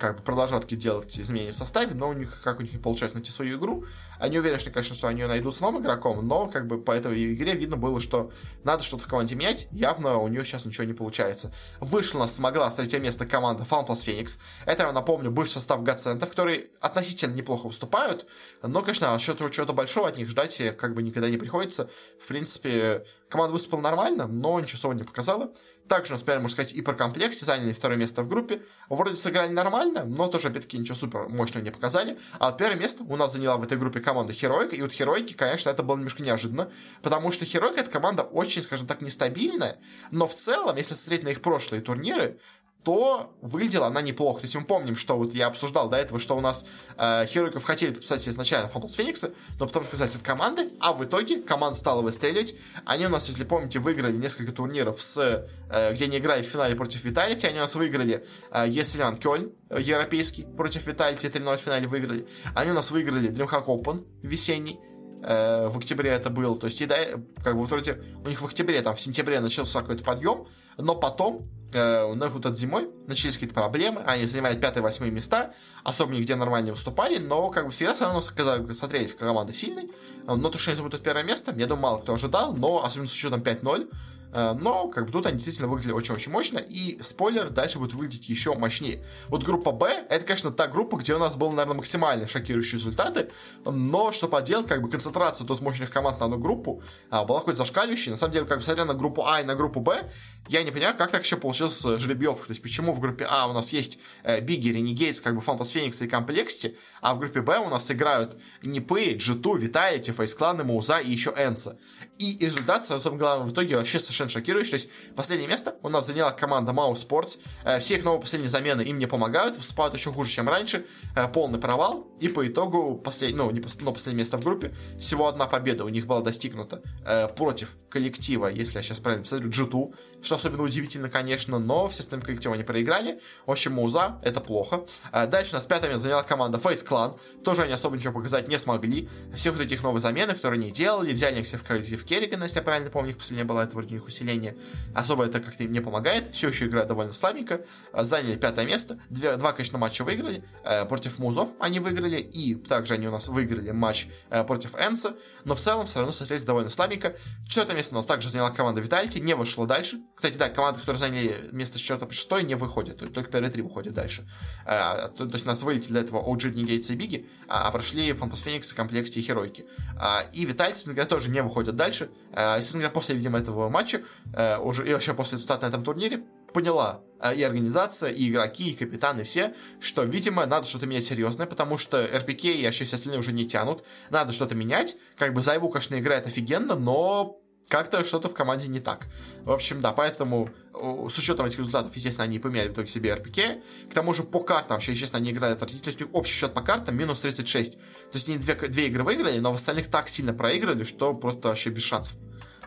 как 0.00 0.16
бы 0.16 0.22
продолжают 0.22 0.66
делать 0.66 1.20
изменения 1.20 1.52
в 1.52 1.56
составе, 1.56 1.94
но 1.94 2.08
у 2.08 2.14
них, 2.14 2.40
как 2.42 2.58
у 2.58 2.62
них 2.62 2.72
не 2.72 2.78
получается 2.78 3.16
найти 3.18 3.30
свою 3.30 3.58
игру, 3.58 3.84
они 4.18 4.38
уверены, 4.38 4.60
что, 4.60 4.70
конечно, 4.70 4.94
что 4.94 5.08
они 5.08 5.20
ее 5.20 5.28
найдут 5.28 5.54
с 5.54 5.60
новым 5.60 5.82
игроком, 5.82 6.26
но 6.26 6.46
как 6.46 6.66
бы 6.66 6.80
по 6.80 6.92
этой 6.92 7.34
игре 7.34 7.54
видно 7.54 7.76
было, 7.76 8.00
что 8.00 8.32
надо 8.64 8.82
что-то 8.82 9.04
в 9.04 9.06
команде 9.06 9.34
менять. 9.34 9.68
Явно 9.70 10.18
у 10.18 10.28
нее 10.28 10.44
сейчас 10.44 10.64
ничего 10.64 10.84
не 10.84 10.92
получается. 10.92 11.52
Вышла 11.80 12.26
смогла 12.26 12.70
с 12.70 12.74
третьего 12.74 13.00
места 13.00 13.26
команда 13.26 13.64
FunPlus 13.64 14.04
Phoenix. 14.06 14.38
Это, 14.66 14.84
я 14.84 14.92
напомню, 14.92 15.30
бывший 15.30 15.52
состав 15.52 15.82
Гацентов, 15.82 16.30
которые 16.30 16.66
относительно 16.80 17.34
неплохо 17.34 17.66
выступают. 17.66 18.26
Но, 18.62 18.82
конечно, 18.82 19.18
что-то, 19.18 19.48
чего-то 19.48 19.72
большого 19.72 20.08
от 20.08 20.16
них 20.16 20.28
ждать 20.28 20.60
как 20.76 20.94
бы 20.94 21.02
никогда 21.02 21.30
не 21.30 21.36
приходится. 21.36 21.88
В 22.20 22.26
принципе, 22.26 23.04
команда 23.28 23.52
выступила 23.52 23.80
нормально, 23.80 24.26
но 24.26 24.58
ничего 24.60 24.92
не 24.92 25.02
показала. 25.02 25.52
Также 25.88 26.12
у 26.12 26.14
нас, 26.14 26.22
теперь, 26.22 26.36
можно 26.36 26.50
сказать, 26.50 26.72
и 26.74 26.82
про 26.82 26.94
комплексе 26.94 27.46
заняли 27.46 27.72
второе 27.72 27.96
место 27.96 28.22
в 28.22 28.28
группе. 28.28 28.62
Вроде 28.88 29.16
сыграли 29.16 29.50
нормально, 29.50 30.04
но 30.04 30.28
тоже, 30.28 30.48
опять-таки, 30.48 30.78
ничего 30.78 30.94
супер 30.94 31.28
мощного 31.28 31.64
не 31.64 31.70
показали. 31.70 32.18
А 32.38 32.52
первое 32.52 32.78
место 32.78 33.04
у 33.04 33.16
нас 33.16 33.32
заняла 33.32 33.56
в 33.56 33.64
этой 33.64 33.78
группе 33.78 34.00
команда 34.00 34.32
Херойка. 34.32 34.76
И 34.76 34.82
вот 34.82 34.92
Херойки, 34.92 35.32
конечно, 35.32 35.70
это 35.70 35.82
было 35.82 35.96
немножко 35.96 36.22
неожиданно. 36.22 36.70
Потому 37.02 37.32
что 37.32 37.46
Херойка 37.46 37.80
это 37.80 37.90
команда 37.90 38.22
очень, 38.22 38.62
скажем 38.62 38.86
так, 38.86 39.00
нестабильная. 39.00 39.78
Но 40.10 40.26
в 40.26 40.34
целом, 40.34 40.76
если 40.76 40.94
смотреть 40.94 41.22
на 41.22 41.28
их 41.28 41.40
прошлые 41.40 41.80
турниры, 41.80 42.38
то 42.84 43.34
выглядела 43.42 43.88
она 43.88 44.00
неплохо. 44.00 44.40
То 44.40 44.44
есть 44.44 44.54
мы 44.54 44.64
помним, 44.64 44.96
что 44.96 45.18
вот 45.18 45.34
я 45.34 45.48
обсуждал 45.48 45.88
до 45.88 45.96
этого, 45.96 46.18
что 46.18 46.36
у 46.36 46.40
нас 46.40 46.64
э, 46.96 47.26
Херойков 47.26 47.64
хотели 47.64 47.92
подписать 47.92 48.26
изначально 48.28 48.68
Фантас 48.68 48.92
Феникса, 48.92 49.32
но 49.58 49.66
потом 49.66 49.82
отказались 49.82 50.14
от 50.14 50.22
команды, 50.22 50.70
а 50.80 50.92
в 50.92 51.04
итоге 51.04 51.42
команда 51.42 51.78
стала 51.78 52.02
выстреливать. 52.02 52.54
Они 52.84 53.06
у 53.06 53.08
нас, 53.08 53.28
если 53.28 53.44
помните, 53.44 53.78
выиграли 53.78 54.16
несколько 54.16 54.52
турниров, 54.52 55.02
с, 55.02 55.18
э, 55.70 55.92
где 55.92 56.06
они 56.06 56.18
играли 56.18 56.42
в 56.42 56.46
финале 56.46 56.76
против 56.76 57.04
Виталити. 57.04 57.46
Они 57.46 57.58
у 57.58 57.62
нас 57.62 57.74
выиграли 57.74 58.24
э, 58.52 58.66
Еслиан 58.68 59.18
Кёльн, 59.18 59.52
э, 59.70 59.80
европейский, 59.82 60.44
против 60.44 60.86
Виталити, 60.86 61.26
3-0 61.26 61.56
в 61.56 61.60
финале 61.60 61.88
выиграли. 61.88 62.26
Они 62.54 62.70
у 62.70 62.74
нас 62.74 62.90
выиграли 62.90 63.30
Dreamhack 63.30 63.66
Open 63.66 64.06
весенний, 64.22 64.78
э, 65.22 65.68
в 65.68 65.78
октябре 65.78 66.10
это 66.10 66.30
был, 66.30 66.56
то 66.56 66.66
есть, 66.66 66.80
и 66.80 66.86
да, 66.86 66.96
как 67.42 67.56
бы 67.56 67.64
вроде 67.64 68.02
у 68.24 68.28
них 68.28 68.40
в 68.40 68.46
октябре, 68.46 68.80
там, 68.82 68.96
в 68.96 69.00
сентябре 69.00 69.40
начался 69.40 69.80
какой-то 69.80 70.04
подъем, 70.04 70.46
но 70.78 70.94
потом 70.94 71.46
э, 71.72 72.04
у 72.04 72.14
от 72.46 72.56
зимой 72.56 72.88
начались 73.06 73.34
какие-то 73.34 73.54
проблемы, 73.54 74.02
они 74.06 74.24
занимали 74.24 74.58
5-8 74.58 75.10
места, 75.10 75.52
особо 75.84 76.14
нигде 76.14 76.34
нормально 76.36 76.72
выступали, 76.72 77.18
но 77.18 77.50
как 77.50 77.66
бы 77.66 77.72
всегда 77.72 77.94
все 77.94 78.04
равно 78.04 78.22
смотрелись 78.22 79.14
команда 79.14 79.52
сильной, 79.52 79.90
но 80.24 80.48
то, 80.48 80.58
что 80.58 80.70
они 80.70 80.76
займут 80.76 81.02
первое 81.02 81.24
место, 81.24 81.52
я 81.56 81.66
думаю, 81.66 81.82
мало 81.82 81.98
кто 81.98 82.14
ожидал, 82.14 82.54
но 82.54 82.84
особенно 82.84 83.08
с 83.08 83.12
учетом 83.12 83.42
5-0, 83.42 83.88
Э, 83.88 84.17
но, 84.32 84.88
как 84.88 85.06
бы, 85.06 85.12
тут 85.12 85.26
они 85.26 85.36
действительно 85.36 85.68
выглядели 85.68 85.92
очень-очень 85.92 86.30
мощно, 86.32 86.58
и, 86.58 87.00
спойлер, 87.02 87.50
дальше 87.50 87.78
будет 87.78 87.94
выглядеть 87.94 88.28
еще 88.28 88.54
мощнее. 88.54 89.02
Вот 89.28 89.42
группа 89.42 89.72
Б, 89.72 90.06
это, 90.08 90.24
конечно, 90.24 90.50
та 90.50 90.66
группа, 90.66 90.96
где 90.96 91.14
у 91.14 91.18
нас 91.18 91.36
был, 91.36 91.50
наверное, 91.50 91.76
максимально 91.76 92.28
шокирующие 92.28 92.74
результаты, 92.74 93.30
но, 93.64 94.12
что 94.12 94.28
поделать, 94.28 94.66
как 94.66 94.82
бы, 94.82 94.90
концентрация 94.90 95.46
тут 95.46 95.60
мощных 95.60 95.90
команд 95.90 96.20
на 96.20 96.26
одну 96.26 96.38
группу 96.38 96.82
а, 97.10 97.24
была 97.24 97.40
хоть 97.40 97.56
зашкаливающей. 97.56 98.10
На 98.10 98.16
самом 98.16 98.32
деле, 98.32 98.46
как 98.46 98.58
бы, 98.58 98.64
смотря 98.64 98.84
на 98.84 98.94
группу 98.94 99.24
А 99.26 99.40
и 99.40 99.44
на 99.44 99.54
группу 99.54 99.80
Б, 99.80 100.10
я 100.48 100.62
не 100.62 100.70
понимаю, 100.70 100.96
как 100.96 101.10
так 101.10 101.24
еще 101.24 101.36
получилось 101.36 101.80
жеребьевка. 101.80 102.46
То 102.46 102.50
есть, 102.52 102.62
почему 102.62 102.92
в 102.92 103.00
группе 103.00 103.26
А 103.28 103.46
у 103.46 103.52
нас 103.52 103.72
есть 103.72 103.98
э, 104.22 104.40
Биги, 104.40 104.68
Renegades, 104.68 105.20
как 105.20 105.34
бы, 105.34 105.40
FunPlus 105.40 105.70
Phoenix 105.70 106.00
и 106.02 106.08
Complexity, 106.08 106.76
а 107.00 107.14
в 107.14 107.18
группе 107.18 107.40
Б 107.40 107.58
у 107.58 107.68
нас 107.68 107.90
играют 107.90 108.36
Нипы, 108.62 109.12
G2, 109.14 109.42
Vitality, 109.42 110.12
Фейз 110.12 110.33
Кланы, 110.33 110.64
Мауза 110.64 110.98
и 110.98 111.10
еще 111.10 111.30
Энсы. 111.30 111.78
И 112.18 112.36
результат, 112.44 112.84
самое 112.84 113.16
главное, 113.16 113.46
в 113.46 113.52
итоге 113.52 113.76
вообще 113.76 114.00
совершенно 114.00 114.30
шокирующий. 114.30 114.70
То 114.70 114.76
есть 114.76 114.88
последнее 115.14 115.48
место 115.48 115.76
у 115.82 115.88
нас 115.88 116.06
заняла 116.06 116.32
команда 116.32 116.72
Sports. 116.72 117.38
Э, 117.64 117.78
все 117.78 117.96
их 117.96 118.04
новые 118.04 118.20
последние 118.20 118.48
замены 118.48 118.82
им 118.82 118.98
не 118.98 119.06
помогают, 119.06 119.56
выступают 119.56 119.94
еще 119.94 120.12
хуже, 120.12 120.30
чем 120.30 120.48
раньше. 120.48 120.86
Э, 121.14 121.28
полный 121.28 121.60
провал. 121.60 122.08
И 122.18 122.28
по 122.28 122.46
итогу, 122.46 122.96
послед... 122.98 123.36
ну, 123.36 123.50
не 123.52 123.60
пос... 123.60 123.76
но 123.80 123.92
последнее 123.92 124.24
место 124.24 124.36
в 124.36 124.42
группе, 124.42 124.74
всего 124.98 125.28
одна 125.28 125.46
победа 125.46 125.84
у 125.84 125.88
них 125.88 126.06
была 126.06 126.20
достигнута 126.20 126.82
э, 127.06 127.28
против 127.28 127.76
коллектива, 127.88 128.48
если 128.48 128.78
я 128.78 128.82
сейчас 128.82 128.98
правильно 128.98 129.22
посмотрю, 129.22 129.50
G2, 129.50 129.94
что 130.22 130.34
особенно 130.34 130.64
удивительно, 130.64 131.08
конечно, 131.08 131.58
но 131.58 131.86
все 131.88 132.02
остальные 132.02 132.26
коллективы 132.26 132.54
они 132.54 132.64
проиграли. 132.64 133.20
В 133.46 133.52
общем, 133.52 133.74
Муза, 133.74 134.18
это 134.22 134.40
плохо. 134.40 134.84
Э, 135.12 135.26
дальше 135.28 135.52
у 135.52 135.54
нас 135.54 135.66
пятое 135.66 135.90
место 135.90 136.02
заняла 136.02 136.24
команда 136.24 136.58
Face 136.58 136.84
Clan. 136.88 137.18
Тоже 137.44 137.62
они 137.62 137.72
особо 137.72 137.96
ничего 137.96 138.12
показать 138.12 138.48
не 138.48 138.58
смогли. 138.58 139.08
Все 139.34 139.50
вот 139.50 139.60
этих 139.60 139.82
новых 139.82 140.00
замены, 140.00 140.34
которые 140.34 140.60
они 140.60 140.70
делали, 140.70 141.12
взяли 141.12 141.40
их 141.40 141.46
все 141.46 141.58
в 141.58 142.04
Керригана, 142.04 142.44
если 142.44 142.58
я 142.58 142.62
правильно 142.62 142.90
помню, 142.90 143.10
их 143.10 143.18
последнее 143.18 143.44
было, 143.44 143.60
это 143.60 143.74
вроде 143.74 143.94
них 143.94 144.06
усиление. 144.06 144.56
Особо 144.94 145.24
это 145.24 145.40
как-то 145.40 145.64
им 145.64 145.72
не 145.72 145.80
помогает. 145.80 146.32
Все 146.34 146.48
еще 146.48 146.66
играют 146.66 146.88
довольно 146.88 147.12
слабенько. 147.12 147.64
Э, 147.92 148.04
заняли 148.04 148.36
пятое 148.36 148.66
место. 148.66 149.00
Две, 149.10 149.36
два, 149.36 149.52
конечно, 149.52 149.78
матча 149.78 150.04
выиграли. 150.04 150.44
Э, 150.64 150.84
против 150.86 151.18
Музов 151.18 151.50
они 151.58 151.80
выиграли. 151.80 152.20
И 152.20 152.54
также 152.54 152.94
они 152.94 153.08
у 153.08 153.10
нас 153.10 153.28
выиграли 153.28 153.70
матч 153.70 154.08
э, 154.30 154.44
против 154.44 154.74
Энса. 154.74 155.16
Но 155.44 155.54
в 155.54 155.60
целом 155.60 155.86
все 155.86 155.98
равно 156.00 156.12
смотрелись 156.12 156.44
довольно 156.44 156.70
слабенько. 156.70 157.16
Четвертое 157.46 157.76
место 157.76 157.94
у 157.94 157.96
нас 157.96 158.06
также 158.06 158.30
заняла 158.30 158.50
команда 158.50 158.80
Vitality. 158.80 159.20
Не 159.20 159.34
вышла 159.34 159.66
дальше. 159.66 160.00
Кстати, 160.14 160.36
да, 160.38 160.48
команда, 160.48 160.80
которые 160.80 161.00
заняли 161.00 161.48
место 161.52 161.78
с 161.78 161.80
4 161.80 162.06
по 162.06 162.12
6, 162.12 162.42
не 162.42 162.54
выходит. 162.54 162.98
Только 162.98 163.30
первые 163.30 163.50
три 163.50 163.62
выходят 163.62 163.94
дальше. 163.94 164.28
Э, 164.66 165.08
то, 165.08 165.24
есть 165.24 165.44
у 165.44 165.48
нас 165.48 165.62
вылетели 165.62 165.92
для 165.92 166.00
этого 166.00 166.22
OG, 166.22 166.54
Негейтс 166.54 166.77
и 166.86 166.94
Биги, 166.96 167.26
а, 167.48 167.68
а 167.68 167.70
прошли 167.70 168.12
Фантас 168.12 168.40
Феникс, 168.40 168.72
Комплекте 168.72 169.20
и 169.20 169.22
Херойки. 169.22 169.66
А, 169.98 170.24
и 170.32 170.44
Vitality, 170.44 170.74
собственно 170.74 171.06
тоже 171.06 171.30
не 171.30 171.42
выходят 171.42 171.76
дальше. 171.76 172.10
А, 172.32 172.58
и, 172.58 172.60
собственно 172.60 172.90
после, 172.90 173.14
видимо, 173.14 173.38
этого 173.38 173.68
матча, 173.68 174.02
э, 174.34 174.58
уже, 174.58 174.88
и 174.88 174.92
вообще 174.92 175.14
после 175.14 175.36
результата 175.36 175.66
на 175.66 175.68
этом 175.68 175.84
турнире, 175.84 176.24
поняла 176.52 177.02
э, 177.20 177.34
и 177.34 177.42
организация, 177.42 178.10
и 178.10 178.30
игроки, 178.30 178.70
и 178.70 178.74
капитаны, 178.74 179.24
все, 179.24 179.54
что, 179.80 180.04
видимо, 180.04 180.46
надо 180.46 180.66
что-то 180.66 180.86
менять 180.86 181.04
серьезное, 181.04 181.46
потому 181.46 181.78
что 181.78 182.06
РПК 182.06 182.44
и 182.44 182.64
вообще 182.64 182.84
все 182.84 182.96
остальные 182.96 183.20
уже 183.20 183.32
не 183.32 183.46
тянут. 183.46 183.84
Надо 184.10 184.32
что-то 184.32 184.54
менять. 184.54 184.96
Как 185.16 185.34
бы 185.34 185.40
Зайву, 185.40 185.68
конечно, 185.68 185.98
играет 185.98 186.26
офигенно, 186.26 186.74
но 186.74 187.40
как-то 187.68 188.02
что-то 188.02 188.28
в 188.28 188.34
команде 188.34 188.68
не 188.68 188.80
так. 188.80 189.06
В 189.44 189.52
общем, 189.52 189.80
да, 189.80 189.92
поэтому 189.92 190.50
с 191.10 191.18
учетом 191.18 191.46
этих 191.46 191.58
результатов, 191.58 191.94
естественно, 191.94 192.24
они 192.24 192.38
поменяли 192.38 192.68
в 192.68 192.72
итоге 192.72 192.88
себе 192.88 193.14
РПК. 193.14 193.62
К 193.90 193.94
тому 193.94 194.14
же 194.14 194.22
по 194.22 194.40
картам, 194.40 194.76
вообще, 194.76 194.92
естественно, 194.92 195.20
они 195.20 195.30
играют 195.30 195.56
отвратительно. 195.56 195.92
То 195.92 195.98
есть 195.98 196.10
общий 196.14 196.34
счет 196.34 196.54
по 196.54 196.60
картам 196.60 196.96
минус 196.96 197.20
36. 197.20 197.72
То 197.72 197.80
есть 198.12 198.28
они 198.28 198.38
две, 198.38 198.54
две 198.54 198.86
игры 198.88 199.04
выиграли, 199.04 199.38
но 199.38 199.52
в 199.52 199.56
остальных 199.56 199.88
так 199.88 200.08
сильно 200.08 200.32
проиграли, 200.32 200.84
что 200.84 201.14
просто 201.14 201.48
вообще 201.48 201.70
без 201.70 201.82
шансов 201.82 202.16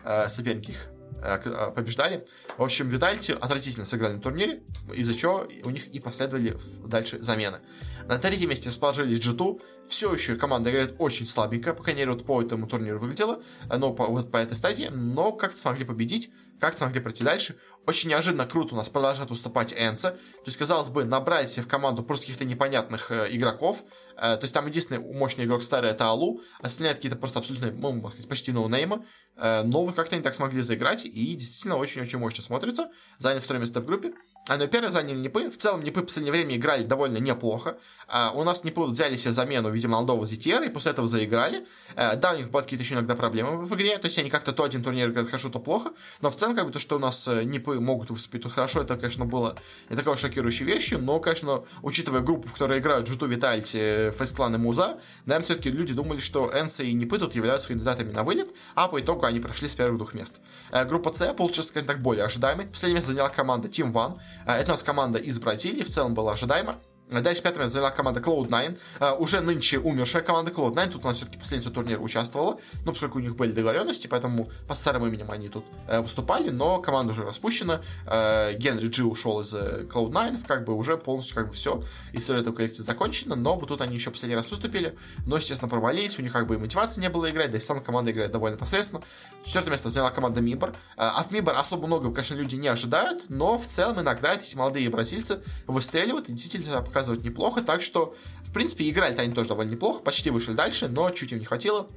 э, 0.04 0.28
соперники 0.28 0.70
их 0.70 0.88
э, 1.22 1.40
э 1.44 1.72
побеждали. 1.72 2.26
В 2.58 2.62
общем, 2.62 2.88
Витальти 2.88 3.32
отвратительно 3.32 3.86
сыграли 3.86 4.14
на 4.14 4.20
турнире, 4.20 4.62
из-за 4.92 5.14
чего 5.14 5.46
у 5.64 5.70
них 5.70 5.86
и 5.88 6.00
последовали 6.00 6.56
дальше 6.86 7.20
замены. 7.20 7.60
На 8.06 8.18
третьем 8.18 8.50
месте 8.50 8.68
расположились 8.68 9.20
G2. 9.20 9.60
Все 9.88 10.12
еще 10.12 10.36
команда 10.36 10.70
играет 10.70 10.96
очень 10.98 11.26
слабенько, 11.26 11.74
по 11.74 11.82
крайней 11.82 12.00
мере, 12.00 12.12
вот 12.12 12.24
по 12.24 12.42
этому 12.42 12.66
турниру 12.66 12.98
выглядела, 12.98 13.42
но 13.68 13.92
по, 13.92 14.06
вот 14.06 14.30
по 14.30 14.36
этой 14.36 14.54
стадии, 14.54 14.90
но 14.92 15.32
как-то 15.32 15.58
смогли 15.58 15.84
победить, 15.84 16.30
как 16.60 16.76
смогли 16.76 17.00
пройти 17.00 17.24
дальше. 17.24 17.56
Очень 17.84 18.10
неожиданно 18.10 18.46
круто 18.46 18.74
у 18.74 18.76
нас 18.76 18.88
продолжает 18.88 19.30
уступать 19.30 19.72
Энса. 19.72 20.10
То 20.10 20.46
есть, 20.46 20.56
казалось 20.56 20.88
бы, 20.88 21.04
набрать 21.04 21.50
себе 21.50 21.64
в 21.64 21.68
команду 21.68 22.02
просто 22.02 22.26
каких-то 22.26 22.44
непонятных 22.44 23.10
э, 23.10 23.28
игроков. 23.30 23.82
Э, 24.16 24.36
то 24.36 24.40
есть, 24.42 24.54
там 24.54 24.66
единственный 24.66 25.00
мощный 25.00 25.44
игрок 25.46 25.62
старый 25.62 25.90
это 25.90 26.06
Алу, 26.06 26.40
остальные 26.60 26.94
какие-то 26.94 27.16
просто 27.16 27.40
абсолютно, 27.40 27.72
ну, 27.72 27.92
можно 27.92 28.10
сказать, 28.10 28.28
почти 28.28 28.52
ноунеймы. 28.52 29.04
Э, 29.36 29.62
но 29.64 29.86
как-то 29.92 30.16
не 30.16 30.22
так 30.22 30.34
смогли 30.34 30.62
заиграть, 30.62 31.04
и 31.04 31.34
действительно 31.34 31.76
очень-очень 31.76 32.18
мощно 32.18 32.42
смотрится. 32.42 32.90
Заняли 33.18 33.40
второе 33.40 33.60
место 33.60 33.80
в 33.80 33.86
группе. 33.86 34.12
А, 34.48 34.56
ну, 34.56 34.66
первое 34.66 34.90
заняли 34.90 35.18
Непы. 35.18 35.50
В 35.50 35.56
целом, 35.56 35.82
Непы 35.82 36.02
в 36.02 36.06
последнее 36.06 36.32
время 36.32 36.56
играли 36.56 36.82
довольно 36.82 37.18
неплохо. 37.18 37.78
А, 38.08 38.32
у 38.34 38.42
нас 38.42 38.64
Непы 38.64 38.84
взяли 38.86 39.16
себе 39.16 39.30
замену, 39.30 39.70
видимо, 39.70 39.94
молодого 39.94 40.24
ZTR, 40.24 40.66
и 40.66 40.68
после 40.68 40.90
этого 40.90 41.06
заиграли. 41.06 41.64
А, 41.94 42.16
да, 42.16 42.32
у 42.32 42.36
них 42.36 42.50
были 42.50 42.62
какие-то 42.62 42.82
еще 42.82 42.94
иногда 42.94 43.14
проблемы 43.14 43.64
в 43.64 43.74
игре, 43.74 43.96
то 43.98 44.06
есть 44.06 44.18
они 44.18 44.30
как-то 44.30 44.52
то 44.52 44.64
один 44.64 44.82
турнир 44.82 45.10
играют 45.10 45.30
хорошо, 45.30 45.48
то 45.48 45.60
плохо. 45.60 45.92
Но 46.20 46.30
в 46.30 46.36
целом, 46.36 46.56
как 46.56 46.66
бы 46.66 46.72
то, 46.72 46.80
что 46.80 46.96
у 46.96 46.98
нас 46.98 47.26
э, 47.28 47.44
Непы 47.72 47.80
могут 47.80 48.10
выступить 48.10 48.42
тут 48.42 48.52
хорошо, 48.52 48.82
это, 48.82 48.96
конечно, 48.96 49.24
было 49.24 49.56
не 49.88 49.96
такой 49.96 50.16
шокирующей 50.16 50.64
вещью, 50.64 50.98
но, 50.98 51.20
конечно, 51.20 51.64
учитывая 51.82 52.20
группу, 52.20 52.48
в 52.48 52.52
которой 52.52 52.78
играют 52.78 53.08
Джуту, 53.08 53.26
Витальти, 53.26 54.12
Фейсклан 54.18 54.54
и 54.54 54.58
Муза, 54.58 55.00
наверное, 55.26 55.46
все-таки 55.46 55.70
люди 55.70 55.94
думали, 55.94 56.20
что 56.20 56.50
Энса 56.52 56.82
и 56.82 56.92
Непы 56.92 57.18
тут 57.18 57.34
являются 57.34 57.68
кандидатами 57.68 58.12
на 58.12 58.24
вылет, 58.24 58.50
а 58.74 58.88
по 58.88 59.00
итогу 59.00 59.26
они 59.26 59.40
прошли 59.40 59.68
с 59.68 59.74
первых 59.74 59.98
двух 59.98 60.14
мест. 60.14 60.40
А, 60.70 60.84
группа 60.84 61.12
С 61.12 61.32
получилась, 61.34 61.68
скажем 61.68 61.86
так, 61.86 62.00
более 62.00 62.24
ожидаемой. 62.24 62.66
Последнее 62.66 62.96
место 62.96 63.12
заняла 63.12 63.28
команда 63.28 63.68
Team 63.68 63.92
One. 63.92 64.16
А, 64.46 64.56
это 64.58 64.72
у 64.72 64.74
нас 64.74 64.82
команда 64.82 65.18
из 65.18 65.38
Бразилии, 65.38 65.82
в 65.82 65.88
целом 65.88 66.14
было 66.14 66.32
ожидаемо. 66.32 66.76
Дальше 67.10 67.42
место 67.44 67.68
заняла 67.68 67.90
команда 67.90 68.20
Cloud9. 68.20 68.78
Uh, 68.98 69.16
уже 69.18 69.40
нынче 69.40 69.78
умершая 69.78 70.22
команда 70.22 70.50
Cloud9. 70.50 70.90
Тут 70.92 71.04
у 71.04 71.08
нас 71.08 71.18
все-таки 71.18 71.38
последний 71.38 71.70
турнир 71.70 72.00
участвовала. 72.00 72.58
Ну, 72.84 72.92
поскольку 72.92 73.18
у 73.18 73.20
них 73.20 73.36
были 73.36 73.52
договоренности, 73.52 74.06
поэтому 74.06 74.48
по 74.66 74.74
старым 74.74 75.06
именем 75.06 75.30
они 75.30 75.48
тут 75.48 75.64
uh, 75.88 76.00
выступали. 76.00 76.48
Но 76.50 76.80
команда 76.80 77.12
уже 77.12 77.24
распущена. 77.24 77.82
Uh, 78.06 78.54
Генри 78.54 78.88
Джи 78.88 79.04
ушел 79.04 79.40
из 79.40 79.54
uh, 79.54 79.86
Cloud9. 79.88 80.46
Как 80.46 80.64
бы 80.64 80.74
уже 80.74 80.96
полностью 80.96 81.36
как 81.36 81.48
бы 81.48 81.54
все. 81.54 81.82
История 82.12 82.40
этого 82.40 82.54
коллекции 82.54 82.82
закончена. 82.82 83.36
Но 83.36 83.56
вот 83.56 83.68
тут 83.68 83.80
они 83.82 83.94
еще 83.94 84.10
последний 84.10 84.36
раз 84.36 84.50
выступили. 84.50 84.96
Но, 85.26 85.36
естественно, 85.36 85.68
провалились. 85.68 86.18
У 86.18 86.22
них 86.22 86.32
как 86.32 86.46
бы 86.46 86.54
и 86.54 86.58
мотивации 86.58 87.00
не 87.00 87.10
было 87.10 87.28
играть. 87.30 87.50
Да 87.50 87.58
и 87.58 87.60
сама 87.60 87.80
команда 87.80 88.10
играет 88.10 88.32
довольно 88.32 88.56
посредственно. 88.56 89.02
Четвертое 89.44 89.70
место 89.72 89.90
заняла 89.90 90.10
команда 90.10 90.40
Мибор. 90.40 90.74
От 90.96 91.30
Мибор 91.30 91.54
особо 91.56 91.86
много, 91.86 92.10
конечно, 92.10 92.34
люди 92.34 92.54
не 92.54 92.68
ожидают. 92.68 93.24
Но 93.28 93.58
в 93.58 93.66
целом 93.66 94.00
иногда 94.00 94.34
эти 94.34 94.56
молодые 94.56 94.88
бразильцы 94.88 95.42
выстреливают 95.66 96.28
и 96.28 96.32
действительно 96.32 96.82
показывают 96.92 97.24
неплохо, 97.24 97.62
так 97.62 97.82
что, 97.82 98.14
в 98.44 98.52
принципе, 98.52 98.88
играли 98.88 99.16
они 99.16 99.34
тоже 99.34 99.48
довольно 99.48 99.70
неплохо, 99.70 100.02
почти 100.02 100.30
вышли 100.30 100.52
дальше, 100.52 100.88
но 100.88 101.10
чуть 101.10 101.32
им 101.32 101.38
не 101.38 101.44
хватило. 101.44 101.88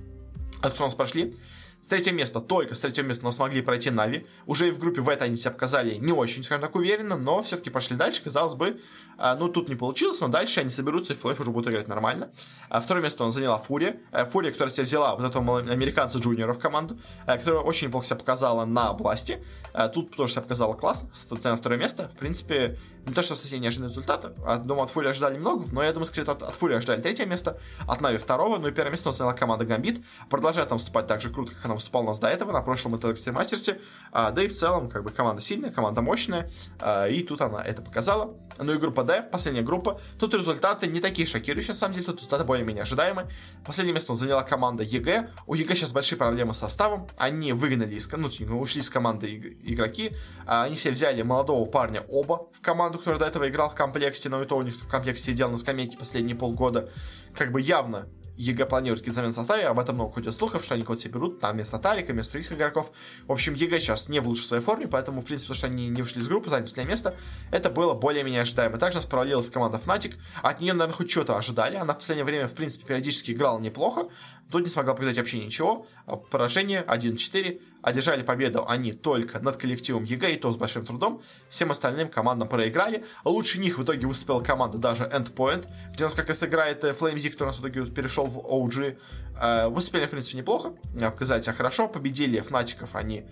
От 0.62 0.80
нас 0.80 0.94
прошли. 0.94 1.36
С 1.84 1.88
третьего 1.88 2.16
места, 2.16 2.40
только 2.40 2.74
с 2.74 2.80
третьего 2.80 3.06
места 3.06 3.26
нас 3.26 3.36
смогли 3.36 3.62
пройти 3.62 3.92
Нави. 3.92 4.26
Уже 4.48 4.70
и 4.70 4.72
в 4.72 4.80
группе 4.80 5.02
в 5.02 5.10
этой 5.10 5.28
они 5.28 5.38
себя 5.38 5.52
показали 5.52 5.96
не 5.96 6.14
очень, 6.14 6.44
скажем 6.44 6.62
так, 6.64 6.76
уверенно, 6.76 7.16
но 7.16 7.44
все-таки 7.44 7.70
пошли 7.70 7.96
дальше, 7.96 8.24
казалось 8.24 8.56
бы. 8.56 8.82
А, 9.18 9.36
ну, 9.36 9.50
тут 9.50 9.70
не 9.70 9.76
получилось, 9.76 10.20
но 10.20 10.28
дальше 10.28 10.62
они 10.62 10.70
соберутся 10.70 11.14
и 11.14 11.16
в 11.16 11.20
плей 11.20 11.34
уже 11.34 11.52
будут 11.52 11.72
играть 11.72 11.88
нормально. 11.88 12.30
А, 12.70 12.82
второе 12.82 13.04
место 13.04 13.24
он 13.24 13.32
заняла 13.32 13.58
Фурия. 13.58 13.98
А, 14.12 14.26
Фурия, 14.26 14.52
которая 14.52 14.74
себя 14.74 14.84
взяла 14.84 15.16
вот 15.16 15.26
этого 15.26 15.60
американца 15.60 16.20
Джуниора 16.20 16.54
в 16.54 16.60
команду, 16.60 16.98
а, 17.26 17.38
которая 17.38 17.62
очень 17.62 17.88
неплохо 17.88 18.06
себя 18.06 18.18
показала 18.18 18.66
на 18.66 18.94
Бласте. 18.94 19.44
А, 19.74 19.90
тут 19.90 20.16
тоже 20.16 20.34
себя 20.34 20.42
показала 20.42 20.74
классно, 20.74 21.10
на 21.44 21.58
второе 21.58 21.78
место. 21.78 22.10
В 22.16 22.18
принципе, 22.18 22.80
не 23.06 23.14
то, 23.14 23.22
что 23.22 23.36
совсем 23.36 23.62
неожиданный 23.62 23.90
результат. 23.90 24.26
От, 24.46 24.66
думаю, 24.66 24.86
от 24.86 24.92
Фури 24.92 25.08
ожидали 25.08 25.38
много, 25.38 25.66
но 25.72 25.84
я 25.84 25.92
думаю, 25.92 26.06
скорее 26.06 26.24
от, 26.24 26.42
от 26.42 26.56
Фури 26.56 26.74
ожидали 26.74 27.02
третье 27.02 27.26
место, 27.26 27.60
от 27.88 28.02
Нави 28.02 28.18
второго, 28.18 28.58
ну 28.58 28.68
и 28.68 28.72
первое 28.72 28.92
место 28.92 29.12
заняла 29.12 29.34
команда 29.34 29.66
Гамбит. 29.66 30.02
Продолжает 30.30 30.70
там 30.70 30.78
выступать 30.78 31.08
так 31.08 31.22
же 31.22 31.30
круто, 31.30 31.54
как 31.54 31.66
она 31.66 31.76
выступала 31.76 32.04
у 32.04 32.08
нас 32.08 32.20
до 32.20 32.28
этого, 32.28 32.52
на 32.52 32.62
прошлом 32.62 32.96
Masters. 32.96 33.80
А, 34.12 34.32
да 34.32 34.44
и 34.44 34.48
в 34.48 34.54
целом, 34.58 34.90
как 34.90 35.04
бы, 35.04 35.12
команда 35.12 35.42
сильная, 35.42 35.72
команда 35.72 36.02
мощная, 36.02 36.50
а, 36.80 37.08
и 37.08 37.22
тут 37.22 37.42
она 37.42 37.62
это 37.62 37.82
показала. 37.82 38.34
Ну 38.58 38.74
и 38.74 38.78
группа 38.78 39.04
D, 39.04 39.22
последняя 39.22 39.62
группа. 39.62 40.00
Тут 40.20 40.34
результаты 40.34 40.88
не 40.88 41.02
такие 41.02 41.28
шокирующие, 41.28 41.74
на 41.74 41.80
самом 41.80 41.94
деле, 41.96 42.06
тут 42.06 42.18
результаты 42.18 42.44
более-менее 42.46 42.84
ожидаемые. 42.84 43.30
Последнее 43.66 43.94
место 43.94 44.16
заняла 44.16 44.44
команда 44.44 44.84
EG. 44.84 45.32
У 45.46 45.56
EG 45.56 45.76
сейчас 45.76 45.92
большие 45.92 46.18
проблемы 46.18 46.54
с 46.54 46.60
составом. 46.60 47.08
Они 47.18 47.54
выгнали 47.54 47.96
из, 47.96 48.10
ну, 48.12 48.30
ушли 48.60 48.82
из 48.82 48.90
команды 48.90 49.58
игроки. 49.64 50.12
А, 50.46 50.64
они 50.64 50.76
себе 50.76 50.94
взяли 50.94 51.22
молодого 51.22 51.66
парня 51.66 52.06
oBo 52.08 52.48
в 52.54 52.62
команду, 52.62 53.00
который 53.00 53.20
до 53.20 53.26
этого 53.26 53.50
играл 53.50 53.70
в 53.70 53.76
Complexity, 53.76 54.30
но 54.30 54.42
и 54.42 54.46
то 54.46 54.56
у 54.58 54.62
них 54.62 54.76
в 54.76 54.88
Complexity 54.88 55.24
сидел 55.24 55.50
на 55.50 55.58
скамейке 55.58 55.98
последние 55.98 56.36
полгода. 56.36 56.90
Как 57.34 57.52
бы 57.52 57.62
явно 57.62 58.08
EG 58.38 58.66
планирует 58.66 59.00
какие-то 59.00 59.16
замены 59.16 59.34
в 59.34 59.36
составе, 59.36 59.68
об 59.68 59.80
этом 59.80 59.96
много 59.96 60.14
ходит 60.14 60.34
слухов, 60.34 60.64
что 60.64 60.76
они 60.76 60.84
кого-то 60.84 61.02
себе 61.02 61.14
берут, 61.14 61.40
там 61.40 61.56
вместо 61.56 61.78
Тарика, 61.80 62.14
вместо 62.14 62.34
других 62.34 62.52
игроков. 62.52 62.92
В 63.28 63.32
общем, 63.32 63.54
EG 63.54 63.80
сейчас 63.80 64.10
не 64.10 64.20
в 64.20 64.28
лучшей 64.28 64.46
своей 64.46 64.64
форме, 64.64 64.88
поэтому, 64.88 65.22
в 65.22 65.26
принципе, 65.26 65.50
то, 65.50 65.54
что 65.54 65.68
они 65.68 65.90
не 65.90 66.02
вышли 66.02 66.20
из 66.20 66.28
группы, 66.28 66.50
заняли 66.50 66.66
последнее 66.66 66.92
место, 66.94 67.16
это 67.52 67.70
было 67.70 67.94
более-менее 67.94 68.42
ожидаемо. 68.42 68.78
Также 68.78 68.98
нас 68.98 69.06
провалилась 69.06 69.50
команда 69.50 69.78
Fnatic, 69.84 70.16
от 70.42 70.60
нее, 70.60 70.74
наверное, 70.74 70.96
хоть 70.96 71.10
что-то 71.10 71.38
ожидали, 71.38 71.76
она 71.76 71.94
в 71.94 71.98
последнее 71.98 72.26
время, 72.26 72.48
в 72.48 72.54
принципе, 72.54 72.86
периодически 72.86 73.32
играла 73.32 73.60
неплохо, 73.60 74.10
тут 74.52 74.64
не 74.64 74.70
смогла 74.70 74.94
показать 74.94 75.18
вообще 75.18 75.44
ничего, 75.44 75.88
поражение 76.30 76.84
1-4, 76.88 77.62
Одержали 77.86 78.24
победу 78.24 78.66
они 78.68 78.94
только 78.94 79.40
над 79.40 79.58
коллективом 79.58 80.06
EG, 80.06 80.34
и 80.34 80.38
то 80.38 80.52
с 80.52 80.58
большим 80.58 80.88
трудом. 80.88 81.22
Всем 81.50 81.70
остальным 81.70 82.10
командам 82.10 82.50
проиграли. 82.50 83.06
Лучше 83.24 83.60
них 83.60 83.78
в 83.78 83.84
итоге 83.84 84.08
выступила 84.08 84.42
команда 84.42 84.80
даже 84.80 85.04
Endpoint, 85.04 85.68
где 85.94 86.04
у 86.04 86.08
нас 86.08 86.16
как 86.16 86.30
раз 86.30 86.42
играет 86.42 86.84
FlameZ, 86.84 87.30
который 87.30 87.44
у 87.44 87.52
нас 87.52 87.58
в 87.58 87.62
итоге 87.62 87.86
перешел 87.92 88.26
в 88.26 88.40
OG. 88.40 88.98
Э, 89.40 89.68
выступили, 89.68 90.06
в 90.06 90.10
принципе, 90.10 90.38
неплохо, 90.38 90.74
показали 90.94 91.42
себя 91.42 91.54
хорошо, 91.54 91.88
победили 91.88 92.40
Фнатиков 92.40 92.96
они, 92.96 93.26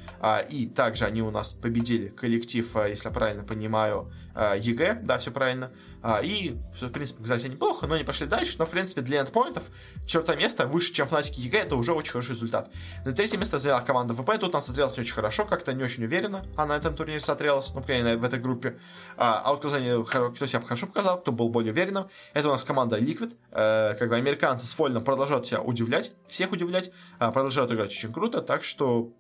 и 0.50 0.68
также 0.68 1.06
они 1.06 1.22
у 1.22 1.32
нас 1.32 1.52
победили 1.54 2.10
коллектив, 2.10 2.76
если 2.88 3.08
я 3.08 3.14
правильно 3.14 3.44
понимаю, 3.44 4.12
EG, 4.36 5.02
да, 5.04 5.20
все 5.20 5.32
правильно, 5.32 5.72
и, 6.24 6.58
все, 6.76 6.88
в 6.88 6.92
принципе, 6.92 7.20
показали 7.20 7.52
неплохо, 7.52 7.88
но 7.88 7.96
не 7.98 8.04
пошли 8.04 8.26
дальше, 8.26 8.56
но, 8.58 8.66
в 8.66 8.72
принципе, 8.72 9.02
для 9.02 9.22
эндпоинтов 9.22 9.64
четвертое 10.06 10.36
место 10.36 10.66
выше, 10.66 10.92
чем 10.92 11.08
Фнатики, 11.08 11.40
EG, 11.40 11.60
это 11.60 11.76
уже 11.76 11.94
очень 11.94 12.12
хороший 12.12 12.32
результат. 12.32 12.70
На 13.06 13.14
третье 13.14 13.38
место 13.38 13.60
заняла 13.60 13.82
команда 13.82 14.14
VP, 14.14 14.38
тут 14.40 14.56
она 14.56 14.62
смотрелась 14.62 14.98
не 14.98 15.02
очень 15.02 15.14
хорошо, 15.14 15.46
как-то 15.46 15.74
не 15.74 15.84
очень 15.84 16.04
уверенно 16.04 16.44
она 16.56 16.74
на 16.74 16.78
этом 16.78 16.96
турнире 16.96 17.20
смотрелась, 17.20 17.72
ну, 17.74 17.82
конечно, 17.82 18.18
в 18.18 18.24
этой 18.24 18.40
группе, 18.40 18.80
а 19.18 19.52
вот 19.54 19.60
кто, 19.60 20.32
кто 20.32 20.46
себя 20.46 20.62
хорошо 20.62 20.88
показал, 20.88 21.20
кто 21.20 21.32
был 21.32 21.50
более 21.50 21.72
уверенным, 21.72 22.10
это 22.34 22.48
у 22.48 22.52
нас 22.52 22.64
команда 22.64 22.98
Liquid, 22.98 23.36
э, 23.52 23.96
как 23.96 24.10
бы 24.10 24.16
американцы 24.16 24.66
с 24.66 24.74
Фолленом 24.74 25.04
продолжают 25.04 25.48
себя 25.48 25.62
удивлять, 25.62 25.93
всех 26.28 26.52
удивлять, 26.52 26.92
э, 27.20 27.32
продолжают 27.32 27.72
играть 27.72 27.92
очень 27.92 28.12
круто, 28.12 28.42
так 28.42 28.64
что 28.64 29.14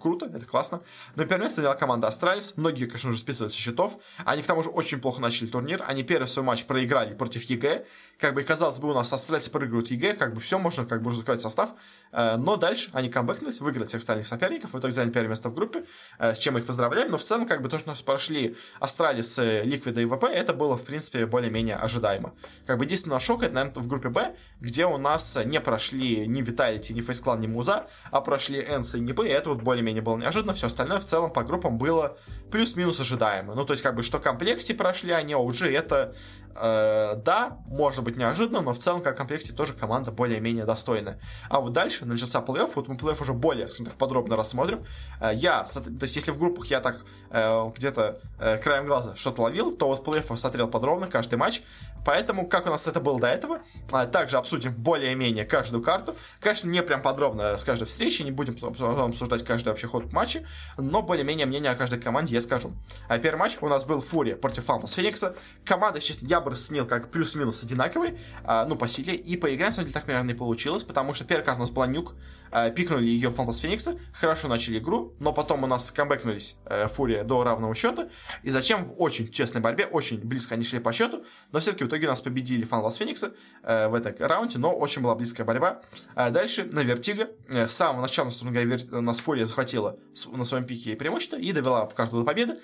круто, 0.00 0.26
это 0.26 0.44
классно. 0.46 0.80
Но 1.16 1.24
первое 1.24 1.44
место 1.44 1.56
заняла 1.56 1.74
команда 1.74 2.08
Astralis. 2.08 2.54
Многие, 2.56 2.86
конечно 2.86 3.12
же, 3.12 3.18
списывают 3.18 3.52
со 3.52 3.58
счетов. 3.58 3.98
Они, 4.24 4.42
к 4.42 4.46
тому 4.46 4.62
же, 4.62 4.68
очень 4.68 5.00
плохо 5.00 5.20
начали 5.20 5.48
турнир. 5.48 5.82
Они 5.86 6.02
первый 6.02 6.26
свой 6.26 6.44
матч 6.44 6.64
проиграли 6.64 7.14
против 7.14 7.44
EG. 7.44 7.84
Как 8.18 8.34
бы, 8.34 8.42
казалось 8.42 8.78
бы, 8.78 8.90
у 8.90 8.94
нас 8.94 9.12
Astralis 9.12 9.48
проигрывают 9.48 9.90
EG, 9.90 10.14
как 10.14 10.34
бы 10.34 10.40
все, 10.40 10.58
можно 10.58 10.84
как 10.84 11.02
бы 11.02 11.10
уже 11.10 11.18
закрывать 11.18 11.42
состав. 11.42 11.70
Э, 12.12 12.36
но 12.36 12.56
дальше 12.56 12.90
они 12.92 13.08
камбэкнулись, 13.08 13.60
выиграли 13.60 13.86
всех 13.86 14.00
остальных 14.00 14.26
соперников, 14.26 14.72
в 14.72 14.78
итоге 14.78 14.92
заняли 14.92 15.12
первое 15.12 15.30
место 15.30 15.48
в 15.48 15.54
группе, 15.54 15.84
э, 16.18 16.34
с 16.34 16.38
чем 16.38 16.54
мы 16.54 16.60
их 16.60 16.66
поздравляем. 16.66 17.10
Но 17.10 17.18
в 17.18 17.22
целом, 17.22 17.46
как 17.46 17.62
бы, 17.62 17.68
то, 17.68 17.78
что 17.78 17.88
нас 17.88 18.02
прошли 18.02 18.56
Astralis, 18.80 19.38
Liquid 19.38 20.00
и 20.00 20.06
VP, 20.06 20.24
это 20.24 20.52
было, 20.52 20.76
в 20.76 20.82
принципе, 20.82 21.26
более-менее 21.26 21.76
ожидаемо. 21.76 22.34
Как 22.66 22.78
бы, 22.78 22.84
единственный 22.84 23.18
шок, 23.20 23.42
это, 23.42 23.54
наверное, 23.54 23.82
в 23.82 23.86
группе 23.86 24.10
Б, 24.10 24.36
где 24.60 24.86
у 24.86 24.98
нас 24.98 25.38
не 25.44 25.60
прошли 25.60 26.26
ни 26.26 26.42
Виталити, 26.42 26.92
ни 26.92 27.00
Фейсклан, 27.00 27.40
ни 27.40 27.46
Муза, 27.46 27.86
а 28.10 28.20
прошли 28.20 28.60
Энс 28.60 28.94
и 28.94 29.00
Нипы, 29.00 29.26
и 29.26 29.30
это 29.30 29.50
вот 29.50 29.62
более-менее 29.62 30.02
было 30.02 30.18
неожиданно. 30.18 30.52
Все 30.52 30.66
остальное 30.66 30.98
в 30.98 31.06
целом 31.06 31.32
по 31.32 31.42
группам 31.42 31.78
было 31.78 32.18
плюс-минус 32.50 33.00
ожидаемо. 33.00 33.54
Ну, 33.54 33.64
то 33.64 33.72
есть, 33.72 33.82
как 33.82 33.94
бы, 33.94 34.02
что 34.02 34.18
комплекте 34.20 34.74
прошли 34.74 35.12
они, 35.12 35.34
уже 35.34 35.72
это 35.72 36.14
Э, 36.54 37.14
да, 37.16 37.58
может 37.66 38.04
быть 38.04 38.16
неожиданно, 38.16 38.60
но 38.60 38.74
в 38.74 38.78
целом, 38.78 39.02
как 39.02 39.16
комплекте, 39.16 39.52
тоже 39.52 39.72
команда 39.72 40.10
более-менее 40.10 40.64
достойная. 40.64 41.18
А 41.48 41.60
вот 41.60 41.72
дальше 41.72 42.04
начался 42.04 42.40
плей-офф, 42.40 42.72
вот 42.74 42.88
мы 42.88 42.94
плей-офф 42.96 43.22
уже 43.22 43.32
более, 43.32 43.68
скажем 43.68 43.86
так, 43.86 43.96
подробно 43.96 44.36
рассмотрим. 44.36 44.84
Э, 45.20 45.30
я, 45.34 45.64
то 45.64 46.02
есть, 46.02 46.16
если 46.16 46.30
в 46.30 46.38
группах 46.38 46.66
я 46.66 46.80
так 46.80 47.04
э, 47.30 47.70
где-то 47.76 48.20
э, 48.38 48.58
краем 48.58 48.86
глаза 48.86 49.16
что-то 49.16 49.42
ловил, 49.42 49.72
то 49.72 49.88
вот 49.88 50.06
плей-офф 50.06 50.36
смотрел 50.36 50.68
подробно 50.68 51.06
каждый 51.06 51.36
матч. 51.36 51.62
Поэтому, 52.04 52.46
как 52.46 52.66
у 52.66 52.70
нас 52.70 52.86
это 52.86 53.00
было 53.00 53.20
до 53.20 53.28
этого, 53.28 53.60
а, 53.90 54.06
также 54.06 54.36
обсудим 54.36 54.74
более-менее 54.74 55.44
каждую 55.44 55.82
карту. 55.82 56.16
Конечно, 56.40 56.68
не 56.68 56.82
прям 56.82 57.02
подробно 57.02 57.56
с 57.56 57.64
каждой 57.64 57.84
встречи, 57.84 58.22
не 58.22 58.30
будем 58.30 58.56
обсуждать 58.62 59.44
каждый 59.44 59.68
вообще 59.68 59.86
ход 59.86 60.12
матча, 60.12 60.44
но 60.76 61.02
более-менее 61.02 61.46
мнение 61.46 61.70
о 61.70 61.74
каждой 61.74 62.00
команде 62.00 62.34
я 62.34 62.40
скажу. 62.40 62.72
А 63.08 63.18
первый 63.18 63.38
матч 63.38 63.58
у 63.60 63.68
нас 63.68 63.84
был 63.84 64.02
Фурия 64.02 64.36
против 64.36 64.64
Фалмас 64.64 64.92
Феникса. 64.92 65.36
Команда, 65.64 66.00
честно, 66.00 66.26
я 66.26 66.40
бы 66.40 66.50
расценил 66.50 66.86
как 66.86 67.10
плюс-минус 67.10 67.62
одинаковый, 67.62 68.18
а, 68.44 68.64
ну, 68.64 68.76
по 68.76 68.88
силе, 68.88 69.14
и 69.14 69.36
по 69.36 69.54
игре, 69.54 69.66
на 69.66 69.72
самом 69.72 69.86
деле, 69.86 69.94
так, 69.94 70.06
наверное, 70.06 70.34
и 70.34 70.36
получилось, 70.36 70.82
потому 70.82 71.14
что 71.14 71.24
первая 71.24 71.44
карта 71.44 71.60
у 71.60 71.64
нас 71.64 71.70
была 71.70 71.86
Нюк, 71.86 72.14
пикнули 72.74 73.06
ее 73.06 73.30
Фантас 73.30 73.58
Феникса, 73.58 73.98
хорошо 74.12 74.48
начали 74.48 74.78
игру, 74.78 75.14
но 75.20 75.32
потом 75.32 75.64
у 75.64 75.66
нас 75.66 75.90
камбэкнулись 75.90 76.56
э, 76.66 76.86
Фурия 76.88 77.24
до 77.24 77.42
равного 77.44 77.74
счета, 77.74 78.08
и 78.42 78.50
зачем 78.50 78.84
в 78.84 79.00
очень 79.00 79.30
честной 79.30 79.60
борьбе, 79.60 79.86
очень 79.86 80.18
близко 80.18 80.54
они 80.54 80.64
шли 80.64 80.78
по 80.78 80.92
счету, 80.92 81.24
но 81.50 81.60
все-таки 81.60 81.84
в 81.84 81.88
итоге 81.88 82.06
нас 82.06 82.20
победили 82.20 82.64
FunPlus 82.64 82.96
Phoenix 82.96 83.32
э, 83.62 83.88
в 83.88 83.94
этой 83.94 84.14
раунде, 84.18 84.58
но 84.58 84.74
очень 84.74 85.02
была 85.02 85.14
близкая 85.14 85.46
борьба. 85.46 85.82
А 86.14 86.30
дальше 86.30 86.64
на 86.64 86.80
Vertigo, 86.80 87.30
э, 87.48 87.68
с 87.68 87.72
самого 87.72 88.02
начала, 88.02 88.30
у 88.30 89.00
нас 89.00 89.18
Фурия 89.18 89.46
захватила 89.46 89.96
на 90.26 90.44
своем 90.44 90.64
пике 90.64 90.94
преимущество 90.96 91.36
и 91.36 91.52
довела 91.52 91.86
карту 91.86 92.18
до 92.18 92.24
победы. 92.24 92.58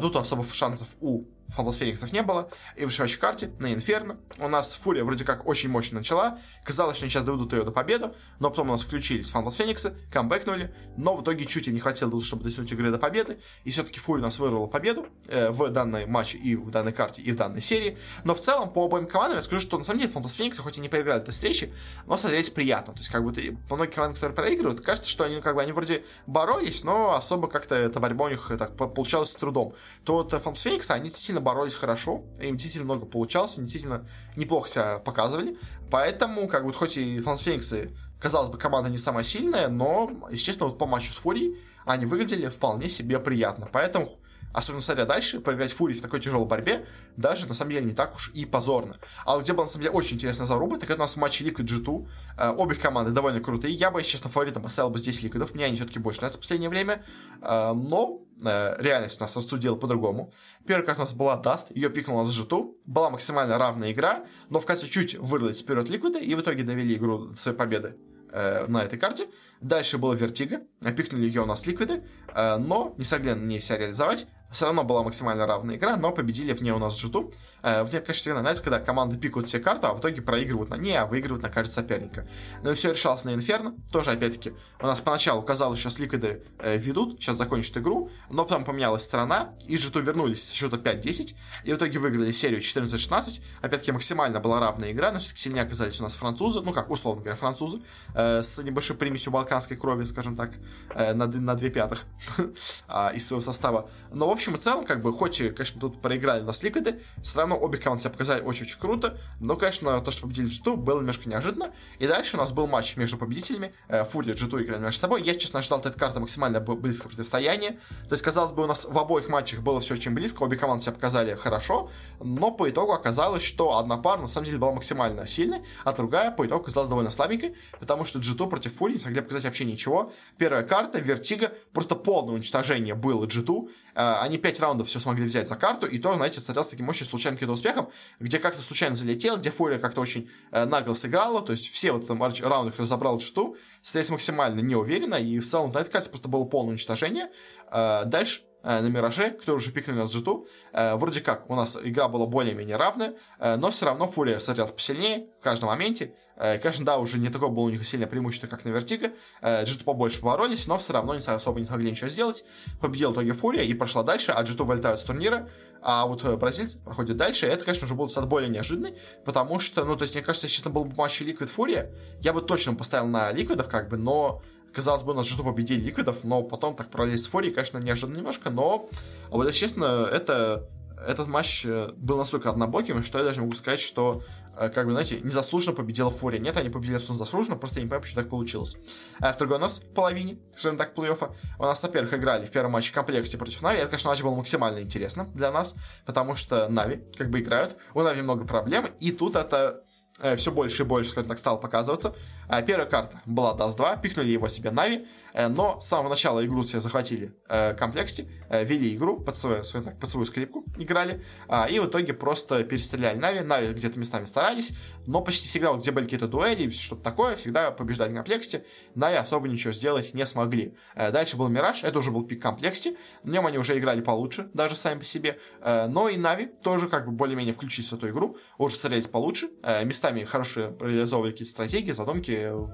Тут 0.00 0.16
особо 0.16 0.42
шансов 0.54 0.88
у 1.00 1.26
Фанплас 1.48 1.76
Фениксов 1.76 2.12
не 2.12 2.22
было. 2.22 2.50
И 2.76 2.84
в 2.84 2.92
следующей 2.92 3.18
карте 3.18 3.50
на 3.58 3.72
Инферно 3.72 4.18
у 4.38 4.48
нас 4.48 4.74
Фурия 4.74 5.04
вроде 5.04 5.24
как 5.24 5.46
очень 5.46 5.68
мощно 5.68 5.98
начала. 5.98 6.38
Казалось, 6.64 6.96
что 6.96 7.04
они 7.04 7.10
сейчас 7.10 7.24
доведут 7.24 7.52
ее 7.52 7.64
до 7.64 7.70
победы, 7.70 8.12
но 8.40 8.50
потом 8.50 8.68
у 8.68 8.72
нас 8.72 8.82
включились 8.82 9.30
Фанплас 9.30 9.54
Фениксы, 9.54 9.94
камбэкнули, 10.10 10.74
но 10.96 11.16
в 11.16 11.22
итоге 11.22 11.46
чуть 11.46 11.68
им 11.68 11.74
не 11.74 11.80
хватило, 11.80 12.20
чтобы 12.22 12.44
дотянуть 12.44 12.70
игры 12.72 12.90
до 12.90 12.98
победы. 12.98 13.38
И 13.64 13.70
все-таки 13.70 14.00
Фурия 14.00 14.22
у 14.22 14.26
нас 14.26 14.38
вырвала 14.38 14.66
победу 14.66 15.06
э, 15.28 15.50
в 15.50 15.68
данной 15.70 16.06
матче 16.06 16.38
и 16.38 16.56
в 16.56 16.70
данной 16.70 16.92
карте, 16.92 17.22
и 17.22 17.32
в 17.32 17.36
данной 17.36 17.60
серии. 17.60 17.98
Но 18.24 18.34
в 18.34 18.40
целом, 18.40 18.72
по 18.72 18.84
обоим 18.84 19.06
командам 19.06 19.38
я 19.38 19.42
скажу, 19.42 19.60
что 19.60 19.78
на 19.78 19.84
самом 19.84 20.00
деле 20.00 20.12
Фантас 20.12 20.34
Фениксы, 20.34 20.62
хоть 20.62 20.78
и 20.78 20.80
не 20.80 20.88
проиграли 20.88 21.20
этой 21.20 21.30
встречи, 21.30 21.72
но 22.06 22.16
смотрелись 22.16 22.50
приятно. 22.50 22.92
То 22.92 23.00
есть, 23.00 23.10
как 23.10 23.24
бы 23.24 23.32
по 23.68 23.76
многим 23.76 23.92
командам, 23.92 24.14
которые 24.14 24.34
проигрывают, 24.34 24.80
кажется, 24.80 25.10
что 25.10 25.24
они, 25.24 25.40
как 25.40 25.54
бы, 25.54 25.62
они 25.62 25.72
вроде 25.72 26.04
боролись, 26.26 26.84
но 26.84 27.14
особо 27.14 27.48
как-то 27.48 27.74
эта 27.74 28.00
борьба 28.00 28.26
у 28.26 28.28
них 28.28 28.50
так 28.58 28.76
получалась 28.76 29.30
с 29.30 29.34
трудом. 29.34 29.74
То 30.04 30.14
вот 30.14 30.30
Фантас 30.30 30.62
Фениксы, 30.62 30.90
они 30.90 31.10
действительно 31.36 31.40
боролись 31.40 31.74
хорошо, 31.74 32.24
им 32.40 32.56
действительно 32.56 32.84
много 32.84 33.06
получалось, 33.06 33.54
они 33.56 33.66
действительно 33.66 34.06
неплохо 34.36 34.68
себя 34.68 34.98
показывали. 34.98 35.56
Поэтому, 35.90 36.48
как 36.48 36.64
бы, 36.64 36.72
хоть 36.72 36.96
и 36.96 37.20
Фанс 37.20 37.40
Фениксы, 37.40 37.90
казалось 38.20 38.50
бы, 38.50 38.58
команда 38.58 38.90
не 38.90 38.98
самая 38.98 39.24
сильная, 39.24 39.68
но, 39.68 40.10
если 40.30 40.44
честно, 40.44 40.66
вот 40.66 40.78
по 40.78 40.86
матчу 40.86 41.12
с 41.12 41.16
Фурией 41.16 41.56
они 41.84 42.06
выглядели 42.06 42.48
вполне 42.48 42.88
себе 42.88 43.18
приятно. 43.18 43.68
Поэтому, 43.72 44.18
особенно 44.52 44.82
смотря 44.82 45.04
дальше, 45.04 45.40
проиграть 45.40 45.72
Фурии 45.72 45.94
в 45.94 46.02
такой 46.02 46.20
тяжелой 46.20 46.46
борьбе, 46.46 46.86
даже 47.16 47.46
на 47.46 47.54
самом 47.54 47.72
деле 47.72 47.86
не 47.86 47.92
так 47.92 48.14
уж 48.14 48.30
и 48.34 48.44
позорно. 48.44 48.96
А 49.24 49.34
вот 49.34 49.44
где 49.44 49.52
была 49.52 49.64
на 49.64 49.70
самом 49.70 49.82
деле 49.82 49.94
очень 49.94 50.16
интересная 50.16 50.46
заруба, 50.46 50.78
так 50.78 50.90
это 50.90 50.96
у 50.96 51.04
нас 51.04 51.12
в 51.12 51.16
матче 51.18 51.44
Liquid 51.44 51.64
G2. 51.64 52.08
Э, 52.38 52.54
обе 52.56 52.74
команды 52.74 53.12
довольно 53.12 53.40
крутые. 53.40 53.74
Я 53.74 53.90
бы, 53.90 54.02
честно, 54.02 54.30
фаворитом 54.30 54.62
поставил 54.62 54.90
бы 54.90 54.98
здесь 54.98 55.22
Ликвидов. 55.22 55.54
Мне 55.54 55.66
они 55.66 55.76
все-таки 55.76 55.98
больше 55.98 56.20
нравятся 56.20 56.38
в 56.38 56.42
последнее 56.42 56.70
время. 56.70 57.04
Э, 57.42 57.72
но 57.72 58.25
э, 58.44 58.76
реальность 58.78 59.18
у 59.18 59.22
нас 59.22 59.36
рассудила 59.36 59.76
по-другому. 59.76 60.32
Первая 60.66 60.84
карта 60.84 61.02
у 61.02 61.04
нас 61.04 61.14
была 61.14 61.36
Dust, 61.36 61.70
ее 61.70 61.90
пикнула 61.90 62.24
G2. 62.24 62.76
Была 62.84 63.10
максимально 63.10 63.58
равная 63.58 63.92
игра, 63.92 64.24
но 64.50 64.60
в 64.60 64.66
конце 64.66 64.86
чуть 64.86 65.16
вырвались 65.16 65.60
вперед 65.60 65.88
Ликвиды 65.88 66.20
и 66.20 66.34
в 66.34 66.40
итоге 66.40 66.62
довели 66.62 66.94
игру 66.96 67.26
до 67.26 67.36
своей 67.36 67.56
победы 67.56 67.96
э, 68.32 68.66
на 68.66 68.82
этой 68.82 68.98
карте. 68.98 69.28
Дальше 69.60 69.98
была 69.98 70.14
Vertigo, 70.14 70.62
пикнули 70.96 71.26
ее 71.26 71.42
у 71.42 71.46
нас 71.46 71.66
Ликвиды, 71.66 72.02
э, 72.34 72.56
но 72.56 72.94
не 72.98 73.04
смогли 73.04 73.34
на 73.34 73.44
ней 73.44 73.60
себя 73.60 73.78
реализовать. 73.78 74.26
Все 74.50 74.66
равно 74.66 74.84
была 74.84 75.02
максимально 75.02 75.46
равная 75.46 75.76
игра, 75.76 75.96
но 75.96 76.12
победили 76.12 76.52
в 76.52 76.62
ней 76.62 76.70
у 76.70 76.78
нас 76.78 76.96
G2. 76.96 77.32
Э, 77.62 77.82
мне, 77.82 78.00
конечно, 78.00 78.12
всегда 78.12 78.42
нравится, 78.42 78.62
когда 78.62 78.78
команды 78.78 79.16
пикают 79.16 79.48
все 79.48 79.58
карты, 79.58 79.86
а 79.86 79.94
в 79.94 80.00
итоге 80.00 80.22
проигрывают 80.22 80.70
на 80.70 80.76
ней, 80.76 80.96
а 80.96 81.06
выигрывают 81.06 81.42
на 81.42 81.48
карте 81.48 81.72
соперника. 81.72 82.26
Ну 82.62 82.70
и 82.70 82.74
все 82.74 82.92
решалось 82.92 83.24
на 83.24 83.34
Инферно. 83.34 83.74
Тоже, 83.90 84.12
опять-таки, 84.12 84.52
у 84.80 84.86
нас 84.86 85.00
поначалу 85.00 85.42
казалось, 85.42 85.78
что 85.78 85.90
Ликвиды 86.00 86.42
э, 86.58 86.76
ведут, 86.76 87.20
сейчас 87.20 87.36
закончат 87.36 87.78
игру, 87.78 88.10
но 88.30 88.44
потом 88.44 88.64
поменялась 88.64 89.02
сторона, 89.02 89.54
и 89.66 89.76
G2 89.76 90.00
вернулись 90.00 90.50
счета 90.50 90.76
5-10, 90.76 91.34
и 91.64 91.72
в 91.72 91.76
итоге 91.76 91.98
выиграли 91.98 92.30
серию 92.32 92.60
14-16. 92.60 93.40
Опять-таки, 93.62 93.92
максимально 93.92 94.40
была 94.40 94.60
равная 94.60 94.92
игра, 94.92 95.12
но 95.12 95.18
все-таки 95.18 95.40
сильнее 95.40 95.62
оказались 95.62 95.98
у 96.00 96.02
нас 96.02 96.14
французы, 96.14 96.60
ну 96.60 96.72
как, 96.72 96.90
условно 96.90 97.22
говоря, 97.22 97.36
французы, 97.36 97.80
э, 98.14 98.42
с 98.42 98.62
небольшой 98.62 98.96
примесью 98.96 99.32
балканской 99.32 99.76
крови, 99.76 100.04
скажем 100.04 100.36
так, 100.36 100.50
э, 100.94 101.14
на, 101.14 101.26
на 101.26 101.54
две 101.54 101.70
пятых 101.70 102.04
а, 102.88 103.12
из 103.14 103.26
своего 103.26 103.40
состава. 103.40 103.88
Но, 104.12 104.28
в 104.28 104.30
общем 104.30 104.56
и 104.56 104.58
целом, 104.58 104.84
как 104.84 105.02
бы, 105.02 105.12
хоть, 105.12 105.38
конечно, 105.38 105.80
тут 105.80 106.02
проиграли 106.02 106.42
у 106.42 106.46
нас 106.46 106.62
Ликвиды, 106.62 107.00
все 107.22 107.36
равно 107.46 107.64
обе 107.64 107.78
команды 107.78 108.02
себя 108.02 108.10
показали 108.10 108.42
очень-очень 108.42 108.78
круто, 108.78 109.18
но, 109.40 109.56
конечно, 109.56 110.00
то, 110.00 110.10
что 110.10 110.22
победили 110.22 110.48
G2, 110.48 110.76
было 110.76 111.00
немножко 111.00 111.28
неожиданно. 111.28 111.72
И 111.98 112.06
дальше 112.06 112.36
у 112.36 112.40
нас 112.40 112.52
был 112.52 112.66
матч 112.66 112.96
между 112.96 113.16
победителями. 113.16 113.72
Э, 113.88 114.04
Фурия 114.04 114.34
и 114.34 114.36
G2 114.36 114.64
играли 114.64 114.80
между 114.80 115.00
собой. 115.00 115.22
Я, 115.22 115.34
честно, 115.34 115.60
ожидал 115.60 115.78
от 115.78 115.86
этой 115.86 115.98
карты 115.98 116.20
максимально 116.20 116.60
близкое 116.60 117.08
противостояние. 117.08 117.78
То 118.08 118.12
есть, 118.12 118.22
казалось 118.22 118.52
бы, 118.52 118.64
у 118.64 118.66
нас 118.66 118.84
в 118.84 118.98
обоих 118.98 119.28
матчах 119.28 119.60
было 119.60 119.80
все 119.80 119.94
очень 119.94 120.12
близко, 120.12 120.42
обе 120.42 120.56
команды 120.56 120.84
себя 120.84 120.92
показали 120.92 121.34
хорошо, 121.34 121.90
но 122.20 122.50
по 122.50 122.68
итогу 122.68 122.92
оказалось, 122.92 123.42
что 123.42 123.78
одна 123.78 123.96
пара 123.96 124.20
на 124.20 124.28
самом 124.28 124.46
деле 124.46 124.58
была 124.58 124.72
максимально 124.72 125.26
сильной, 125.26 125.62
а 125.84 125.92
другая 125.92 126.30
по 126.30 126.46
итогу 126.46 126.62
оказалась 126.62 126.88
довольно 126.88 127.10
слабенькой, 127.10 127.54
потому 127.78 128.04
что 128.04 128.18
G2 128.18 128.48
против 128.48 128.74
Фурии 128.74 128.94
не 128.94 129.00
смогли 129.00 129.20
показать 129.20 129.44
вообще 129.44 129.64
ничего. 129.64 130.12
Первая 130.38 130.62
карта, 130.62 130.98
Vertigo, 130.98 131.52
просто 131.72 131.94
полное 131.94 132.34
уничтожение 132.34 132.94
было 132.94 133.26
G2. 133.26 133.68
Э, 133.96 134.18
они 134.20 134.36
5 134.36 134.60
раундов 134.60 134.88
все 134.88 135.00
смогли 135.00 135.24
взять 135.24 135.48
за 135.48 135.56
карту, 135.56 135.86
и 135.86 135.98
то, 135.98 136.14
знаете, 136.14 136.38
смотрелся 136.40 136.70
таким 136.70 136.88
очень 136.88 137.06
случайным 137.06 137.36
каким-то 137.36 137.54
успехом, 137.54 137.88
где 138.20 138.38
как-то 138.38 138.62
случайно 138.62 138.94
залетел, 138.94 139.38
где 139.38 139.50
Фурия 139.50 139.78
как-то 139.78 140.02
очень 140.02 140.30
э, 140.52 140.66
нагло 140.66 140.94
сыграла, 140.94 141.40
то 141.40 141.52
есть 141.52 141.68
все 141.70 141.92
вот 141.92 142.06
там 142.06 142.22
раунды, 142.22 142.72
кто 142.72 142.84
забрал 142.84 143.18
что, 143.20 143.56
смотрелись 143.82 144.10
максимально 144.10 144.60
неуверенно, 144.60 145.14
и 145.14 145.38
в 145.38 145.48
целом 145.48 145.72
на 145.72 145.78
этой 145.78 145.90
карте 145.90 146.10
просто 146.10 146.28
было 146.28 146.44
полное 146.44 146.72
уничтожение. 146.72 147.30
Э, 147.72 148.04
дальше 148.04 148.42
на 148.62 148.88
Мираже, 148.88 149.30
которые 149.30 149.58
уже 149.58 149.70
пикнули 149.70 149.98
на 149.98 150.06
G2. 150.06 150.46
Э, 150.72 150.96
вроде 150.96 151.20
как 151.20 151.48
у 151.48 151.54
нас 151.54 151.78
игра 151.80 152.08
была 152.08 152.26
более-менее 152.26 152.76
равная, 152.76 153.14
но 153.38 153.70
все 153.70 153.86
равно 153.86 154.08
Фурия 154.08 154.40
смотрелась 154.40 154.72
посильнее 154.72 155.28
в 155.38 155.42
каждом 155.42 155.68
моменте. 155.68 156.14
Э, 156.36 156.58
конечно, 156.58 156.84
да, 156.84 156.98
уже 156.98 157.18
не 157.18 157.28
такое 157.28 157.48
было 157.48 157.64
у 157.64 157.70
них 157.70 157.86
сильное 157.86 158.06
преимущество, 158.06 158.46
как 158.46 158.64
на 158.64 158.68
Vertigo. 158.70 159.12
Э, 159.40 159.64
G2 159.64 159.84
побольше 159.84 160.20
поборолись, 160.20 160.66
но 160.66 160.78
все 160.78 160.92
равно 160.92 161.14
не 161.14 161.24
особо 161.24 161.60
не 161.60 161.66
смогли 161.66 161.90
ничего 161.90 162.08
сделать. 162.08 162.44
Победила 162.80 163.10
в 163.10 163.14
итоге 163.14 163.32
Фурия 163.32 163.62
и 163.62 163.74
прошла 163.74 164.02
дальше, 164.02 164.32
а 164.32 164.42
G2 164.42 164.64
вылетают 164.64 165.00
с 165.00 165.04
турнира. 165.04 165.48
А 165.82 166.06
вот 166.06 166.24
э, 166.24 166.36
бразильцы 166.36 166.78
проходят 166.78 167.16
дальше, 167.16 167.46
это, 167.46 167.64
конечно, 167.64 167.86
уже 167.86 167.94
был 167.94 168.06
достаточно 168.06 168.28
более 168.28 168.50
неожиданный, 168.50 168.96
потому 169.24 169.60
что, 169.60 169.84
ну, 169.84 169.94
то 169.96 170.02
есть, 170.02 170.14
мне 170.14 170.24
кажется, 170.24 170.48
честно, 170.48 170.70
был 170.70 170.84
бы 170.84 170.96
матч 170.96 171.20
Ликвид 171.20 171.48
Фурия, 171.48 171.92
я 172.20 172.32
бы 172.32 172.42
точно 172.42 172.74
поставил 172.74 173.06
на 173.06 173.30
Ликвидов, 173.30 173.68
как 173.68 173.88
бы, 173.88 173.96
но 173.96 174.42
казалось 174.74 175.04
бы, 175.04 175.12
у 175.12 175.14
нас 175.14 175.26
же 175.26 175.40
победили 175.40 175.80
Ликвидов, 175.80 176.24
но 176.24 176.42
потом 176.42 176.74
так 176.74 176.90
пролез 176.90 177.22
с 177.22 177.26
Фурии, 177.26 177.50
конечно, 177.50 177.78
неожиданно 177.78 178.16
немножко, 178.16 178.50
но, 178.50 178.90
вот, 179.30 179.46
если 179.46 179.60
честно, 179.60 180.08
это, 180.10 180.68
этот 181.06 181.28
матч 181.28 181.64
был 181.64 182.16
настолько 182.16 182.50
однобоким, 182.50 183.04
что 183.04 183.18
я 183.18 183.24
даже 183.24 183.42
могу 183.42 183.52
сказать, 183.52 183.80
что 183.80 184.22
как 184.56 184.86
бы, 184.86 184.92
знаете, 184.92 185.20
незаслуженно 185.20 185.74
победила 185.74 186.10
Фурия. 186.10 186.40
Нет, 186.40 186.56
они 186.56 186.70
победили 186.70 186.96
абсолютно 186.96 187.24
заслуженно, 187.24 187.56
просто 187.56 187.78
я 187.78 187.84
не 187.84 187.88
понимаю, 187.88 188.02
почему 188.02 188.22
так 188.22 188.30
получилось. 188.30 188.76
А 189.20 189.32
в 189.32 189.38
другой 189.38 189.58
у 189.58 189.60
нас 189.60 189.78
в 189.78 189.94
половине, 189.94 190.38
скажем 190.56 190.78
так, 190.78 190.96
плей-оффа, 190.96 191.32
у 191.58 191.62
нас, 191.62 191.82
во-первых, 191.82 192.14
играли 192.14 192.46
в 192.46 192.50
первом 192.50 192.72
матче 192.72 192.92
Complexity 192.92 193.36
против 193.38 193.62
Нави. 193.62 193.78
Это, 193.78 193.88
конечно, 193.88 194.10
матч 194.10 194.22
был 194.22 194.34
максимально 194.34 194.80
интересно 194.80 195.30
для 195.34 195.50
нас, 195.50 195.74
потому 196.04 196.36
что 196.36 196.68
Нави 196.68 197.02
как 197.16 197.30
бы 197.30 197.40
играют, 197.40 197.76
у 197.94 198.02
Нави 198.02 198.22
много 198.22 198.44
проблем, 198.44 198.86
и 199.00 199.12
тут 199.12 199.36
это 199.36 199.82
э, 200.20 200.36
все 200.36 200.50
больше 200.52 200.82
и 200.82 200.86
больше, 200.86 201.10
скажем 201.10 201.28
так, 201.28 201.38
стало 201.38 201.58
показываться. 201.58 202.14
Э, 202.48 202.62
первая 202.62 202.86
карта 202.86 203.20
была 203.26 203.56
Dust 203.56 203.76
2, 203.76 203.96
пикнули 203.96 204.30
его 204.30 204.48
себе 204.48 204.70
Нави, 204.70 205.06
Э, 205.36 205.48
но 205.48 205.78
с 205.80 205.88
самого 205.88 206.08
начала 206.08 206.44
игру 206.44 206.62
себе 206.62 206.80
захватили 206.80 207.34
э, 207.48 207.74
Complexity, 207.74 208.26
э, 208.48 208.64
вели 208.64 208.96
игру 208.96 209.20
под 209.20 209.36
свою, 209.36 209.62
так, 209.62 209.98
под 210.00 210.10
свою 210.10 210.24
скрипку, 210.24 210.64
играли, 210.78 211.22
э, 211.48 211.70
и 211.70 211.78
в 211.78 211.86
итоге 211.86 212.14
просто 212.14 212.64
перестреляли 212.64 213.18
Нави. 213.18 213.40
Нави 213.40 213.74
где-то 213.74 213.98
местами 213.98 214.24
старались, 214.24 214.72
но 215.06 215.20
почти 215.20 215.48
всегда, 215.48 215.74
где 215.74 215.90
были 215.90 216.04
какие-то 216.04 216.26
дуэли, 216.26 216.70
что-то 216.70 217.02
такое, 217.02 217.36
всегда 217.36 217.70
побеждали 217.70 218.12
Complexity. 218.12 218.64
Нави 218.94 219.16
особо 219.16 219.46
ничего 219.46 219.74
сделать 219.74 220.14
не 220.14 220.26
смогли. 220.26 220.74
Дальше 220.94 221.36
был 221.36 221.48
Мираж, 221.48 221.84
это 221.84 221.98
уже 221.98 222.10
был 222.10 222.24
пик 222.24 222.40
Complexity, 222.40 222.96
в 223.22 223.28
нем 223.28 223.46
они 223.46 223.58
уже 223.58 223.78
играли 223.78 224.00
получше, 224.00 224.48
даже 224.54 224.74
сами 224.74 225.00
по 225.00 225.04
себе, 225.04 225.38
но 225.62 226.08
и 226.08 226.16
Нави 226.16 226.46
тоже 226.62 226.88
как 226.88 227.06
бы 227.06 227.12
более-менее 227.12 227.52
включились 227.52 227.90
в 227.90 227.92
эту 227.92 228.08
игру, 228.08 228.38
уже 228.56 228.76
стрелялись 228.76 229.06
получше, 229.06 229.50
местами 229.84 230.24
хорошие 230.24 230.74
реализовывали 230.80 231.32
какие-то 231.32 231.50
стратегии, 231.50 231.92
задумки, 231.92 232.30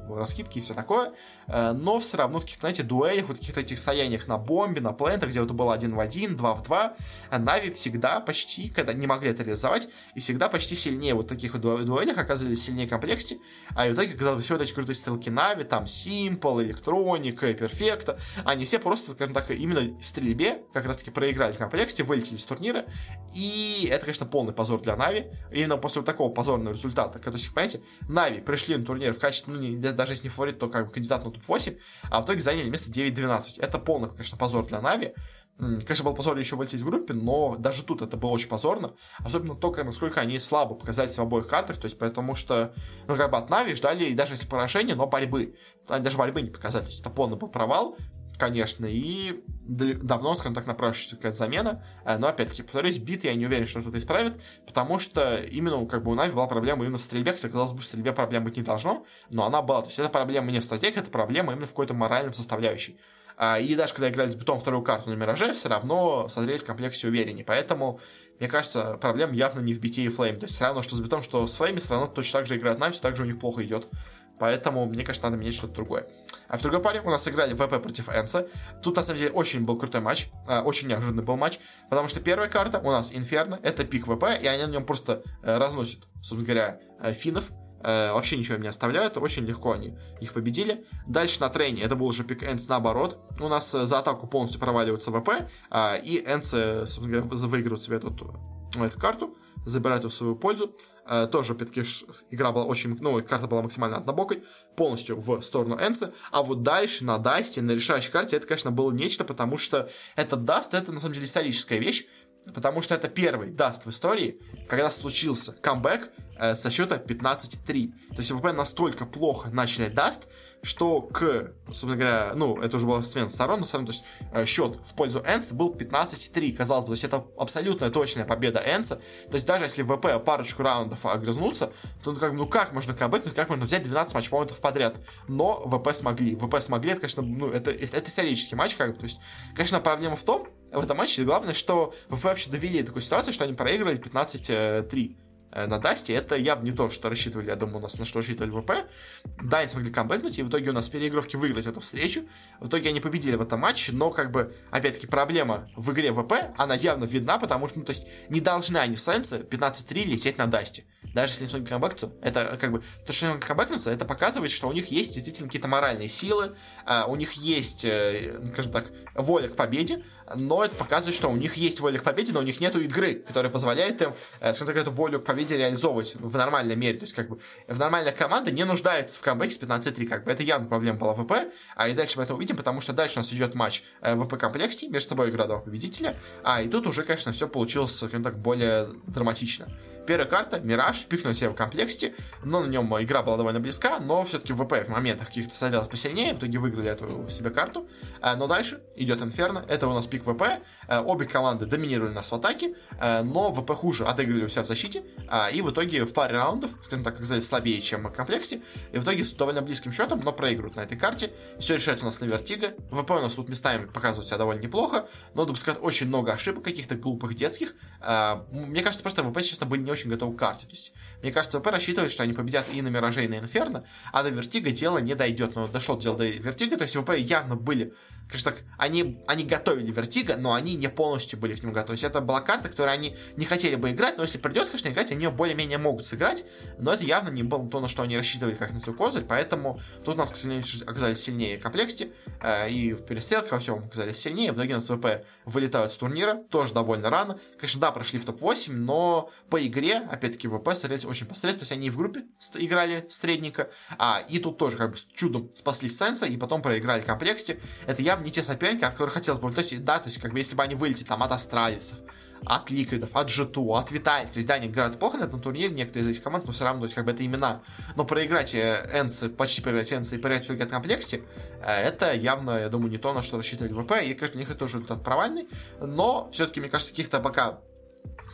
раскидки 0.08 0.58
и 0.58 0.60
все 0.60 0.74
такое, 0.74 1.12
э, 1.48 1.72
но 1.72 2.00
все 2.00 2.16
равно 2.16 2.38
в 2.38 2.42
каких-то, 2.42 2.62
знаете, 2.62 2.82
дуэлях, 2.82 3.28
вот 3.28 3.38
каких-то 3.38 3.60
этих 3.60 3.78
стояниях 3.78 4.26
на 4.26 4.38
бомбе, 4.38 4.80
на 4.80 4.92
плэнтах, 4.92 5.30
где 5.30 5.40
вот 5.40 5.50
было 5.50 5.74
один 5.74 5.94
в 5.94 6.00
один, 6.00 6.36
два 6.36 6.54
в 6.54 6.62
два, 6.62 6.96
а 7.30 7.38
Нави 7.38 7.70
всегда 7.70 8.20
почти, 8.20 8.68
когда 8.68 8.92
не 8.92 9.06
могли 9.06 9.30
это 9.30 9.42
реализовать, 9.42 9.88
и 10.14 10.20
всегда 10.20 10.48
почти 10.48 10.74
сильнее 10.74 11.14
вот 11.14 11.28
таких 11.28 11.54
вот 11.54 11.62
дуэлях 11.62 12.18
оказывались 12.18 12.64
сильнее 12.64 12.86
Complexity, 12.88 13.38
а 13.74 13.88
в 13.88 13.94
итоге, 13.94 14.14
казалось 14.14 14.36
бы, 14.36 14.42
все 14.42 14.54
вот 14.54 14.62
эти 14.62 14.72
крутые 14.72 14.96
стрелки 14.96 15.30
Нави, 15.30 15.64
там, 15.64 15.84
Simple, 15.84 16.62
Электроника, 16.62 17.52
Перфекта, 17.54 18.18
они 18.44 18.64
все 18.64 18.78
просто, 18.78 19.12
скажем 19.12 19.34
так, 19.34 19.50
именно 19.50 19.98
в 19.98 20.04
стрельбе 20.04 20.62
как 20.72 20.86
раз-таки 20.86 21.10
проиграли 21.10 21.52
Complexity, 21.52 22.02
вылетели 22.02 22.36
с 22.36 22.44
турнира, 22.44 22.86
и 23.34 23.88
это, 23.90 24.04
конечно, 24.04 24.26
полный 24.26 24.52
позор 24.52 24.80
для 24.80 24.96
Нави, 24.96 25.26
именно 25.50 25.76
после 25.76 26.00
вот 26.00 26.06
такого 26.06 26.32
позорного 26.32 26.74
результата, 26.74 27.18
то 27.18 27.30
есть, 27.30 27.52
понимаете, 27.52 27.80
Нави 28.08 28.40
пришли 28.40 28.76
на 28.76 28.84
турнир 28.84 29.14
в 29.14 29.18
качестве, 29.18 29.51
ну, 29.52 29.58
не, 29.58 29.76
даже 29.76 30.12
если 30.12 30.24
не 30.24 30.30
фаворит, 30.30 30.58
то 30.58 30.68
как 30.68 30.86
бы 30.86 30.92
кандидат 30.92 31.24
на 31.24 31.30
топ-8, 31.30 31.78
а 32.10 32.20
в 32.20 32.24
итоге 32.24 32.40
заняли 32.40 32.70
место 32.70 32.90
9-12. 32.90 33.60
Это 33.60 33.78
полный, 33.78 34.08
конечно, 34.08 34.36
позор 34.38 34.66
для 34.66 34.80
Нави. 34.80 35.14
Конечно, 35.58 36.04
был 36.04 36.14
позор 36.14 36.36
еще 36.38 36.56
вылететь 36.56 36.80
в 36.80 36.84
группе, 36.84 37.14
но 37.14 37.56
даже 37.56 37.84
тут 37.84 38.02
это 38.02 38.16
было 38.16 38.30
очень 38.30 38.48
позорно. 38.48 38.94
Особенно 39.18 39.54
только, 39.54 39.84
насколько 39.84 40.20
они 40.20 40.38
слабо 40.38 40.74
показались 40.74 41.16
в 41.16 41.20
обоих 41.20 41.46
картах. 41.46 41.78
То 41.78 41.84
есть, 41.84 41.98
потому 41.98 42.34
что, 42.34 42.74
ну, 43.06 43.16
как 43.16 43.30
бы 43.30 43.36
от 43.36 43.50
Нави 43.50 43.74
ждали, 43.74 44.06
и 44.06 44.14
даже 44.14 44.32
если 44.32 44.46
поражение, 44.46 44.96
но 44.96 45.06
борьбы. 45.06 45.54
Они 45.86 46.02
даже 46.02 46.18
борьбы 46.18 46.42
не 46.42 46.50
показали. 46.50 46.84
То 46.84 46.88
есть, 46.88 47.00
это 47.00 47.10
полный 47.10 47.36
был 47.36 47.48
провал 47.48 47.96
конечно, 48.42 48.86
и 48.86 49.40
давно, 49.68 50.34
скажем 50.34 50.52
так, 50.52 50.66
напрашивается 50.66 51.14
какая-то 51.14 51.38
замена, 51.38 51.84
э, 52.04 52.18
но, 52.18 52.26
опять-таки, 52.26 52.64
повторюсь, 52.64 52.98
бит 52.98 53.22
я 53.22 53.34
не 53.34 53.46
уверен, 53.46 53.68
что 53.68 53.82
кто-то 53.82 53.98
исправит, 53.98 54.40
потому 54.66 54.98
что 54.98 55.36
именно, 55.36 55.86
как 55.86 56.02
бы, 56.02 56.10
у 56.10 56.14
Нави 56.16 56.32
была 56.32 56.48
проблема 56.48 56.82
именно 56.82 56.98
в 56.98 57.02
стрельбе, 57.02 57.30
хотя, 57.30 57.48
казалось 57.48 57.70
бы, 57.70 57.82
в 57.82 57.84
стрельбе 57.84 58.12
проблем 58.12 58.42
быть 58.42 58.56
не 58.56 58.64
должно, 58.64 59.06
но 59.30 59.46
она 59.46 59.62
была, 59.62 59.82
то 59.82 59.86
есть 59.86 59.98
это 60.00 60.08
проблема 60.08 60.50
не 60.50 60.58
в 60.58 60.64
стратегии, 60.64 60.98
это 60.98 61.08
проблема 61.08 61.52
именно 61.52 61.66
в 61.66 61.70
какой-то 61.70 61.94
моральном 61.94 62.34
составляющей. 62.34 62.98
А, 63.36 63.60
и 63.60 63.76
даже 63.76 63.94
когда 63.94 64.10
играли 64.10 64.28
с 64.28 64.34
битом 64.34 64.58
вторую 64.58 64.82
карту 64.82 65.10
на 65.10 65.14
Мираже, 65.14 65.52
все 65.52 65.68
равно 65.68 66.28
смотрелись 66.28 66.62
Complexity 66.62 67.06
увереннее, 67.06 67.44
поэтому 67.44 68.00
мне 68.40 68.48
кажется, 68.48 68.98
проблема 69.00 69.34
явно 69.34 69.60
не 69.60 69.72
в 69.72 69.78
бите 69.78 70.02
и 70.02 70.08
флейми. 70.08 70.40
То 70.40 70.46
есть 70.46 70.56
все 70.56 70.64
равно, 70.64 70.82
что 70.82 70.96
с 70.96 71.00
битом, 71.00 71.22
что 71.22 71.46
с 71.46 71.54
флейми, 71.54 71.78
все 71.78 71.90
равно 71.90 72.08
точно 72.08 72.40
так 72.40 72.48
же 72.48 72.56
играют 72.56 72.80
Нави, 72.80 72.92
все 72.92 73.00
так 73.00 73.16
же 73.16 73.22
у 73.22 73.26
них 73.26 73.38
плохо 73.38 73.64
идет. 73.64 73.86
Поэтому, 74.38 74.86
мне 74.86 75.04
кажется, 75.04 75.28
надо 75.28 75.40
менять 75.40 75.54
что-то 75.54 75.74
другое. 75.74 76.08
А 76.48 76.58
в 76.58 76.62
другой 76.62 76.80
паре 76.80 77.00
у 77.00 77.10
нас 77.10 77.26
играли 77.28 77.54
ВП 77.54 77.82
против 77.82 78.08
Энса. 78.08 78.48
Тут, 78.82 78.96
на 78.96 79.02
самом 79.02 79.20
деле, 79.20 79.30
очень 79.32 79.64
был 79.64 79.78
крутой 79.78 80.00
матч. 80.00 80.28
А, 80.46 80.62
очень 80.62 80.88
неожиданный 80.88 81.22
был 81.22 81.36
матч. 81.36 81.58
Потому 81.88 82.08
что 82.08 82.20
первая 82.20 82.48
карта 82.48 82.78
у 82.78 82.90
нас 82.90 83.12
Инферно. 83.12 83.58
Это 83.62 83.84
пик 83.84 84.06
ВП. 84.06 84.24
И 84.40 84.46
они 84.46 84.64
на 84.64 84.70
нем 84.70 84.84
просто 84.84 85.22
э, 85.42 85.56
разносят, 85.56 86.00
собственно 86.16 86.44
говоря, 86.44 86.80
э, 87.00 87.12
финнов. 87.14 87.50
Э, 87.84 88.12
вообще 88.12 88.36
ничего 88.36 88.58
не 88.58 88.68
оставляют. 88.68 89.16
Очень 89.16 89.44
легко 89.44 89.72
они 89.72 89.96
их 90.20 90.32
победили. 90.32 90.84
Дальше 91.06 91.40
на 91.40 91.48
трейне 91.48 91.82
это 91.82 91.96
был 91.96 92.06
уже 92.06 92.24
пик 92.24 92.42
Энс 92.42 92.68
наоборот. 92.68 93.18
У 93.40 93.48
нас 93.48 93.70
за 93.70 93.98
атаку 93.98 94.26
полностью 94.26 94.60
проваливается 94.60 95.10
ВП. 95.10 95.48
А, 95.70 95.96
и 95.96 96.18
Энсы, 96.18 96.86
собственно 96.86 97.22
говоря, 97.22 97.46
выигрывают 97.46 97.82
себе 97.82 97.96
эту, 97.96 98.08
эту 98.74 99.00
карту 99.00 99.36
забирают 99.64 100.04
ее 100.04 100.10
в 100.10 100.14
свою 100.14 100.36
пользу. 100.36 100.74
Э, 101.04 101.26
тоже, 101.26 101.54
опять-таки, 101.54 101.82
игра 102.30 102.52
была 102.52 102.64
очень, 102.64 102.96
ну, 103.00 103.20
карта 103.22 103.46
была 103.46 103.62
максимально 103.62 103.96
однобокой, 103.96 104.44
полностью 104.76 105.18
в 105.18 105.42
сторону 105.42 105.76
Энса. 105.76 106.14
А 106.30 106.42
вот 106.42 106.62
дальше, 106.62 107.04
на 107.04 107.18
Дасте, 107.18 107.60
на 107.60 107.72
решающей 107.72 108.10
карте, 108.10 108.36
это, 108.36 108.46
конечно, 108.46 108.70
было 108.70 108.92
нечто, 108.92 109.24
потому 109.24 109.58
что 109.58 109.90
этот 110.14 110.44
Даст, 110.44 110.74
это, 110.74 110.92
на 110.92 111.00
самом 111.00 111.14
деле, 111.14 111.26
историческая 111.26 111.78
вещь, 111.78 112.06
потому 112.54 112.82
что 112.82 112.94
это 112.94 113.08
первый 113.08 113.50
Даст 113.50 113.84
в 113.84 113.90
истории, 113.90 114.38
когда 114.68 114.90
случился 114.90 115.52
камбэк 115.52 116.12
э, 116.38 116.54
со 116.54 116.70
счета 116.70 116.96
15-3. 116.96 117.92
То 118.10 118.16
есть 118.18 118.30
ВП 118.30 118.52
настолько 118.52 119.04
плохо 119.04 119.50
начали 119.50 119.88
Даст, 119.88 120.28
что 120.62 121.00
к, 121.00 121.52
собственно 121.66 121.96
говоря, 121.96 122.32
ну, 122.36 122.60
это 122.60 122.76
уже 122.76 122.86
было 122.86 123.02
смена 123.02 123.28
сторон, 123.28 123.60
но 123.60 123.66
сам, 123.66 123.84
то 123.84 123.92
есть 123.92 124.04
э, 124.32 124.44
счет 124.46 124.76
в 124.84 124.94
пользу 124.94 125.18
Энса 125.20 125.54
был 125.54 125.74
15-3, 125.74 126.52
казалось 126.52 126.84
бы, 126.84 126.88
то 126.88 126.92
есть 126.92 127.04
это 127.04 127.24
абсолютная 127.36 127.90
точная 127.90 128.24
победа 128.24 128.62
Энса, 128.64 128.96
то 128.96 129.34
есть 129.34 129.44
даже 129.44 129.64
если 129.64 129.82
ВП 129.82 130.24
парочку 130.24 130.62
раундов 130.62 131.04
огрызнутся, 131.04 131.72
то 132.04 132.12
ну 132.12 132.18
как, 132.18 132.32
ну 132.32 132.46
как 132.46 132.72
можно 132.72 132.94
камбэкнуть, 132.94 133.34
как 133.34 133.48
можно 133.48 133.64
взять 133.64 133.82
12 133.82 134.14
матчпоинтов 134.14 134.60
подряд, 134.60 135.00
но 135.26 135.60
ВП 135.66 135.92
смогли, 135.92 136.36
ВП 136.36 136.60
смогли, 136.60 136.92
это, 136.92 137.00
конечно, 137.00 137.22
ну, 137.22 137.50
это, 137.50 137.72
это 137.72 138.08
исторический 138.08 138.54
матч, 138.54 138.76
как 138.76 138.92
бы, 138.92 138.98
то 138.98 139.04
есть, 139.04 139.20
конечно, 139.56 139.80
проблема 139.80 140.14
в 140.14 140.22
том, 140.22 140.46
в 140.70 140.78
этом 140.78 140.96
матче, 140.96 141.24
главное, 141.24 141.54
что 141.54 141.92
ВП 142.08 142.22
вообще 142.22 142.50
довели 142.50 142.84
такую 142.84 143.02
ситуацию, 143.02 143.32
что 143.32 143.44
они 143.44 143.54
проиграли 143.54 143.98
15-3, 143.98 144.52
Э, 144.52 145.31
на 145.54 145.78
Дасте, 145.78 146.14
это 146.14 146.36
явно 146.36 146.64
не 146.64 146.72
то, 146.72 146.90
что 146.90 147.08
рассчитывали, 147.08 147.48
я 147.48 147.56
думаю, 147.56 147.78
у 147.78 147.80
нас 147.80 147.98
на 147.98 148.04
что 148.04 148.20
рассчитывали 148.20 148.50
ВП. 148.50 148.88
Да, 149.42 149.58
они 149.58 149.68
смогли 149.68 149.90
камбэкнуть, 149.90 150.38
и 150.38 150.42
в 150.42 150.48
итоге 150.48 150.70
у 150.70 150.72
нас 150.72 150.88
переигровки 150.88 151.36
выиграть 151.36 151.66
эту 151.66 151.80
встречу. 151.80 152.22
В 152.60 152.68
итоге 152.68 152.88
они 152.90 153.00
победили 153.00 153.36
в 153.36 153.42
этом 153.42 153.60
матче, 153.60 153.92
но, 153.92 154.10
как 154.10 154.30
бы, 154.30 154.54
опять-таки, 154.70 155.06
проблема 155.06 155.68
в 155.76 155.92
игре 155.92 156.12
ВП, 156.12 156.54
она 156.56 156.74
явно 156.74 157.04
видна, 157.04 157.38
потому 157.38 157.68
что, 157.68 157.80
ну, 157.80 157.84
то 157.84 157.90
есть, 157.90 158.06
не 158.28 158.40
должны 158.40 158.78
они 158.78 158.96
Сенса 158.96 159.38
15-3 159.38 160.04
лететь 160.04 160.38
на 160.38 160.46
Дасте. 160.46 160.84
Даже 161.14 161.32
если 161.32 161.42
не 161.42 161.48
смогли 161.48 161.68
камбэкнуться, 161.68 162.12
это, 162.22 162.56
как 162.60 162.72
бы, 162.72 162.82
то, 163.06 163.12
что 163.12 163.26
они 163.26 163.32
смогли 163.34 163.48
камбэкнуться, 163.48 163.90
это 163.90 164.04
показывает, 164.04 164.50
что 164.50 164.68
у 164.68 164.72
них 164.72 164.86
есть 164.90 165.14
действительно 165.14 165.48
какие-то 165.48 165.68
моральные 165.68 166.08
силы, 166.08 166.56
а, 166.86 167.06
у 167.06 167.16
них 167.16 167.32
есть, 167.32 167.84
э, 167.84 168.40
скажем 168.52 168.72
так, 168.72 168.90
воля 169.14 169.48
к 169.48 169.56
победе, 169.56 170.02
но 170.36 170.64
это 170.64 170.74
показывает, 170.74 171.14
что 171.14 171.28
у 171.28 171.36
них 171.36 171.56
есть 171.56 171.80
воля 171.80 171.98
к 171.98 172.02
победе, 172.02 172.32
но 172.32 172.40
у 172.40 172.42
них 172.42 172.60
нет 172.60 172.74
игры, 172.76 173.14
которая 173.14 173.50
позволяет 173.50 174.00
им, 174.02 174.12
э, 174.40 174.52
скажем 174.52 174.66
так, 174.68 174.76
эту 174.76 174.90
волю 174.90 175.20
к 175.20 175.24
победе 175.24 175.56
реализовывать 175.56 176.14
в 176.16 176.36
нормальной 176.36 176.76
мере. 176.76 176.98
То 176.98 177.04
есть, 177.04 177.14
как 177.14 177.28
бы, 177.28 177.38
в 177.68 177.78
нормальная 177.78 178.12
команда 178.12 178.50
не 178.50 178.64
нуждается 178.64 179.18
в 179.18 179.20
камбэке 179.20 179.54
с 179.54 179.58
15-3, 179.58 180.06
как 180.06 180.24
бы, 180.24 180.32
это 180.32 180.42
явно 180.42 180.68
проблема 180.68 180.98
была 180.98 181.14
ВП, 181.14 181.52
а 181.76 181.88
и 181.88 181.94
дальше 181.94 182.18
мы 182.18 182.24
это 182.24 182.34
увидим, 182.34 182.56
потому 182.56 182.80
что 182.80 182.92
дальше 182.92 183.16
у 183.16 183.20
нас 183.20 183.32
идет 183.32 183.54
матч 183.54 183.82
э, 184.00 184.16
ВП-комплекте, 184.16 184.88
между 184.88 185.10
собой 185.10 185.30
игра 185.30 185.42
победителя, 185.58 186.16
а 186.42 186.62
и 186.62 186.68
тут 186.68 186.86
уже, 186.86 187.02
конечно, 187.02 187.32
все 187.32 187.48
получилось, 187.48 187.96
скажем 187.96 188.22
так, 188.22 188.38
более 188.38 188.88
драматично. 189.06 189.68
Первая 190.06 190.28
карта, 190.28 190.58
Мираж, 190.58 191.04
пикнул 191.04 191.32
себе 191.32 191.50
в 191.50 191.54
комплекте, 191.54 192.14
но 192.42 192.60
на 192.60 192.66
нем 192.66 192.92
игра 193.00 193.22
была 193.22 193.36
довольно 193.36 193.60
близка, 193.60 194.00
но 194.00 194.24
все-таки 194.24 194.52
ВП 194.52 194.84
в 194.84 194.88
моментах 194.88 195.28
каких-то 195.28 195.54
становилась 195.54 195.86
посильнее, 195.86 196.34
в 196.34 196.38
итоге 196.38 196.58
выиграли 196.58 196.90
эту 196.90 197.28
себе 197.28 197.50
карту. 197.50 197.88
А, 198.20 198.34
но 198.34 198.48
дальше 198.48 198.82
идет 198.96 199.22
Инферно, 199.22 199.64
это 199.68 199.86
у 199.86 199.94
нас 199.94 200.06
пик 200.06 200.24
ВП, 200.24 200.42
а, 200.88 201.02
обе 201.02 201.26
команды 201.26 201.66
доминировали 201.66 202.12
нас 202.12 202.30
в 202.30 202.34
атаке, 202.34 202.74
а, 202.98 203.22
но 203.22 203.52
ВП 203.52 203.70
хуже 203.74 204.04
отыгрывали 204.04 204.46
у 204.46 204.48
себя 204.48 204.62
в 204.62 204.66
защите, 204.66 205.04
и 205.52 205.62
в 205.62 205.70
итоге 205.70 206.04
в 206.04 206.12
паре 206.12 206.34
раундов, 206.34 206.70
скажем 206.82 207.04
так, 207.04 207.14
оказались 207.14 207.46
слабее, 207.46 207.80
чем 207.80 208.02
Complexity, 208.02 208.60
и 208.92 208.98
в 208.98 209.04
итоге 209.04 209.24
с 209.24 209.32
довольно 209.32 209.62
близким 209.62 209.92
счетом, 209.92 210.20
но 210.24 210.32
проигрывают 210.32 210.76
на 210.76 210.80
этой 210.80 210.98
карте. 210.98 211.30
Все 211.60 211.74
решается 211.74 212.04
у 212.04 212.08
нас 212.08 212.20
на 212.20 212.24
Vertigo. 212.24 212.74
ВП 212.90 213.10
у 213.12 213.20
нас 213.20 213.34
тут 213.34 213.48
местами 213.48 213.86
показывает 213.86 214.26
себя 214.26 214.38
довольно 214.38 214.60
неплохо, 214.60 215.08
но, 215.34 215.44
допускать 215.44 215.78
очень 215.80 216.08
много 216.08 216.32
ошибок 216.32 216.64
каких-то 216.64 216.96
глупых 216.96 217.34
детских. 217.34 217.74
Мне 218.50 218.82
кажется, 218.82 219.02
просто 219.02 219.22
ВП, 219.22 219.40
честно, 219.42 219.66
были 219.66 219.82
не 219.82 219.91
очень 219.92 220.10
готовы 220.10 220.36
к 220.36 220.38
карте. 220.38 220.66
То 220.66 220.72
есть, 220.72 220.92
мне 221.22 221.32
кажется, 221.32 221.60
ВП 221.60 221.68
рассчитывает, 221.68 222.10
что 222.10 222.22
они 222.22 222.32
победят 222.32 222.66
и 222.72 222.82
на 222.82 222.88
Мираже, 222.88 223.24
и 223.24 223.28
на 223.28 223.38
Инферно, 223.38 223.84
а 224.12 224.22
до 224.22 224.30
Vertigo 224.30 224.70
дело 224.70 224.98
не 224.98 225.14
дойдет. 225.14 225.54
Но 225.54 225.68
дошло 225.68 225.98
дело 225.98 226.18
до 226.18 226.26
Vertigo, 226.26 226.76
то 226.76 226.82
есть 226.82 226.96
ВП 226.96 227.16
явно 227.16 227.56
были 227.56 227.94
скажем 228.28 228.52
так, 228.52 228.64
они, 228.78 229.22
они 229.26 229.44
готовили 229.44 229.90
Vertigo, 229.90 230.36
но 230.36 230.54
они 230.54 230.74
не 230.74 230.88
полностью 230.88 231.38
были 231.38 231.54
к 231.54 231.62
нему 231.62 231.72
готовы. 231.72 231.88
То 231.88 231.92
есть 231.92 232.04
это 232.04 232.20
была 232.20 232.40
карта, 232.40 232.68
которую 232.68 232.92
они 232.92 233.16
не 233.36 233.44
хотели 233.44 233.76
бы 233.76 233.90
играть, 233.90 234.16
но 234.16 234.22
если 234.22 234.38
придется, 234.38 234.72
конечно, 234.72 234.88
играть, 234.88 235.12
они 235.12 235.24
ее 235.24 235.30
более-менее 235.30 235.78
могут 235.78 236.06
сыграть, 236.06 236.44
но 236.78 236.92
это 236.92 237.04
явно 237.04 237.28
не 237.28 237.42
было 237.42 237.68
то, 237.68 237.80
на 237.80 237.88
что 237.88 238.02
они 238.02 238.16
рассчитывали 238.16 238.54
как 238.54 238.72
на 238.72 238.80
свой 238.80 238.96
козырь, 238.96 239.24
поэтому 239.24 239.80
тут 240.04 240.14
у 240.14 240.18
нас, 240.18 240.32
к 240.32 240.36
сожалению, 240.36 240.64
оказались 240.86 241.18
сильнее 241.18 241.58
комплекте, 241.58 242.12
э, 242.40 242.70
и 242.70 242.92
в 242.94 243.04
перестрелках 243.04 243.52
во 243.52 243.58
всем 243.58 243.78
оказались 243.78 244.18
сильнее, 244.18 244.52
в 244.52 244.56
итоге 244.56 244.74
нас 244.74 244.88
ВП 244.88 245.24
вылетают 245.44 245.92
с 245.92 245.96
турнира, 245.96 246.36
тоже 246.50 246.72
довольно 246.72 247.10
рано. 247.10 247.38
Конечно, 247.58 247.80
да, 247.80 247.92
прошли 247.92 248.18
в 248.18 248.24
топ-8, 248.24 248.72
но 248.72 249.30
по 249.50 249.64
игре, 249.66 249.98
опять-таки, 249.98 250.48
ВП 250.48 250.74
смотрелись 250.74 251.04
очень 251.04 251.26
посредственно, 251.26 251.66
то 251.66 251.72
есть 251.72 251.72
они 251.72 251.86
и 251.88 251.90
в 251.90 251.96
группе 251.96 252.24
играли 252.54 253.06
средненько, 253.08 253.70
а 253.98 254.22
и 254.28 254.38
тут 254.38 254.58
тоже 254.58 254.76
как 254.76 254.92
бы 254.92 254.96
чудом 255.14 255.50
спасли 255.54 255.90
Сенса, 255.90 256.26
и 256.26 256.36
потом 256.36 256.62
проиграли 256.62 257.02
комплекте. 257.02 257.60
Это 257.86 258.02
явно 258.12 258.24
не 258.24 258.30
те 258.30 258.42
соперники, 258.42 258.84
о 258.84 258.90
которых 258.90 259.14
хотелось 259.14 259.40
бы. 259.40 259.52
То 259.52 259.60
есть, 259.60 259.84
да, 259.84 259.98
то 259.98 260.08
есть, 260.08 260.20
как 260.20 260.32
бы, 260.32 260.38
если 260.38 260.54
бы 260.54 260.62
они 260.62 260.74
вылетели 260.74 261.04
там 261.04 261.22
от 261.22 261.32
Астралисов, 261.32 261.98
от 262.44 262.70
Ликвидов, 262.70 263.10
от 263.14 263.28
G2, 263.28 263.78
от 263.78 263.90
Виталий. 263.90 264.28
То 264.28 264.36
есть, 264.36 264.48
да, 264.48 264.54
они 264.54 264.66
играют 264.66 264.98
плохо 264.98 265.16
на 265.16 265.24
этом 265.24 265.40
турнире, 265.40 265.74
некоторые 265.74 266.04
из 266.04 266.16
этих 266.16 266.22
команд, 266.22 266.46
но 266.46 266.52
все 266.52 266.64
равно, 266.64 266.80
то 266.80 266.86
есть, 266.86 266.94
как 266.94 267.04
бы 267.04 267.12
это 267.12 267.24
имена. 267.24 267.62
Но 267.96 268.04
проиграть 268.04 268.54
Энсы, 268.54 269.28
почти 269.28 269.62
проиграть 269.62 269.92
Энсы 269.92 270.16
и 270.16 270.18
проиграть 270.18 270.48
в 270.48 270.62
от 270.62 270.70
комплекте, 270.70 271.22
э, 271.64 271.70
это 271.70 272.14
явно, 272.14 272.58
я 272.58 272.68
думаю, 272.68 272.90
не 272.90 272.98
то, 272.98 273.12
на 273.12 273.22
что 273.22 273.36
рассчитывали 273.36 273.72
ВП. 273.72 273.92
И, 274.04 274.14
конечно, 274.14 274.36
у 274.36 274.40
них 274.40 274.50
это 274.50 274.58
тоже 274.58 274.74
результат 274.74 275.02
провальный. 275.02 275.48
Но 275.80 276.30
все-таки, 276.32 276.60
мне 276.60 276.68
кажется, 276.68 276.92
каких-то 276.92 277.20
пока 277.20 277.60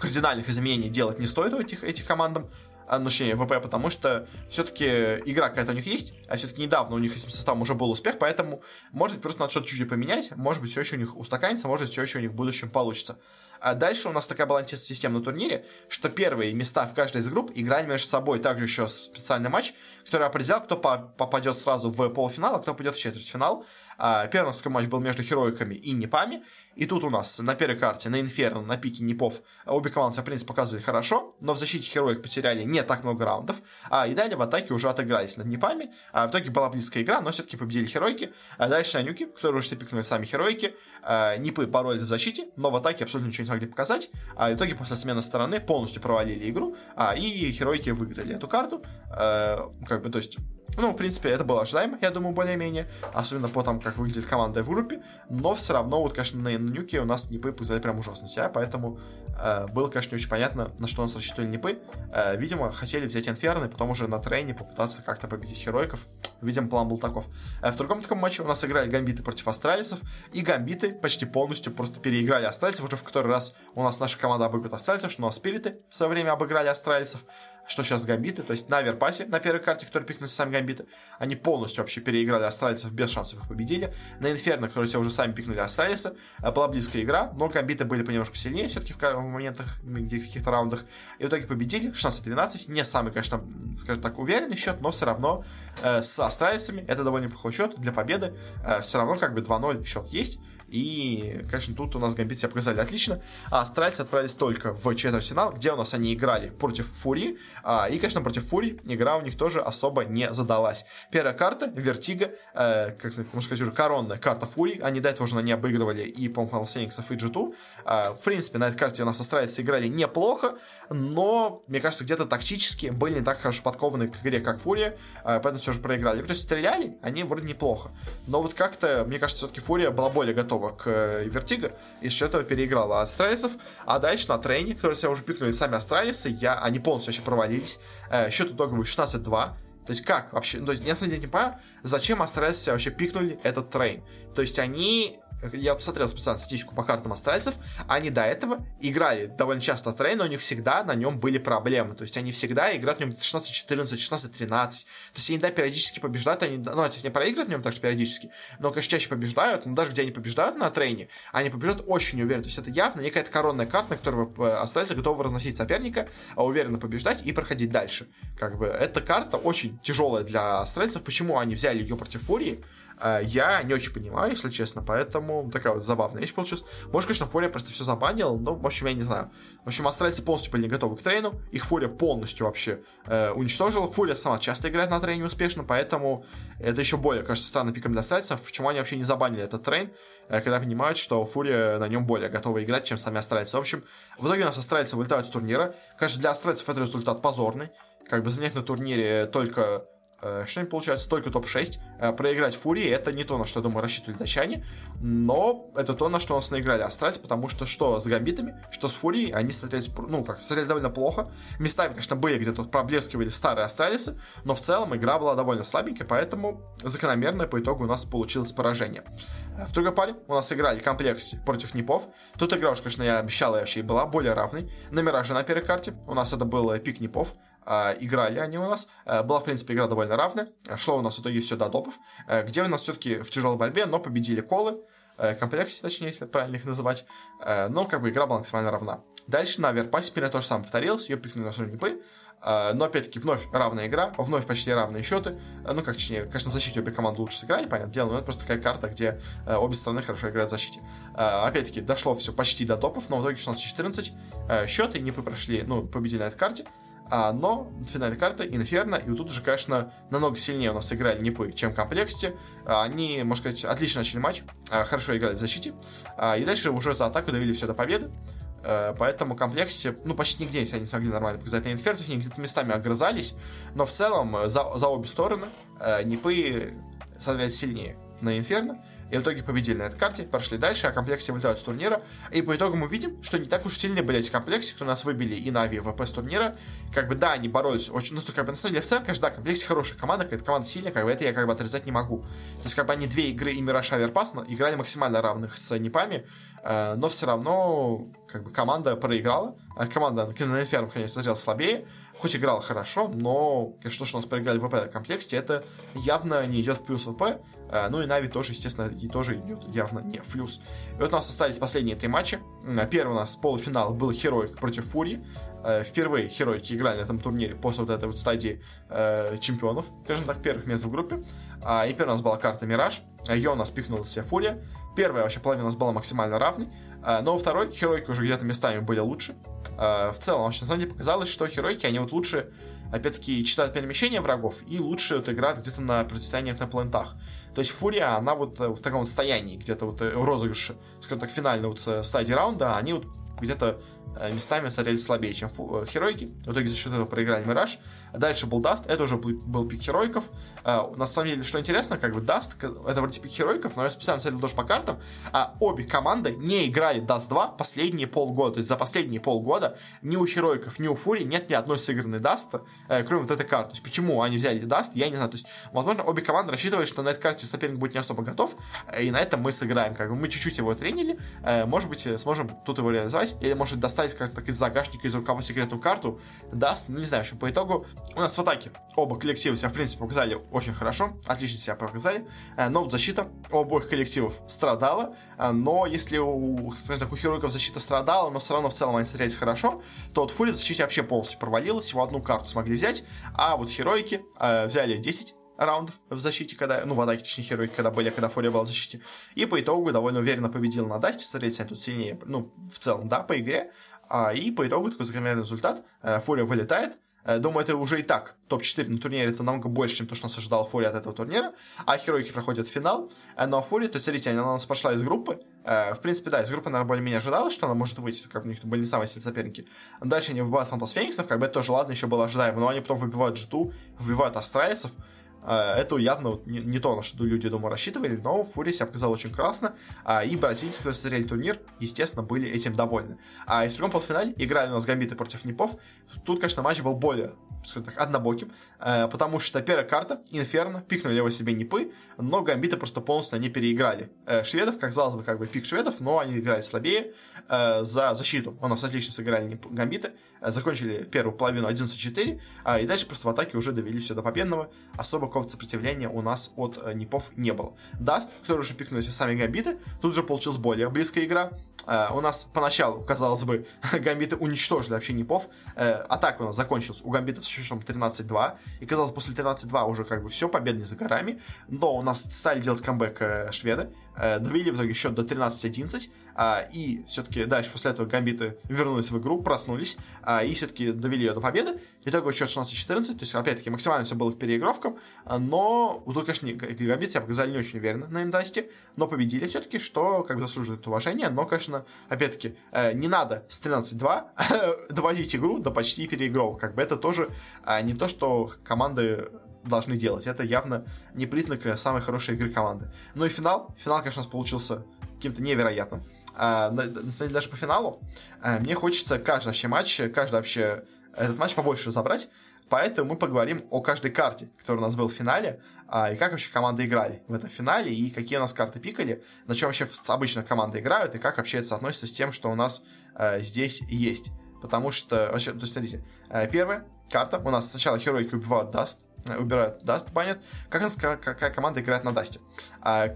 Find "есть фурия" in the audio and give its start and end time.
337.61-338.17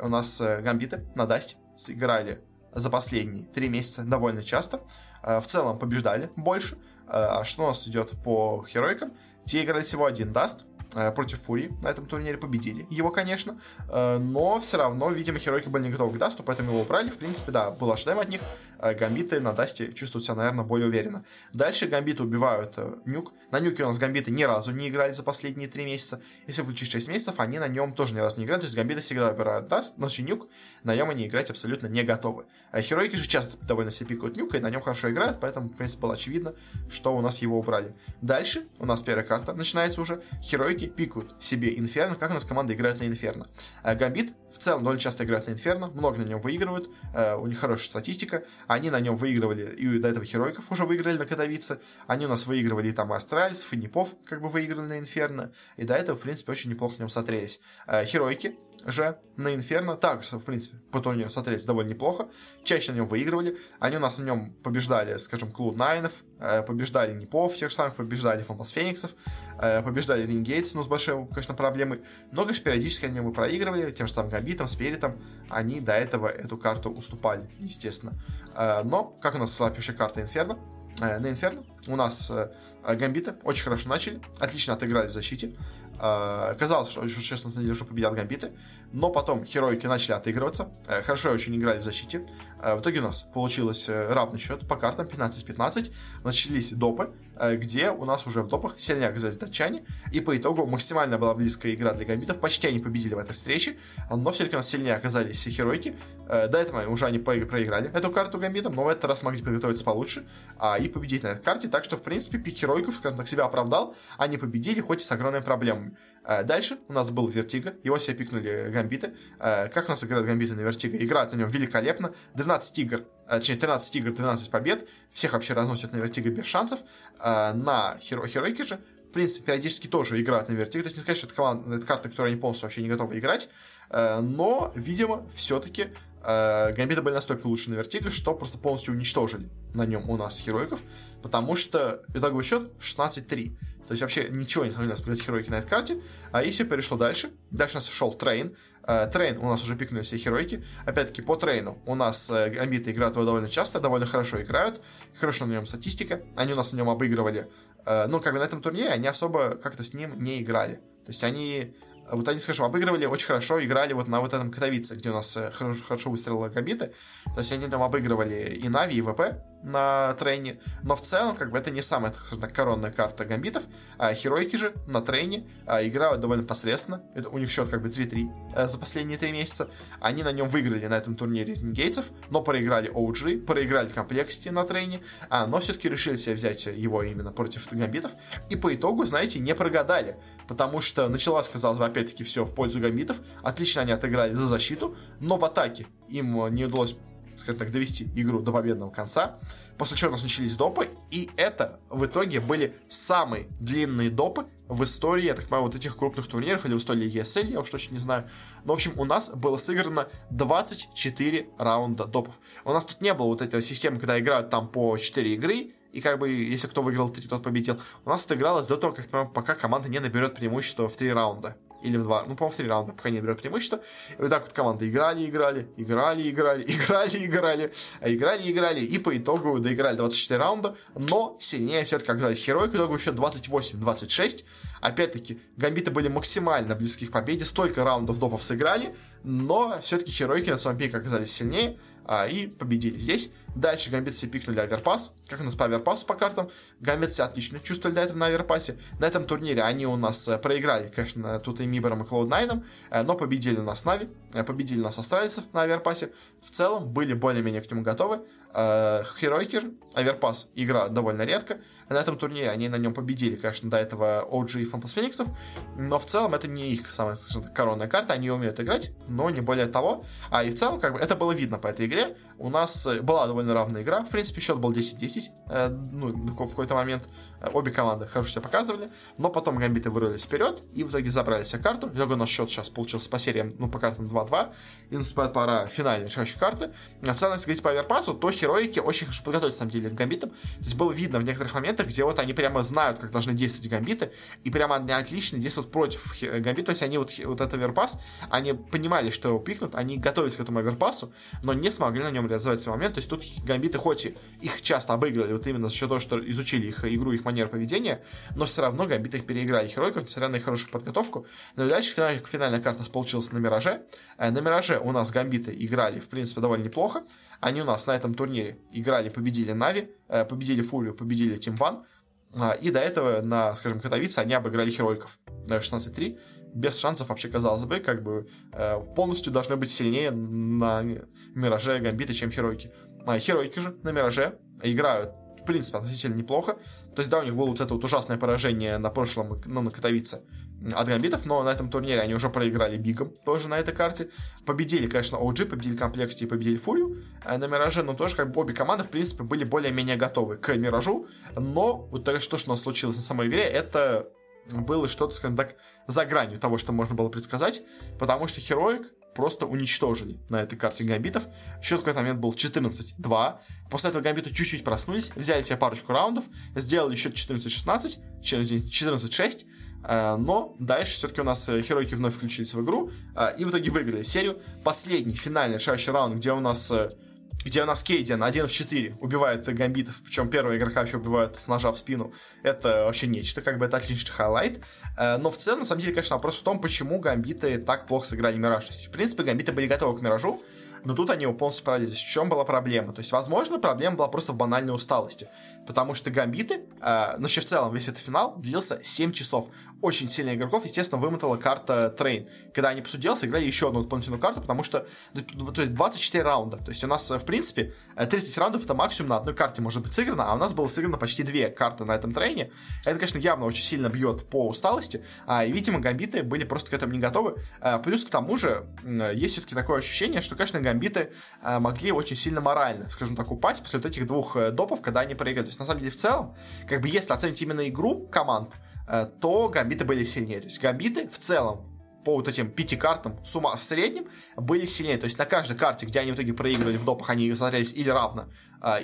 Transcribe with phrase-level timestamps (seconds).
[0.00, 2.42] у нас э, гамбиты на Дасте сыграли
[2.74, 4.80] за последние три месяца довольно часто.
[5.22, 6.78] А, в целом побеждали больше.
[7.12, 9.12] А что у нас идет по херойкам?
[9.52, 10.64] Играли всего один Даст,
[10.94, 15.68] Э, против Фури на этом турнире победили его, конечно, э, но все равно, видимо, Херойки
[15.68, 17.10] были не готовы к Дасту, поэтому его убрали.
[17.10, 18.40] В принципе, да, был ожидаем от них.
[18.78, 21.24] Э, гамбиты на Дасте чувствуют себя, наверное, более уверенно.
[21.52, 23.32] Дальше гамбиты убивают Нюк.
[23.50, 26.20] На Нюке у нас гамбиты ни разу не играли за последние три месяца.
[26.46, 28.62] Если включить 6 месяцев, они на нем тоже ни разу не играют.
[28.62, 30.46] То есть гамбиты всегда убирают Даст, значит Нюк,
[30.84, 32.44] на нем они играть абсолютно не готовы.
[32.70, 35.76] А Херойки же часто довольно себе пикают Нюка, и на нем хорошо играют, поэтому, в
[35.76, 36.54] принципе, было очевидно,
[36.88, 37.94] что у нас его убрали.
[38.22, 40.22] Дальше у нас первая карта начинается уже.
[40.42, 43.48] Херойки пикают себе Инферно, как у нас команда играет на Инферно.
[43.82, 47.46] А Гамбит в целом довольно часто играют на Инферно, много на нем выигрывают, э, у
[47.46, 51.80] них хорошая статистика, они на нем выигрывали, и до этого Херойков уже выиграли на Катовице,
[52.06, 53.08] они у нас выигрывали и там
[53.40, 56.94] Астральцев, и Непов как бы выиграли на Инферно, и до этого, в принципе, очень неплохо
[56.96, 57.60] на нем смотрелись.
[57.86, 62.28] Э, Херойки же на Инферно также, в принципе, по турниру смотрелись довольно неплохо,
[62.64, 67.16] чаще на нем выигрывали, они у нас на нем побеждали, скажем, Клуд Найнов, э, побеждали
[67.16, 69.12] Непов, тех же самых побеждали Фантас Фениксов,
[69.56, 74.12] побеждали Рингейтс, ну, с большой, конечно, проблемой, но, конечно, периодически они мы проигрывали, тем же
[74.12, 75.18] самым Габитом, Спиритом,
[75.48, 78.12] они до этого эту карту уступали, естественно.
[78.84, 80.58] Но, как у нас слабейшая карта Инферно,
[80.98, 82.50] на Инферно у нас э,
[82.82, 85.54] Гамбиты очень хорошо начали, отлично отыграли в защите.
[85.98, 88.52] Казалось, что, честно, что победят Гамбиты,
[88.90, 90.70] но потом Херойки начали отыгрываться,
[91.04, 92.26] хорошо очень играли в защите.
[92.58, 95.92] В итоге у нас получилось равный счет по картам 15-15,
[96.24, 100.66] начались допы, Э, где у нас уже в допах сильнее оказались датчане, и по итогу
[100.66, 103.76] максимально была близкая игра для гамбитов, почти они победили в этой встрече,
[104.10, 105.96] но все-таки у нас сильнее оказались херойки,
[106.28, 109.84] э, до этого уже они проиграли эту карту гамбитам, но в этот раз могли подготовиться
[109.84, 110.26] получше
[110.58, 113.44] а, и победить на этой карте, так что, в принципе, пик херойков, скажем так, себя
[113.44, 115.96] оправдал, они победили, хоть и с огромными проблемами.
[116.24, 119.14] Э, дальше у нас был Вертига, его себе пикнули гамбиты.
[119.38, 120.96] Как у нас играют гамбиты на Вертига?
[120.98, 125.92] Играют на нем великолепно, 12 игр Э, точнее, 13 игр, 12 побед, всех вообще разносят
[125.92, 126.80] на вертиго без шансов,
[127.18, 131.02] э, на Херо Херойке же, в принципе, периодически тоже играют на вертиго, то есть не
[131.02, 133.48] сказать, что это, команда, это карта, которая они полностью вообще не готовы играть,
[133.90, 135.88] э, но, видимо, все-таки
[136.22, 140.82] Гамбиты были настолько лучше на вертиго, что просто полностью уничтожили на нем у нас хероиков,
[141.22, 143.56] потому что итоговый счет 16-3.
[143.90, 146.00] То есть вообще ничего не смогли нас показать херойки на этой карте.
[146.30, 147.30] А и все перешло дальше.
[147.50, 148.54] Дальше у нас шел трейн.
[148.90, 150.64] Э, трейн у нас уже пикнули себе херойки.
[150.84, 154.80] Опять-таки, по трейну у нас э, гамбиты играют его довольно часто, довольно хорошо играют.
[155.20, 156.22] Хорошо на нем статистика.
[156.34, 157.48] Они у нас на нем обыгрывали.
[157.86, 160.76] Э, ну, как бы на этом турнире они особо как-то с ним не играли.
[161.06, 161.76] То есть они
[162.16, 165.36] вот они, скажем, обыгрывали очень хорошо, играли вот на вот этом Катовице, где у нас
[165.52, 166.92] хорошо, хорошо выстрелили Гамбиты.
[167.34, 169.20] То есть они там обыгрывали и Нави, и ВП
[169.62, 173.64] на трейне, но в целом, как бы, это не самая, так скажем коронная карта гамбитов,
[173.98, 177.88] а Херойки же на трейне а, играют довольно посредственно, это, у них счет как бы
[177.88, 179.68] 3-3 а, за последние три месяца,
[180.00, 185.00] они на нем выиграли на этом турнире Renegades-ов, но проиграли OG, проиграли Complexity на трейне,
[185.28, 188.12] а, но все-таки решили себе взять его именно против гамбитов,
[188.48, 190.16] и по итогу, знаете, не прогадали,
[190.50, 194.96] потому что началось, казалось бы, опять-таки все в пользу гамбитов, отлично они отыграли за защиту,
[195.20, 196.96] но в атаке им не удалось
[197.36, 199.38] скажем так, довести игру до победного конца.
[199.78, 204.82] После чего у нас начались допы, и это в итоге были самые длинные допы в
[204.82, 207.94] истории, я так понимаю, вот этих крупных турниров или в истории ESL, я уж точно
[207.94, 208.28] не знаю.
[208.64, 212.34] Но, в общем, у нас было сыграно 24 раунда допов.
[212.64, 216.00] У нас тут не было вот этой системы, когда играют там по 4 игры, и
[216.00, 217.80] как бы, если кто выиграл 3, тот победил.
[218.04, 221.56] У нас это игралось до того, как, пока команда не наберет преимущество в 3 раунда
[221.82, 223.80] или в два, ну, по-моему, в три раунда, пока не берет преимущество.
[224.18, 228.98] И вот так вот команды играли, играли, играли, играли, играли, играли, а играли, играли, и
[228.98, 234.44] по итогу доиграли 24 раунда, но сильнее все-таки оказались Херойка, итогу еще 28-26.
[234.80, 240.58] Опять-таки, гамбиты были максимально близки к победе, столько раундов допов сыграли, но все-таки Херойки на
[240.58, 243.30] своем пике оказались сильнее, а, и победили здесь.
[243.54, 245.12] Дальше гамбиты себе пикнули Аверпас.
[245.28, 246.50] Как у нас по Аверпасу по картам?
[246.80, 248.78] Гамбиты себя отлично чувствовали до этого на Аверпасе.
[248.98, 253.02] На этом турнире они у нас э, проиграли, конечно, тут и Мибором, и Cloud9, э,
[253.02, 256.12] но победили у нас Нави, э, победили нас австралийцев на Аверпасе.
[256.42, 258.20] В целом были более-менее к нему готовы.
[258.52, 259.60] Херойки
[259.94, 261.60] Аверпас, игра довольно редко.
[261.90, 265.26] На этом турнире они на нем победили, конечно, до этого OG и Фантас Фениксов,
[265.76, 269.40] но в целом это не их самая, скажем коронная карта, они умеют играть, но не
[269.40, 270.04] более того.
[270.30, 272.16] А и в целом, как бы, это было видно по этой игре.
[272.40, 276.74] У нас была довольно равная игра, в принципе, счет был 10-10, э, ну, в какой-то
[276.74, 277.04] момент.
[277.52, 281.62] Обе команды хорошо себя показывали, но потом гамбиты вырвались вперед и в итоге забрали себе
[281.62, 281.88] карту.
[281.88, 284.52] В итоге у нас счет сейчас получился по сериям, ну, по картам 2-2.
[284.90, 286.72] И наступает пора финальной решающей карты.
[287.02, 290.30] А если говорить по Аверпасу, то хероики очень хорошо подготовились, на самом деле, к гамбитам.
[290.30, 293.70] То есть было видно в некоторых моментах, где вот они прямо знают, как должны действовать
[293.70, 294.12] гамбиты,
[294.44, 296.66] и прямо они отлично действуют против гамбита.
[296.66, 300.40] То есть они вот, вот этот Аверпас, они понимали, что его пикнут, они готовились к
[300.40, 301.12] этому Аверпасу,
[301.42, 302.94] но не смогли на нем реализовать свой момент.
[302.94, 306.18] То есть тут гамбиты, хоть и их часто обыгрывали, вот именно за счет того, что
[306.30, 308.02] изучили их игру, их манер поведения,
[308.34, 311.26] но все равно гамбиты их переиграли Херойков, несмотря на их хорошую подготовку.
[311.56, 313.82] Но дальше финальная, финальная карта получилась на Мираже.
[314.18, 317.04] Э, на Мираже у нас гамбиты играли, в принципе, довольно неплохо.
[317.40, 321.84] Они у нас на этом турнире играли, победили Нави, э, победили Фурию, победили Тим Ван.
[322.34, 326.18] Э, и до этого на, скажем, Катовице они обыграли Херойков на 16-3
[326.54, 328.28] без шансов вообще, казалось бы, как бы
[328.96, 330.82] полностью должны быть сильнее на
[331.34, 332.72] Мираже Гамбиты, чем Херойки.
[333.06, 336.58] А Херойки же на Мираже играют, в принципе, относительно неплохо.
[336.94, 339.70] То есть, да, у них было вот это вот ужасное поражение на прошлом, ну, на
[339.70, 340.22] Катовице
[340.74, 344.10] от гамбитов, но на этом турнире они уже проиграли Бигом, тоже на этой карте.
[344.44, 348.42] Победили, конечно, OG, победили Complexity и победили Фурию э, на Мираже, но тоже как бы
[348.42, 352.60] обе команды, в принципе, были более-менее готовы к Миражу, но вот то, что у нас
[352.60, 354.08] случилось на самой игре, это
[354.52, 355.56] было что-то, скажем так,
[355.90, 357.62] за гранью того, что можно было предсказать,
[357.98, 361.24] потому что Heroic просто уничтожили на этой карте гамбитов.
[361.62, 363.38] Счет в какой-то момент был 14-2.
[363.70, 369.46] После этого гамбиты чуть-чуть проснулись, взяли себе парочку раундов, сделали счет 14-16, 14-6,
[369.84, 373.50] э, но дальше все-таки у нас э, Херойки вновь включились в игру э, и в
[373.50, 374.40] итоге выиграли серию.
[374.64, 376.72] Последний, финальный решающий раунд, где у нас
[377.44, 381.48] где у нас cadiaN 1 в 4 убивает гамбитов, причем первого игрока еще убивают с
[381.48, 382.12] ножа в спину.
[382.42, 384.62] Это вообще нечто, как бы это отличный хайлайт.
[384.98, 388.08] Э, но в целом, на самом деле, конечно, вопрос в том, почему гамбиты так плохо
[388.08, 388.66] сыграли Мираж.
[388.66, 390.42] То есть, в принципе, гамбиты были готовы к Миражу,
[390.84, 391.98] но тут они его полностью провалились.
[391.98, 392.92] В чем была проблема?
[392.92, 395.28] То есть, возможно, проблема была просто в банальной усталости.
[395.66, 399.50] Потому что гамбиты, э, ну, вообще в целом весь этот финал длился 7 часов
[399.82, 402.28] очень сильных игроков, естественно, вымотала карта Трейн.
[402.54, 406.58] Когда они посудили, сыграли еще одну дополнительную карту, потому что ну, то есть 24 раунда.
[406.58, 409.92] То есть у нас, в принципе, 30 раундов это максимум на одной карте может быть
[409.92, 412.52] сыграно, а у нас было сыграно почти две карты на этом трейне.
[412.84, 416.74] Это, конечно, явно очень сильно бьет по усталости, а, и, видимо, гамбиты были просто к
[416.74, 417.36] этому не готовы.
[417.60, 418.66] А, плюс к тому же,
[419.14, 421.12] есть все-таки такое ощущение, что, конечно, гамбиты
[421.42, 425.14] могли очень сильно морально, скажем так, упасть после вот этих двух э, допов, когда они
[425.14, 425.46] проиграли.
[425.46, 426.34] То есть, на самом деле, в целом,
[426.68, 430.40] как бы если оценить именно игру команд, Э, то гамбиты были сильнее.
[430.40, 431.66] То есть гамбиты в целом
[432.04, 434.96] по вот этим пяти картам сумма в среднем были сильнее.
[434.96, 437.88] То есть на каждой карте, где они в итоге проигрывали в допах, они смотрелись или
[437.88, 438.28] равно,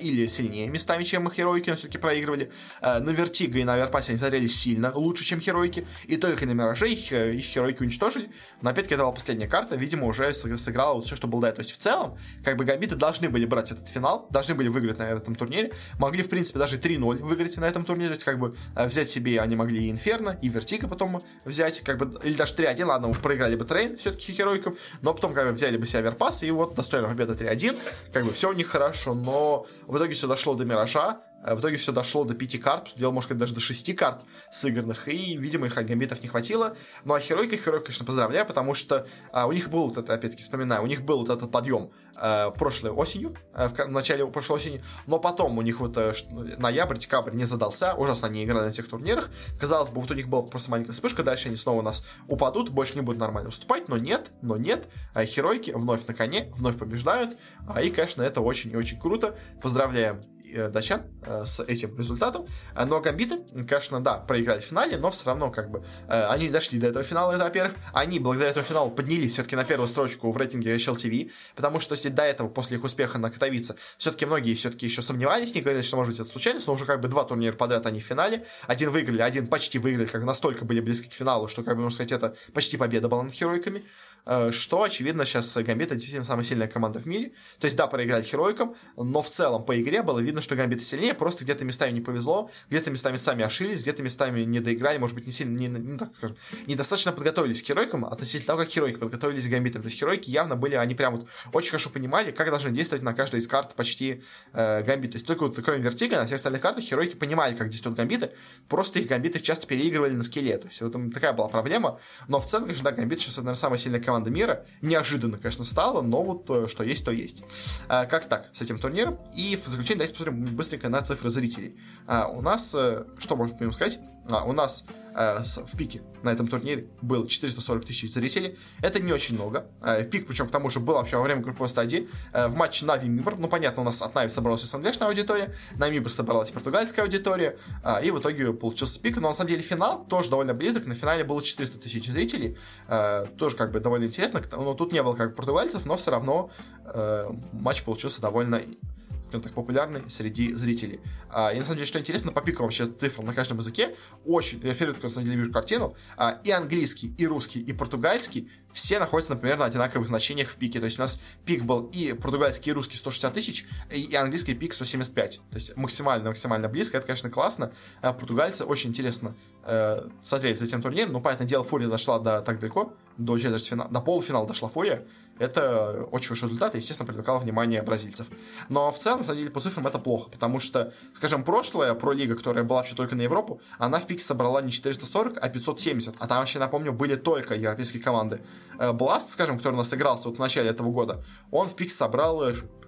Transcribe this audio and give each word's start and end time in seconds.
или 0.00 0.26
сильнее 0.26 0.68
местами, 0.68 1.04
чем 1.04 1.30
Хероики, 1.30 1.70
но 1.70 1.76
все-таки 1.76 1.98
проигрывали. 1.98 2.50
А, 2.80 3.00
на 3.00 3.10
Вертиго 3.10 3.58
и 3.58 3.64
на 3.64 3.76
Оверпасе 3.76 4.12
они 4.12 4.18
смотрелись 4.18 4.58
сильно 4.58 4.92
лучше, 4.94 5.24
чем 5.24 5.40
Хероики. 5.40 5.86
И 6.04 6.16
только 6.16 6.46
на 6.46 6.52
Мираже 6.52 6.90
их, 6.90 7.12
их 7.12 7.44
Хероики 7.44 7.82
уничтожили. 7.82 8.30
Но 8.62 8.70
опять-таки 8.70 8.94
это 8.94 9.04
была 9.04 9.12
последняя 9.12 9.48
карта, 9.48 9.76
видимо, 9.76 10.06
уже 10.06 10.32
сыграла 10.34 10.94
вот 10.94 11.06
все, 11.06 11.16
что 11.16 11.26
было 11.26 11.42
до 11.42 11.48
этого. 11.48 11.64
То 11.64 11.68
есть 11.68 11.78
в 11.78 11.82
целом, 11.82 12.18
как 12.44 12.56
бы 12.56 12.64
Гамбиты 12.64 12.96
должны 12.96 13.28
были 13.28 13.46
брать 13.46 13.72
этот 13.72 13.88
финал, 13.88 14.26
должны 14.30 14.54
были 14.54 14.68
выиграть 14.68 14.98
на 14.98 15.04
этом 15.04 15.34
турнире. 15.34 15.72
Могли, 15.98 16.22
в 16.22 16.28
принципе, 16.28 16.58
даже 16.58 16.78
3-0 16.78 17.22
выиграть 17.22 17.56
на 17.56 17.64
этом 17.64 17.84
турнире. 17.84 18.10
То 18.10 18.14
есть 18.14 18.24
как 18.24 18.38
бы 18.38 18.56
э, 18.74 18.86
взять 18.86 19.08
себе 19.08 19.40
они 19.40 19.56
могли 19.56 19.86
и 19.86 19.90
Инферно, 19.90 20.38
и 20.42 20.48
Вертиго 20.48 20.88
потом 20.88 21.22
взять, 21.44 21.80
как 21.80 21.98
бы, 21.98 22.20
или 22.22 22.34
даже 22.34 22.54
3-1, 22.54 22.84
ладно, 22.84 23.12
проиграли 23.14 23.56
бы 23.56 23.64
Трейн 23.64 23.96
все-таки 23.96 24.32
Хероикам, 24.32 24.76
но 25.02 25.14
потом 25.14 25.34
как 25.34 25.48
бы 25.48 25.52
взяли 25.52 25.76
бы 25.76 25.86
себе 25.86 26.02
Верпас, 26.02 26.42
и 26.42 26.50
вот 26.50 26.74
достойная 26.74 27.08
победа 27.08 27.34
3-1, 27.34 27.76
как 28.12 28.24
бы 28.24 28.32
все 28.32 28.50
у 28.50 28.52
них 28.52 28.68
хорошо, 28.68 29.14
но 29.14 29.65
в 29.86 29.96
итоге 29.96 30.14
все 30.14 30.26
дошло 30.26 30.54
до 30.54 30.64
Миража, 30.64 31.20
в 31.54 31.60
итоге 31.60 31.76
все 31.76 31.92
дошло 31.92 32.24
до 32.24 32.34
пяти 32.34 32.58
карт, 32.58 32.92
дело, 32.96 33.12
может 33.12 33.28
быть, 33.30 33.38
даже 33.38 33.54
до 33.54 33.60
шести 33.60 33.92
карт 33.92 34.22
сыгранных, 34.50 35.08
и, 35.08 35.36
видимо, 35.36 35.66
их 35.66 35.74
гамбитов 35.74 36.22
не 36.22 36.28
хватило. 36.28 36.76
Ну, 37.04 37.14
а 37.14 37.20
Херойка, 37.20 37.56
Херойка, 37.56 37.86
конечно, 37.86 38.04
поздравляю, 38.04 38.46
потому 38.46 38.74
что 38.74 39.06
а, 39.32 39.46
у 39.46 39.52
них 39.52 39.70
был, 39.70 39.88
вот 39.88 39.98
это, 39.98 40.14
опять-таки, 40.14 40.42
вспоминаю, 40.42 40.82
у 40.82 40.86
них 40.86 41.02
был 41.02 41.20
вот 41.20 41.30
этот 41.30 41.50
подъем 41.50 41.90
а, 42.14 42.50
прошлой 42.50 42.90
осенью, 42.90 43.34
а, 43.52 43.68
в, 43.68 43.74
в 43.74 43.90
начале 43.90 44.26
прошлой 44.26 44.56
осени, 44.56 44.84
но 45.06 45.18
потом 45.18 45.58
у 45.58 45.62
них 45.62 45.80
вот 45.80 45.96
а, 45.96 46.12
ноябрь, 46.30 46.98
декабрь 46.98 47.34
не 47.34 47.44
задался, 47.44 47.94
ужасно 47.94 48.26
они 48.28 48.44
играли 48.44 48.64
на 48.64 48.68
этих 48.68 48.88
турнирах. 48.88 49.30
Казалось 49.60 49.90
бы, 49.90 50.00
вот 50.00 50.10
у 50.10 50.14
них 50.14 50.28
была 50.28 50.42
просто 50.42 50.70
маленькая 50.70 50.92
вспышка, 50.92 51.22
дальше 51.22 51.48
они 51.48 51.56
снова 51.56 51.80
у 51.80 51.82
нас 51.82 52.04
упадут, 52.28 52.70
больше 52.70 52.94
не 52.94 53.02
будут 53.02 53.20
нормально 53.20 53.50
выступать, 53.50 53.88
но 53.88 53.98
нет, 53.98 54.30
но 54.42 54.56
нет, 54.56 54.88
а, 55.14 55.24
Херойки 55.24 55.70
вновь 55.70 56.06
на 56.06 56.14
коне, 56.14 56.50
вновь 56.54 56.78
побеждают, 56.78 57.36
а, 57.68 57.82
и, 57.82 57.90
конечно, 57.90 58.22
это 58.22 58.40
очень 58.40 58.72
и 58.72 58.76
очень 58.76 58.98
круто. 58.98 59.36
Поздравляем 59.62 60.06
Э, 60.06 60.22
датчан 60.54 61.02
э, 61.24 61.44
с 61.44 61.60
этим 61.62 61.96
результатом. 61.98 62.46
Э, 62.74 62.84
но 62.84 63.00
гамбиты, 63.00 63.38
конечно, 63.68 64.00
да, 64.00 64.18
проиграли 64.18 64.60
в 64.60 64.64
финале, 64.64 64.96
но 64.96 65.10
все 65.10 65.26
равно 65.26 65.50
как 65.50 65.70
бы 65.70 65.84
они 66.08 66.48
дошли 66.48 66.78
до 66.78 66.88
этого 66.88 67.04
финала, 67.04 67.32
это 67.32 67.44
во-первых. 67.44 67.74
Они 67.92 68.18
благодаря 68.18 68.50
этому 68.50 68.66
финалу 68.66 68.90
поднялись 68.90 69.32
все-таки 69.32 69.56
на 69.56 69.64
первую 69.64 69.88
строчку 69.88 70.30
в 70.30 70.36
рейтинге 70.36 70.76
HLTV, 70.76 71.30
потому 71.54 71.80
что 71.80 71.94
если 71.94 72.08
до 72.08 72.22
этого, 72.22 72.48
после 72.48 72.76
их 72.76 72.84
успеха 72.84 73.18
на 73.18 73.30
Катовице, 73.30 73.76
все-таки 73.98 74.26
многие 74.26 74.54
все-таки 74.54 74.86
еще 74.86 75.02
сомневались, 75.02 75.54
не 75.54 75.60
говорили, 75.60 75.82
что 75.82 75.96
может 75.96 76.12
быть 76.12 76.20
это 76.20 76.30
случайность, 76.30 76.66
но 76.66 76.72
уже 76.72 76.84
как 76.84 77.00
бы 77.00 77.08
два 77.08 77.24
турнира 77.24 77.54
подряд 77.54 77.86
они 77.86 78.00
в 78.00 78.04
финале. 78.04 78.46
Один 78.66 78.90
выиграли, 78.90 79.22
один 79.22 79.48
почти 79.48 79.78
выиграли, 79.78 80.06
как 80.06 80.24
настолько 80.24 80.64
были 80.64 80.80
близки 80.80 81.08
к 81.08 81.12
финалу, 81.12 81.48
что, 81.48 81.62
как 81.62 81.76
бы, 81.76 81.82
можно 81.82 81.94
сказать, 81.94 82.12
это 82.12 82.36
почти 82.52 82.76
победа 82.76 83.08
была 83.08 83.22
над 83.22 83.32
Херойками. 83.32 83.84
Э, 84.26 84.50
что, 84.50 84.82
очевидно, 84.82 85.24
сейчас 85.24 85.54
Гамбит 85.54 85.90
действительно 85.90 86.24
самая 86.24 86.44
сильная 86.44 86.68
команда 86.68 86.98
в 86.98 87.06
мире. 87.06 87.32
То 87.58 87.64
есть, 87.66 87.76
да, 87.76 87.86
проиграли 87.86 88.22
Херойкам, 88.22 88.74
но 88.96 89.22
в 89.22 89.30
целом 89.30 89.64
по 89.64 89.80
игре 89.80 90.02
было 90.02 90.18
видно, 90.18 90.42
что 90.42 90.56
Гамбит 90.56 90.84
сильнее, 90.84 91.14
просто 91.14 91.44
где-то 91.44 91.64
местами 91.64 91.92
не 91.92 92.00
повезло, 92.00 92.50
где-то 92.68 92.90
местами 92.90 93.16
сами 93.16 93.44
ошиблись, 93.44 93.82
где-то 93.82 94.02
местами 94.02 94.42
не 94.42 94.60
доиграли, 94.60 94.98
может 94.98 95.14
быть, 95.14 95.26
не 95.26 95.32
сильно, 95.32 95.56
не, 95.56 95.68
ну, 95.68 95.98
так 95.98 96.14
скажем, 96.16 96.36
недостаточно 96.66 97.12
подготовились 97.12 97.62
к 97.62 97.66
Херойкам 97.66 98.04
относительно 98.04 98.46
того, 98.46 98.58
как 98.60 98.70
Херойки 98.70 98.98
подготовились 98.98 99.46
к 99.46 99.50
Гамбитам. 99.50 99.82
То 99.82 99.86
есть, 99.86 99.98
Херойки 99.98 100.30
явно 100.30 100.56
были, 100.56 100.74
они 100.74 100.94
прям 100.94 101.16
вот 101.16 101.28
очень 101.52 101.70
хорошо 101.70 101.90
понимали, 101.90 102.32
как 102.32 102.50
должны 102.50 102.70
действовать 102.70 103.02
на 103.02 103.14
каждой 103.14 103.40
из 103.40 103.48
карт 103.48 103.74
почти 103.74 104.22
э, 104.52 104.82
Гамбит. 104.82 105.12
То 105.12 105.16
есть, 105.16 105.26
только 105.26 105.44
вот, 105.46 105.58
кроме 105.64 105.80
Вертига, 105.82 106.16
на 106.16 106.26
всех 106.26 106.36
остальных 106.36 106.62
картах 106.62 106.84
Херойки 106.84 107.14
понимали, 107.14 107.54
как 107.54 107.68
действуют 107.68 107.96
Гамбиты, 107.96 108.30
просто 108.68 108.98
их 108.98 109.06
Гамбиты 109.06 109.40
часто 109.40 109.66
переигрывали 109.66 110.12
на 110.12 110.24
скилле. 110.24 110.58
То 110.58 110.66
есть, 110.66 110.80
вот 110.80 110.94
такая 111.14 111.32
была 111.32 111.48
проблема. 111.48 112.00
Но 112.28 112.40
в 112.40 112.46
целом, 112.46 112.64
конечно, 112.64 112.84
да, 112.84 112.92
Гамбит 112.92 113.20
сейчас, 113.20 113.36
наверное, 113.36 113.56
самая 113.56 113.78
сильная 113.78 114.00
команда 114.00 114.15
мира. 114.24 114.64
Неожиданно, 114.82 115.38
конечно, 115.38 115.64
стало, 115.64 116.02
но 116.02 116.22
вот 116.22 116.48
э, 116.48 116.66
что 116.68 116.82
есть, 116.82 117.04
то 117.04 117.10
есть. 117.10 117.42
А, 117.88 118.06
как 118.06 118.28
так 118.28 118.48
с 118.52 118.60
этим 118.62 118.78
турниром? 118.78 119.18
И 119.34 119.56
в 119.56 119.66
заключение 119.66 120.06
давайте 120.06 120.12
посмотрим 120.14 120.56
быстренько 120.56 120.88
на 120.88 121.02
цифры 121.02 121.30
зрителей. 121.30 121.76
А, 122.06 122.26
у 122.28 122.40
нас, 122.40 122.74
э, 122.74 123.04
что 123.18 123.36
можно 123.36 123.72
сказать? 123.72 123.98
А, 124.30 124.44
у 124.44 124.52
нас 124.52 124.84
Э, 125.16 125.42
в 125.42 125.76
пике 125.78 126.02
на 126.22 126.30
этом 126.30 126.46
турнире 126.46 126.88
было 127.00 127.26
440 127.26 127.86
тысяч 127.86 128.12
зрителей. 128.12 128.58
Это 128.82 129.00
не 129.00 129.12
очень 129.12 129.34
много. 129.34 129.66
Э, 129.80 130.04
пик, 130.04 130.26
причем 130.26 130.46
к 130.46 130.50
тому 130.50 130.68
же 130.68 130.78
был 130.78 130.94
вообще 130.94 131.16
во 131.16 131.22
время 131.22 131.40
групповой 131.40 131.70
стадии. 131.70 132.08
Э, 132.34 132.48
в 132.48 132.54
матче 132.54 132.84
Нави 132.84 133.08
Мибр, 133.08 133.34
ну 133.36 133.48
понятно, 133.48 133.80
у 133.80 133.84
нас 133.84 134.02
от 134.02 134.14
Нави 134.14 134.28
собралась 134.28 134.62
СНГшная 134.64 135.08
аудитория, 135.08 135.54
на 135.76 135.88
Мибр 135.88 136.12
собралась 136.12 136.50
португальская 136.50 137.06
аудитория, 137.06 137.58
и 138.04 138.10
в 138.10 138.18
итоге 138.20 138.52
получился 138.52 139.00
пик. 139.00 139.16
Но 139.16 139.30
на 139.30 139.34
самом 139.34 139.48
деле 139.48 139.62
финал 139.62 140.04
тоже 140.04 140.28
довольно 140.28 140.52
близок. 140.52 140.84
На 140.86 140.94
финале 140.94 141.24
было 141.24 141.42
400 141.42 141.78
тысяч 141.78 142.06
зрителей. 142.06 142.58
Тоже 143.38 143.56
как 143.56 143.72
бы 143.72 143.80
довольно 143.80 144.04
интересно. 144.04 144.42
Но 144.52 144.74
тут 144.74 144.92
не 144.92 145.02
было 145.02 145.14
как 145.14 145.34
португальцев, 145.34 145.86
но 145.86 145.96
все 145.96 146.10
равно 146.10 146.50
матч 147.52 147.82
получился 147.82 148.20
довольно 148.20 148.60
скажем 149.28 149.42
так, 149.42 149.52
популярный 149.52 150.08
среди 150.08 150.52
зрителей. 150.54 151.00
А, 151.28 151.52
и 151.52 151.58
на 151.58 151.64
самом 151.64 151.76
деле, 151.76 151.86
что 151.86 151.98
интересно, 151.98 152.32
по 152.32 152.40
пику 152.40 152.62
вообще 152.62 152.86
цифрам 152.86 153.26
на 153.26 153.34
каждом 153.34 153.58
языке, 153.58 153.96
очень, 154.24 154.60
я 154.62 154.74
впервые 154.74 154.94
такую, 154.94 155.10
на 155.10 155.14
самом 155.14 155.26
деле, 155.26 155.38
вижу 155.38 155.52
картину, 155.52 155.96
а, 156.16 156.40
и 156.44 156.50
английский, 156.50 157.14
и 157.18 157.26
русский, 157.26 157.60
и 157.60 157.72
португальский 157.72 158.48
все 158.76 158.98
находятся, 158.98 159.34
например, 159.34 159.56
на 159.56 159.64
одинаковых 159.64 160.06
значениях 160.06 160.50
в 160.50 160.56
пике. 160.56 160.80
То 160.80 160.84
есть 160.84 160.98
у 160.98 161.02
нас 161.02 161.18
пик 161.46 161.64
был 161.64 161.86
и 161.94 162.12
португальский, 162.12 162.70
и 162.70 162.74
русский 162.74 162.98
160 162.98 163.32
тысяч, 163.32 163.66
и, 163.90 164.02
и 164.02 164.14
английский 164.14 164.54
пик 164.54 164.74
175. 164.74 165.40
То 165.50 165.54
есть 165.54 165.76
максимально-максимально 165.76 166.68
близко. 166.68 166.98
Это, 166.98 167.06
конечно, 167.06 167.30
классно. 167.30 167.72
А 168.02 168.12
португальцы 168.12 168.64
очень 168.64 168.90
интересно 168.90 169.34
э, 169.64 170.06
смотреть 170.22 170.58
за 170.58 170.66
этим 170.66 170.82
турниром. 170.82 171.12
Ну, 171.12 171.20
понятное 171.22 171.46
дело, 171.46 171.64
Фурия 171.64 171.88
дошла 171.88 172.18
до, 172.18 172.42
так 172.42 172.60
далеко, 172.60 172.92
до 173.16 173.38
четвертьфинала, 173.38 173.90
до 173.90 174.00
полуфинала 174.02 174.46
дошла 174.46 174.68
Фурия. 174.68 175.06
Это 175.38 176.06
очень 176.10 176.28
хороший 176.28 176.44
результат 176.44 176.74
и, 176.74 176.78
естественно, 176.78 177.06
привлекало 177.06 177.38
внимание 177.38 177.82
бразильцев. 177.82 178.26
Но 178.68 178.90
в 178.90 178.98
целом, 178.98 179.18
на 179.18 179.24
самом 179.24 179.38
деле, 179.38 179.50
по 179.50 179.60
цифрам 179.60 179.86
это 179.86 179.98
плохо, 179.98 180.30
потому 180.30 180.60
что, 180.60 180.92
скажем, 181.14 181.44
прошлая 181.44 181.94
пролига, 181.94 182.36
которая 182.36 182.64
была 182.64 182.78
вообще 182.78 182.94
только 182.94 183.14
на 183.14 183.22
Европу, 183.22 183.60
она 183.78 184.00
в 184.00 184.06
пике 184.06 184.22
собрала 184.22 184.62
не 184.62 184.72
440, 184.72 185.38
а 185.40 185.48
570. 185.48 186.14
А 186.18 186.26
там 186.26 186.38
вообще, 186.38 186.58
напомню, 186.58 186.92
были 186.92 187.16
только 187.16 187.54
европейские 187.54 188.02
команды. 188.02 188.40
Э, 188.78 188.92
скажем, 189.26 189.58
который 189.58 189.74
у 189.74 189.78
нас 189.78 189.92
игрался 189.92 190.28
вот 190.28 190.38
в 190.38 190.40
начале 190.40 190.70
этого 190.70 190.90
года, 190.90 191.24
он 191.50 191.68
в 191.68 191.74
пик 191.74 191.90
собрал 191.90 192.42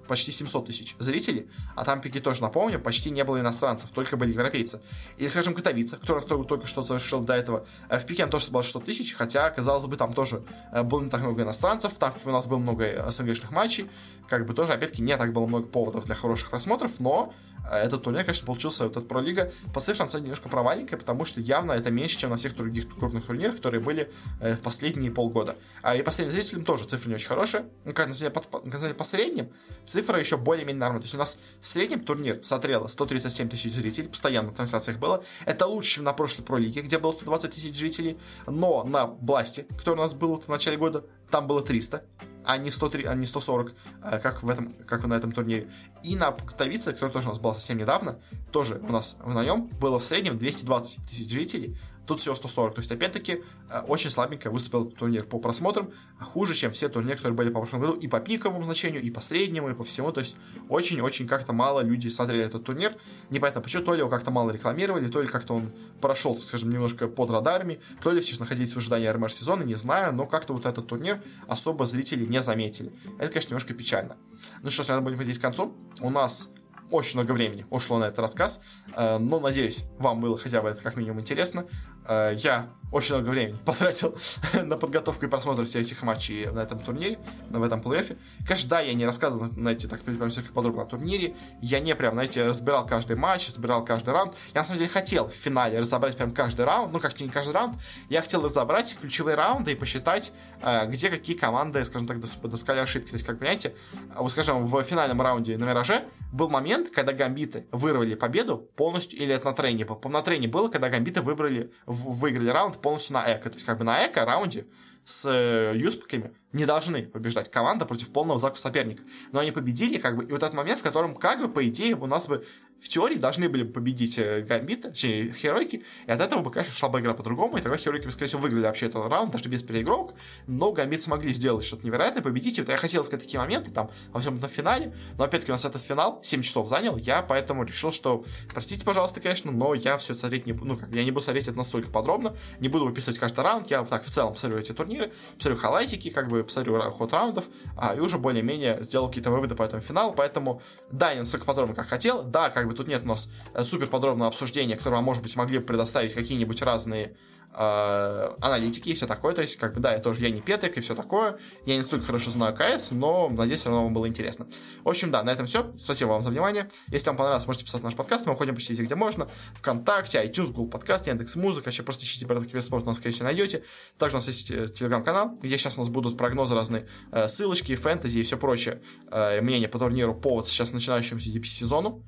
почти 0.08 0.32
700 0.32 0.66
тысяч 0.66 0.96
зрителей, 0.98 1.48
а 1.76 1.84
там 1.84 2.00
пике 2.00 2.20
тоже, 2.20 2.42
напомню, 2.42 2.80
почти 2.80 3.10
не 3.10 3.22
было 3.24 3.38
иностранцев, 3.40 3.90
только 3.90 4.16
были 4.16 4.32
европейцы. 4.32 4.80
Или, 5.16 5.28
скажем, 5.28 5.54
Катовица, 5.54 5.96
который 5.98 6.24
только 6.24 6.66
что 6.66 6.82
завершил 6.82 7.20
до 7.20 7.34
этого, 7.34 7.66
э, 7.88 7.98
в 7.98 8.06
пике 8.06 8.24
он 8.24 8.30
тоже 8.30 8.46
собрал 8.46 8.62
600 8.62 8.84
тысяч, 8.84 9.14
хотя, 9.14 9.50
казалось 9.50 9.86
бы, 9.86 9.96
там 9.96 10.12
тоже 10.12 10.42
было 10.84 11.02
не 11.02 11.10
так 11.10 11.20
много 11.20 11.42
иностранцев, 11.42 11.92
там 11.98 12.12
у 12.24 12.30
нас 12.30 12.46
было 12.46 12.58
много 12.58 13.08
СНГшных 13.10 13.50
матчей, 13.50 13.88
как 14.28 14.46
бы 14.46 14.54
тоже, 14.54 14.72
опять-таки, 14.72 15.02
не 15.02 15.16
так 15.16 15.32
было 15.32 15.46
много 15.46 15.66
поводов 15.66 16.04
для 16.04 16.14
хороших 16.14 16.50
просмотров, 16.50 17.00
но 17.00 17.32
этот 17.76 18.02
турнир, 18.02 18.24
конечно, 18.24 18.46
получился, 18.46 18.84
вот 18.84 18.92
этот 18.92 19.08
пролига, 19.08 19.52
по 19.74 19.80
цифрам, 19.80 20.08
деле, 20.08 20.22
немножко 20.22 20.48
проваленькая, 20.48 20.98
потому 20.98 21.24
что 21.24 21.40
явно 21.40 21.72
это 21.72 21.90
меньше, 21.90 22.18
чем 22.18 22.30
на 22.30 22.36
всех 22.36 22.56
других 22.56 22.88
крупных 22.88 23.26
турнирах, 23.26 23.56
которые 23.56 23.80
были 23.80 24.10
э, 24.40 24.54
в 24.54 24.60
последние 24.60 25.10
полгода. 25.10 25.56
А 25.82 25.94
и 25.94 26.02
последним 26.02 26.32
зрителям 26.32 26.64
тоже 26.64 26.84
цифры 26.84 27.08
не 27.08 27.14
очень 27.16 27.28
хорошие. 27.28 27.66
Ну, 27.84 27.92
как, 27.92 28.08
на 28.08 28.14
самом 28.14 28.32
деле, 28.32 28.94
по, 28.94 29.04
средним 29.04 29.50
цифра 29.86 30.18
еще 30.18 30.36
более-менее 30.36 30.80
нормальная. 30.80 31.02
То 31.02 31.06
есть 31.06 31.14
у 31.14 31.18
нас 31.18 31.38
в 31.60 31.66
среднем 31.66 32.00
турнир 32.00 32.40
смотрело 32.42 32.88
137 32.88 33.48
тысяч 33.48 33.72
зрителей, 33.72 34.08
постоянно 34.08 34.50
в 34.50 34.54
трансляциях 34.54 34.98
было. 34.98 35.24
Это 35.44 35.66
лучше, 35.66 35.96
чем 35.96 36.04
на 36.04 36.12
прошлой 36.12 36.42
пролиге, 36.42 36.82
где 36.82 36.98
было 36.98 37.12
120 37.12 37.54
тысяч 37.54 37.76
зрителей. 37.76 38.18
Но 38.46 38.84
на 38.84 39.06
Бласте, 39.06 39.66
который 39.76 39.94
у 39.94 40.02
нас 40.02 40.14
был 40.14 40.40
в 40.40 40.48
начале 40.48 40.76
года, 40.76 41.04
там 41.30 41.46
было 41.46 41.62
300 41.62 42.02
а 42.48 42.56
не, 42.56 42.70
103, 42.70 43.04
а 43.04 43.14
не 43.14 43.26
140, 43.26 43.74
э, 44.04 44.18
как, 44.20 44.42
в 44.42 44.48
этом, 44.48 44.72
как 44.86 45.04
на 45.04 45.12
этом 45.12 45.32
турнире. 45.32 45.68
И 46.02 46.16
на 46.16 46.32
Ктовице, 46.32 46.94
который 46.94 47.10
тоже 47.10 47.28
у 47.28 47.32
нас 47.32 47.38
был 47.38 47.52
совсем 47.52 47.76
недавно, 47.76 48.18
тоже 48.50 48.80
у 48.88 48.90
нас 48.90 49.18
в 49.22 49.34
наем 49.34 49.66
было 49.78 49.98
в 49.98 50.04
среднем 50.04 50.38
220 50.38 51.06
тысяч 51.06 51.30
жителей, 51.30 51.76
Тут 52.08 52.20
всего 52.20 52.34
140. 52.34 52.74
То 52.74 52.80
есть, 52.80 52.90
опять-таки, 52.90 53.44
э, 53.70 53.80
очень 53.86 54.10
слабенько 54.10 54.50
выступил 54.50 54.86
турнир 54.86 55.24
по 55.24 55.38
просмотрам, 55.38 55.92
а 56.18 56.24
хуже, 56.24 56.54
чем 56.54 56.72
все 56.72 56.88
турниры, 56.88 57.16
которые 57.16 57.36
были 57.36 57.50
по 57.50 57.60
прошлому 57.60 57.84
году, 57.84 57.98
и 58.00 58.08
по 58.08 58.18
пиковому 58.18 58.64
значению, 58.64 59.02
и 59.02 59.10
по 59.10 59.20
среднему, 59.20 59.68
и 59.68 59.74
по 59.74 59.84
всему. 59.84 60.10
То 60.10 60.20
есть, 60.20 60.34
очень-очень 60.70 61.28
как-то 61.28 61.52
мало 61.52 61.80
людей 61.80 62.10
смотрели 62.10 62.42
этот 62.42 62.64
турнир. 62.64 62.96
Непонятно 63.28 63.60
почему, 63.60 63.84
то 63.84 63.92
ли 63.92 64.00
его 64.00 64.08
как-то 64.08 64.30
мало 64.30 64.50
рекламировали, 64.50 65.08
то 65.08 65.20
ли 65.20 65.28
как-то 65.28 65.54
он 65.54 65.72
прошел, 66.00 66.38
скажем, 66.40 66.70
немножко 66.70 67.08
под 67.08 67.30
радарами, 67.30 67.80
то 68.02 68.10
ли 68.10 68.22
все 68.22 68.38
находились 68.40 68.72
в 68.72 68.78
ожидании 68.78 69.06
РМР 69.06 69.30
сезона, 69.30 69.62
не 69.62 69.74
знаю, 69.74 70.14
но 70.14 70.26
как-то 70.26 70.54
вот 70.54 70.64
этот 70.64 70.86
турнир 70.86 71.22
особо 71.46 71.84
зрители 71.84 72.24
не 72.24 72.40
заметили. 72.40 72.90
Это, 73.18 73.28
конечно, 73.28 73.50
немножко 73.50 73.74
печально. 73.74 74.16
Ну 74.62 74.70
что 74.70 74.82
ж, 74.82 74.88
надо 74.88 75.02
будем 75.02 75.18
подойти 75.18 75.38
к 75.38 75.42
концу. 75.42 75.74
У 76.00 76.08
нас 76.08 76.50
очень 76.90 77.18
много 77.18 77.32
времени 77.32 77.66
ушло 77.70 77.98
на 77.98 78.04
этот 78.04 78.20
рассказ, 78.20 78.62
э, 78.94 79.18
но 79.18 79.40
надеюсь, 79.40 79.80
вам 79.98 80.20
было 80.20 80.38
хотя 80.38 80.62
бы 80.62 80.68
это 80.68 80.82
как 80.82 80.96
минимум 80.96 81.20
интересно. 81.20 81.66
Э, 82.08 82.34
я 82.36 82.66
очень 82.90 83.14
много 83.14 83.30
времени 83.30 83.56
потратил 83.64 84.16
на 84.54 84.76
подготовку 84.76 85.26
и 85.26 85.28
просмотр 85.28 85.66
всех 85.66 85.82
этих 85.82 86.02
матчей 86.02 86.46
на 86.50 86.60
этом 86.60 86.80
турнире, 86.80 87.18
в 87.50 87.62
этом 87.62 87.80
плей-оффе. 87.80 88.16
Конечно, 88.46 88.70
да, 88.70 88.80
я 88.80 88.94
не 88.94 89.04
рассказывал, 89.04 89.46
знаете, 89.46 89.88
так 89.88 90.00
прям 90.02 90.30
все 90.30 90.42
подробно 90.42 90.82
о 90.82 90.86
турнире. 90.86 91.34
Я 91.60 91.80
не 91.80 91.94
прям, 91.94 92.14
знаете, 92.14 92.46
разбирал 92.46 92.86
каждый 92.86 93.16
матч, 93.16 93.48
разбирал 93.48 93.84
каждый 93.84 94.10
раунд. 94.10 94.34
Я, 94.54 94.60
на 94.60 94.66
самом 94.66 94.78
деле, 94.78 94.90
хотел 94.90 95.28
в 95.28 95.34
финале 95.34 95.78
разобрать 95.78 96.16
прям 96.16 96.30
каждый 96.30 96.64
раунд, 96.64 96.92
ну, 96.92 96.98
как 96.98 97.18
не 97.20 97.28
каждый 97.28 97.52
раунд. 97.52 97.76
Я 98.08 98.22
хотел 98.22 98.44
разобрать 98.44 98.96
ключевые 99.00 99.34
раунды 99.34 99.72
и 99.72 99.74
посчитать, 99.74 100.32
э, 100.62 100.86
где 100.86 101.10
какие 101.10 101.36
команды, 101.36 101.84
скажем 101.84 102.06
так, 102.06 102.20
доскали 102.20 102.80
ошибки. 102.80 103.10
То 103.10 103.16
есть, 103.16 103.26
как 103.26 103.38
понимаете, 103.38 103.74
вот, 104.16 104.32
скажем, 104.32 104.66
в 104.66 104.82
финальном 104.82 105.20
раунде 105.20 105.58
на 105.58 105.64
Мираже 105.64 106.04
был 106.32 106.48
момент, 106.48 106.90
когда 106.90 107.12
гамбиты 107.12 107.66
вырвали 107.72 108.14
победу 108.14 108.58
полностью, 108.76 109.18
или 109.18 109.32
это 109.32 109.46
на 109.46 109.52
трейне, 109.52 109.86
на 110.04 110.22
трейне 110.22 110.48
было, 110.48 110.68
когда 110.68 110.88
гамбиты 110.88 111.22
выбрали, 111.22 111.72
выиграли 111.86 112.50
раунд 112.50 112.77
полностью 112.80 113.14
на 113.14 113.32
эко. 113.32 113.50
То 113.50 113.54
есть, 113.54 113.66
как 113.66 113.78
бы 113.78 113.84
на 113.84 114.06
эко 114.06 114.24
раунде 114.24 114.66
с 115.04 115.24
э, 115.26 115.72
юспиками 115.76 116.34
не 116.52 116.66
должны 116.66 117.02
побеждать 117.06 117.50
команда 117.50 117.86
против 117.86 118.10
полного 118.12 118.38
закуса 118.38 118.64
соперника. 118.64 119.02
Но 119.32 119.40
они 119.40 119.52
победили, 119.52 119.98
как 119.98 120.16
бы, 120.16 120.24
и 120.24 120.32
вот 120.32 120.42
этот 120.42 120.54
момент, 120.54 120.80
в 120.80 120.82
котором, 120.82 121.14
как 121.14 121.40
бы, 121.40 121.48
по 121.48 121.66
идее, 121.66 121.96
у 121.96 122.06
нас 122.06 122.28
бы 122.28 122.46
в 122.80 122.88
теории 122.88 123.16
должны 123.16 123.48
были 123.48 123.64
победить 123.64 124.18
э, 124.18 124.42
Гамбита, 124.42 124.90
точнее, 124.90 125.32
Херойки, 125.32 125.84
и 126.06 126.10
от 126.10 126.20
этого 126.20 126.40
бы, 126.40 126.50
конечно, 126.50 126.72
шла 126.74 126.88
бы 126.88 127.00
игра 127.00 127.14
по-другому, 127.14 127.58
и 127.58 127.60
тогда 127.60 127.76
Херойки 127.76 128.06
бы, 128.06 128.12
скорее 128.12 128.28
всего, 128.28 128.40
выиграли 128.40 128.64
вообще 128.64 128.86
этот 128.86 129.10
раунд, 129.10 129.32
даже 129.32 129.48
без 129.48 129.62
переигровок, 129.62 130.14
но 130.46 130.72
Гамбит 130.72 131.02
смогли 131.02 131.32
сделать 131.32 131.64
что-то 131.64 131.84
невероятное, 131.84 132.22
победить, 132.22 132.58
и 132.58 132.60
вот 132.60 132.70
я 132.70 132.76
хотел 132.76 133.04
сказать 133.04 133.24
такие 133.24 133.38
моменты, 133.40 133.70
там, 133.70 133.90
во 134.12 134.20
всем 134.20 134.36
этом 134.36 134.48
финале, 134.48 134.94
но, 135.16 135.24
опять-таки, 135.24 135.50
у 135.50 135.54
нас 135.54 135.64
этот 135.64 135.82
финал 135.82 136.20
7 136.22 136.42
часов 136.42 136.68
занял, 136.68 136.96
я 136.96 137.22
поэтому 137.22 137.64
решил, 137.64 137.90
что, 137.90 138.24
простите, 138.52 138.84
пожалуйста, 138.84 139.20
конечно, 139.20 139.50
но 139.50 139.74
я 139.74 139.98
все 139.98 140.14
смотреть 140.14 140.46
не 140.46 140.52
буду, 140.52 140.66
ну, 140.66 140.76
как, 140.76 140.94
я 140.94 141.04
не 141.04 141.10
буду 141.10 141.24
смотреть 141.24 141.48
это 141.48 141.56
настолько 141.56 141.90
подробно, 141.90 142.36
не 142.60 142.68
буду 142.68 142.84
выписывать 142.84 143.18
каждый 143.18 143.40
раунд, 143.40 143.70
я 143.70 143.82
так 143.84 144.04
в 144.04 144.10
целом 144.10 144.34
посмотрю 144.34 144.60
эти 144.60 144.72
турниры, 144.72 145.12
посмотрю 145.36 145.60
хайлайтики, 145.60 146.10
как 146.10 146.28
бы 146.28 146.44
посмотрю 146.44 146.78
ход 146.92 147.12
раундов, 147.12 147.46
а, 147.76 147.94
и 147.94 148.00
уже 148.00 148.18
более-менее 148.18 148.82
сделал 148.82 149.08
какие-то 149.08 149.30
выводы 149.30 149.56
по 149.56 149.62
этому 149.62 149.82
финалу, 149.82 150.12
поэтому, 150.12 150.62
да, 150.92 151.12
не 151.14 151.20
настолько 151.20 151.44
подробно, 151.44 151.74
как 151.74 151.88
хотел, 151.88 152.22
да, 152.22 152.50
как 152.50 152.67
бы 152.68 152.74
тут 152.74 152.88
нет 152.88 153.02
у 153.04 153.08
нас 153.08 153.28
Э, 153.54 153.64
супер 153.64 153.88
подробное 153.88 154.28
обсуждение, 154.28 154.76
которое 154.76 154.96
вам, 154.96 155.04
может 155.04 155.22
быть, 155.22 155.36
могли 155.36 155.58
бы 155.58 155.64
предоставить 155.64 156.14
какие-нибудь 156.14 156.62
разные 156.62 157.16
э, 157.54 158.34
аналитики 158.40 158.90
и 158.90 158.94
все 158.94 159.06
такое. 159.06 159.34
То 159.34 159.42
есть, 159.42 159.56
как 159.56 159.74
бы, 159.74 159.80
да, 159.80 159.94
я 159.94 159.98
тоже, 160.00 160.20
я 160.20 160.30
не 160.30 160.40
Петрик 160.40 160.76
и 160.76 160.80
все 160.80 160.94
такое. 160.94 161.38
Я 161.66 161.76
не 161.76 161.82
столько 161.82 162.06
хорошо 162.06 162.30
знаю 162.30 162.54
КС, 162.54 162.90
но, 162.90 163.28
надеюсь, 163.28 163.60
все 163.60 163.70
равно 163.70 163.84
вам 163.84 163.94
было 163.94 164.06
интересно. 164.06 164.46
В 164.84 164.88
общем, 164.88 165.10
да, 165.10 165.22
на 165.22 165.30
этом 165.30 165.46
все. 165.46 165.72
Спасибо 165.76 166.10
вам 166.10 166.22
за 166.22 166.30
внимание. 166.30 166.70
Если 166.88 167.08
вам 167.08 167.16
понравилось, 167.16 167.46
можете 167.46 167.64
писать 167.64 167.82
наш 167.82 167.94
подкаст. 167.94 168.26
Мы 168.26 168.32
уходим 168.32 168.54
почти 168.54 168.74
где 168.74 168.94
можно. 168.94 169.28
Вконтакте, 169.54 170.22
iTunes, 170.24 170.52
Google 170.52 170.68
Подкаст, 170.68 171.06
Яндекс 171.06 171.36
Музыка. 171.36 171.66
Вообще 171.66 171.82
просто 171.82 172.04
ищите 172.04 172.26
Бардак 172.26 172.62
Спорт, 172.62 172.86
нас, 172.86 172.96
скорее 172.96 173.14
всего, 173.14 173.24
найдете. 173.24 173.64
Также 173.98 174.16
у 174.16 174.18
нас 174.18 174.26
есть 174.28 174.50
э, 174.50 174.68
телеграм-канал, 174.68 175.38
где 175.42 175.56
сейчас 175.58 175.76
у 175.76 175.80
нас 175.80 175.88
будут 175.88 176.16
прогнозы 176.16 176.54
разные, 176.54 176.86
э, 177.12 177.28
ссылочки, 177.28 177.74
фэнтези 177.74 178.20
и 178.20 178.22
все 178.22 178.36
прочее. 178.36 178.82
Мнение 179.10 179.68
по 179.68 179.78
турниру 179.78 180.14
по 180.14 180.42
сейчас 180.42 180.72
начинающемуся 180.72 181.30
сезону. 181.48 182.04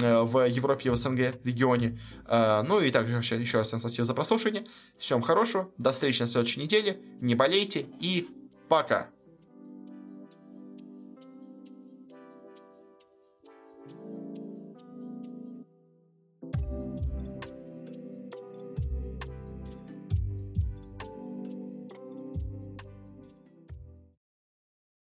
Э, 0.00 0.22
в 0.22 0.46
Европе 0.48 0.88
и 0.88 0.90
в 0.90 0.96
СНГ 0.96 1.44
регионе. 1.44 2.00
Э, 2.26 2.62
ну 2.62 2.80
и 2.80 2.90
также 2.90 3.16
еще 3.36 3.58
раз 3.58 3.68
всем 3.68 3.78
спасибо 3.78 4.04
за 4.04 4.14
прослушивание. 4.14 4.66
Всем 4.98 5.22
хорошего, 5.22 5.70
до 5.78 5.92
встречи 5.92 6.20
на 6.20 6.26
следующей 6.26 6.60
неделе, 6.60 7.00
не 7.20 7.34
болейте 7.34 7.86
и 8.00 8.28
Пока! 8.68 9.13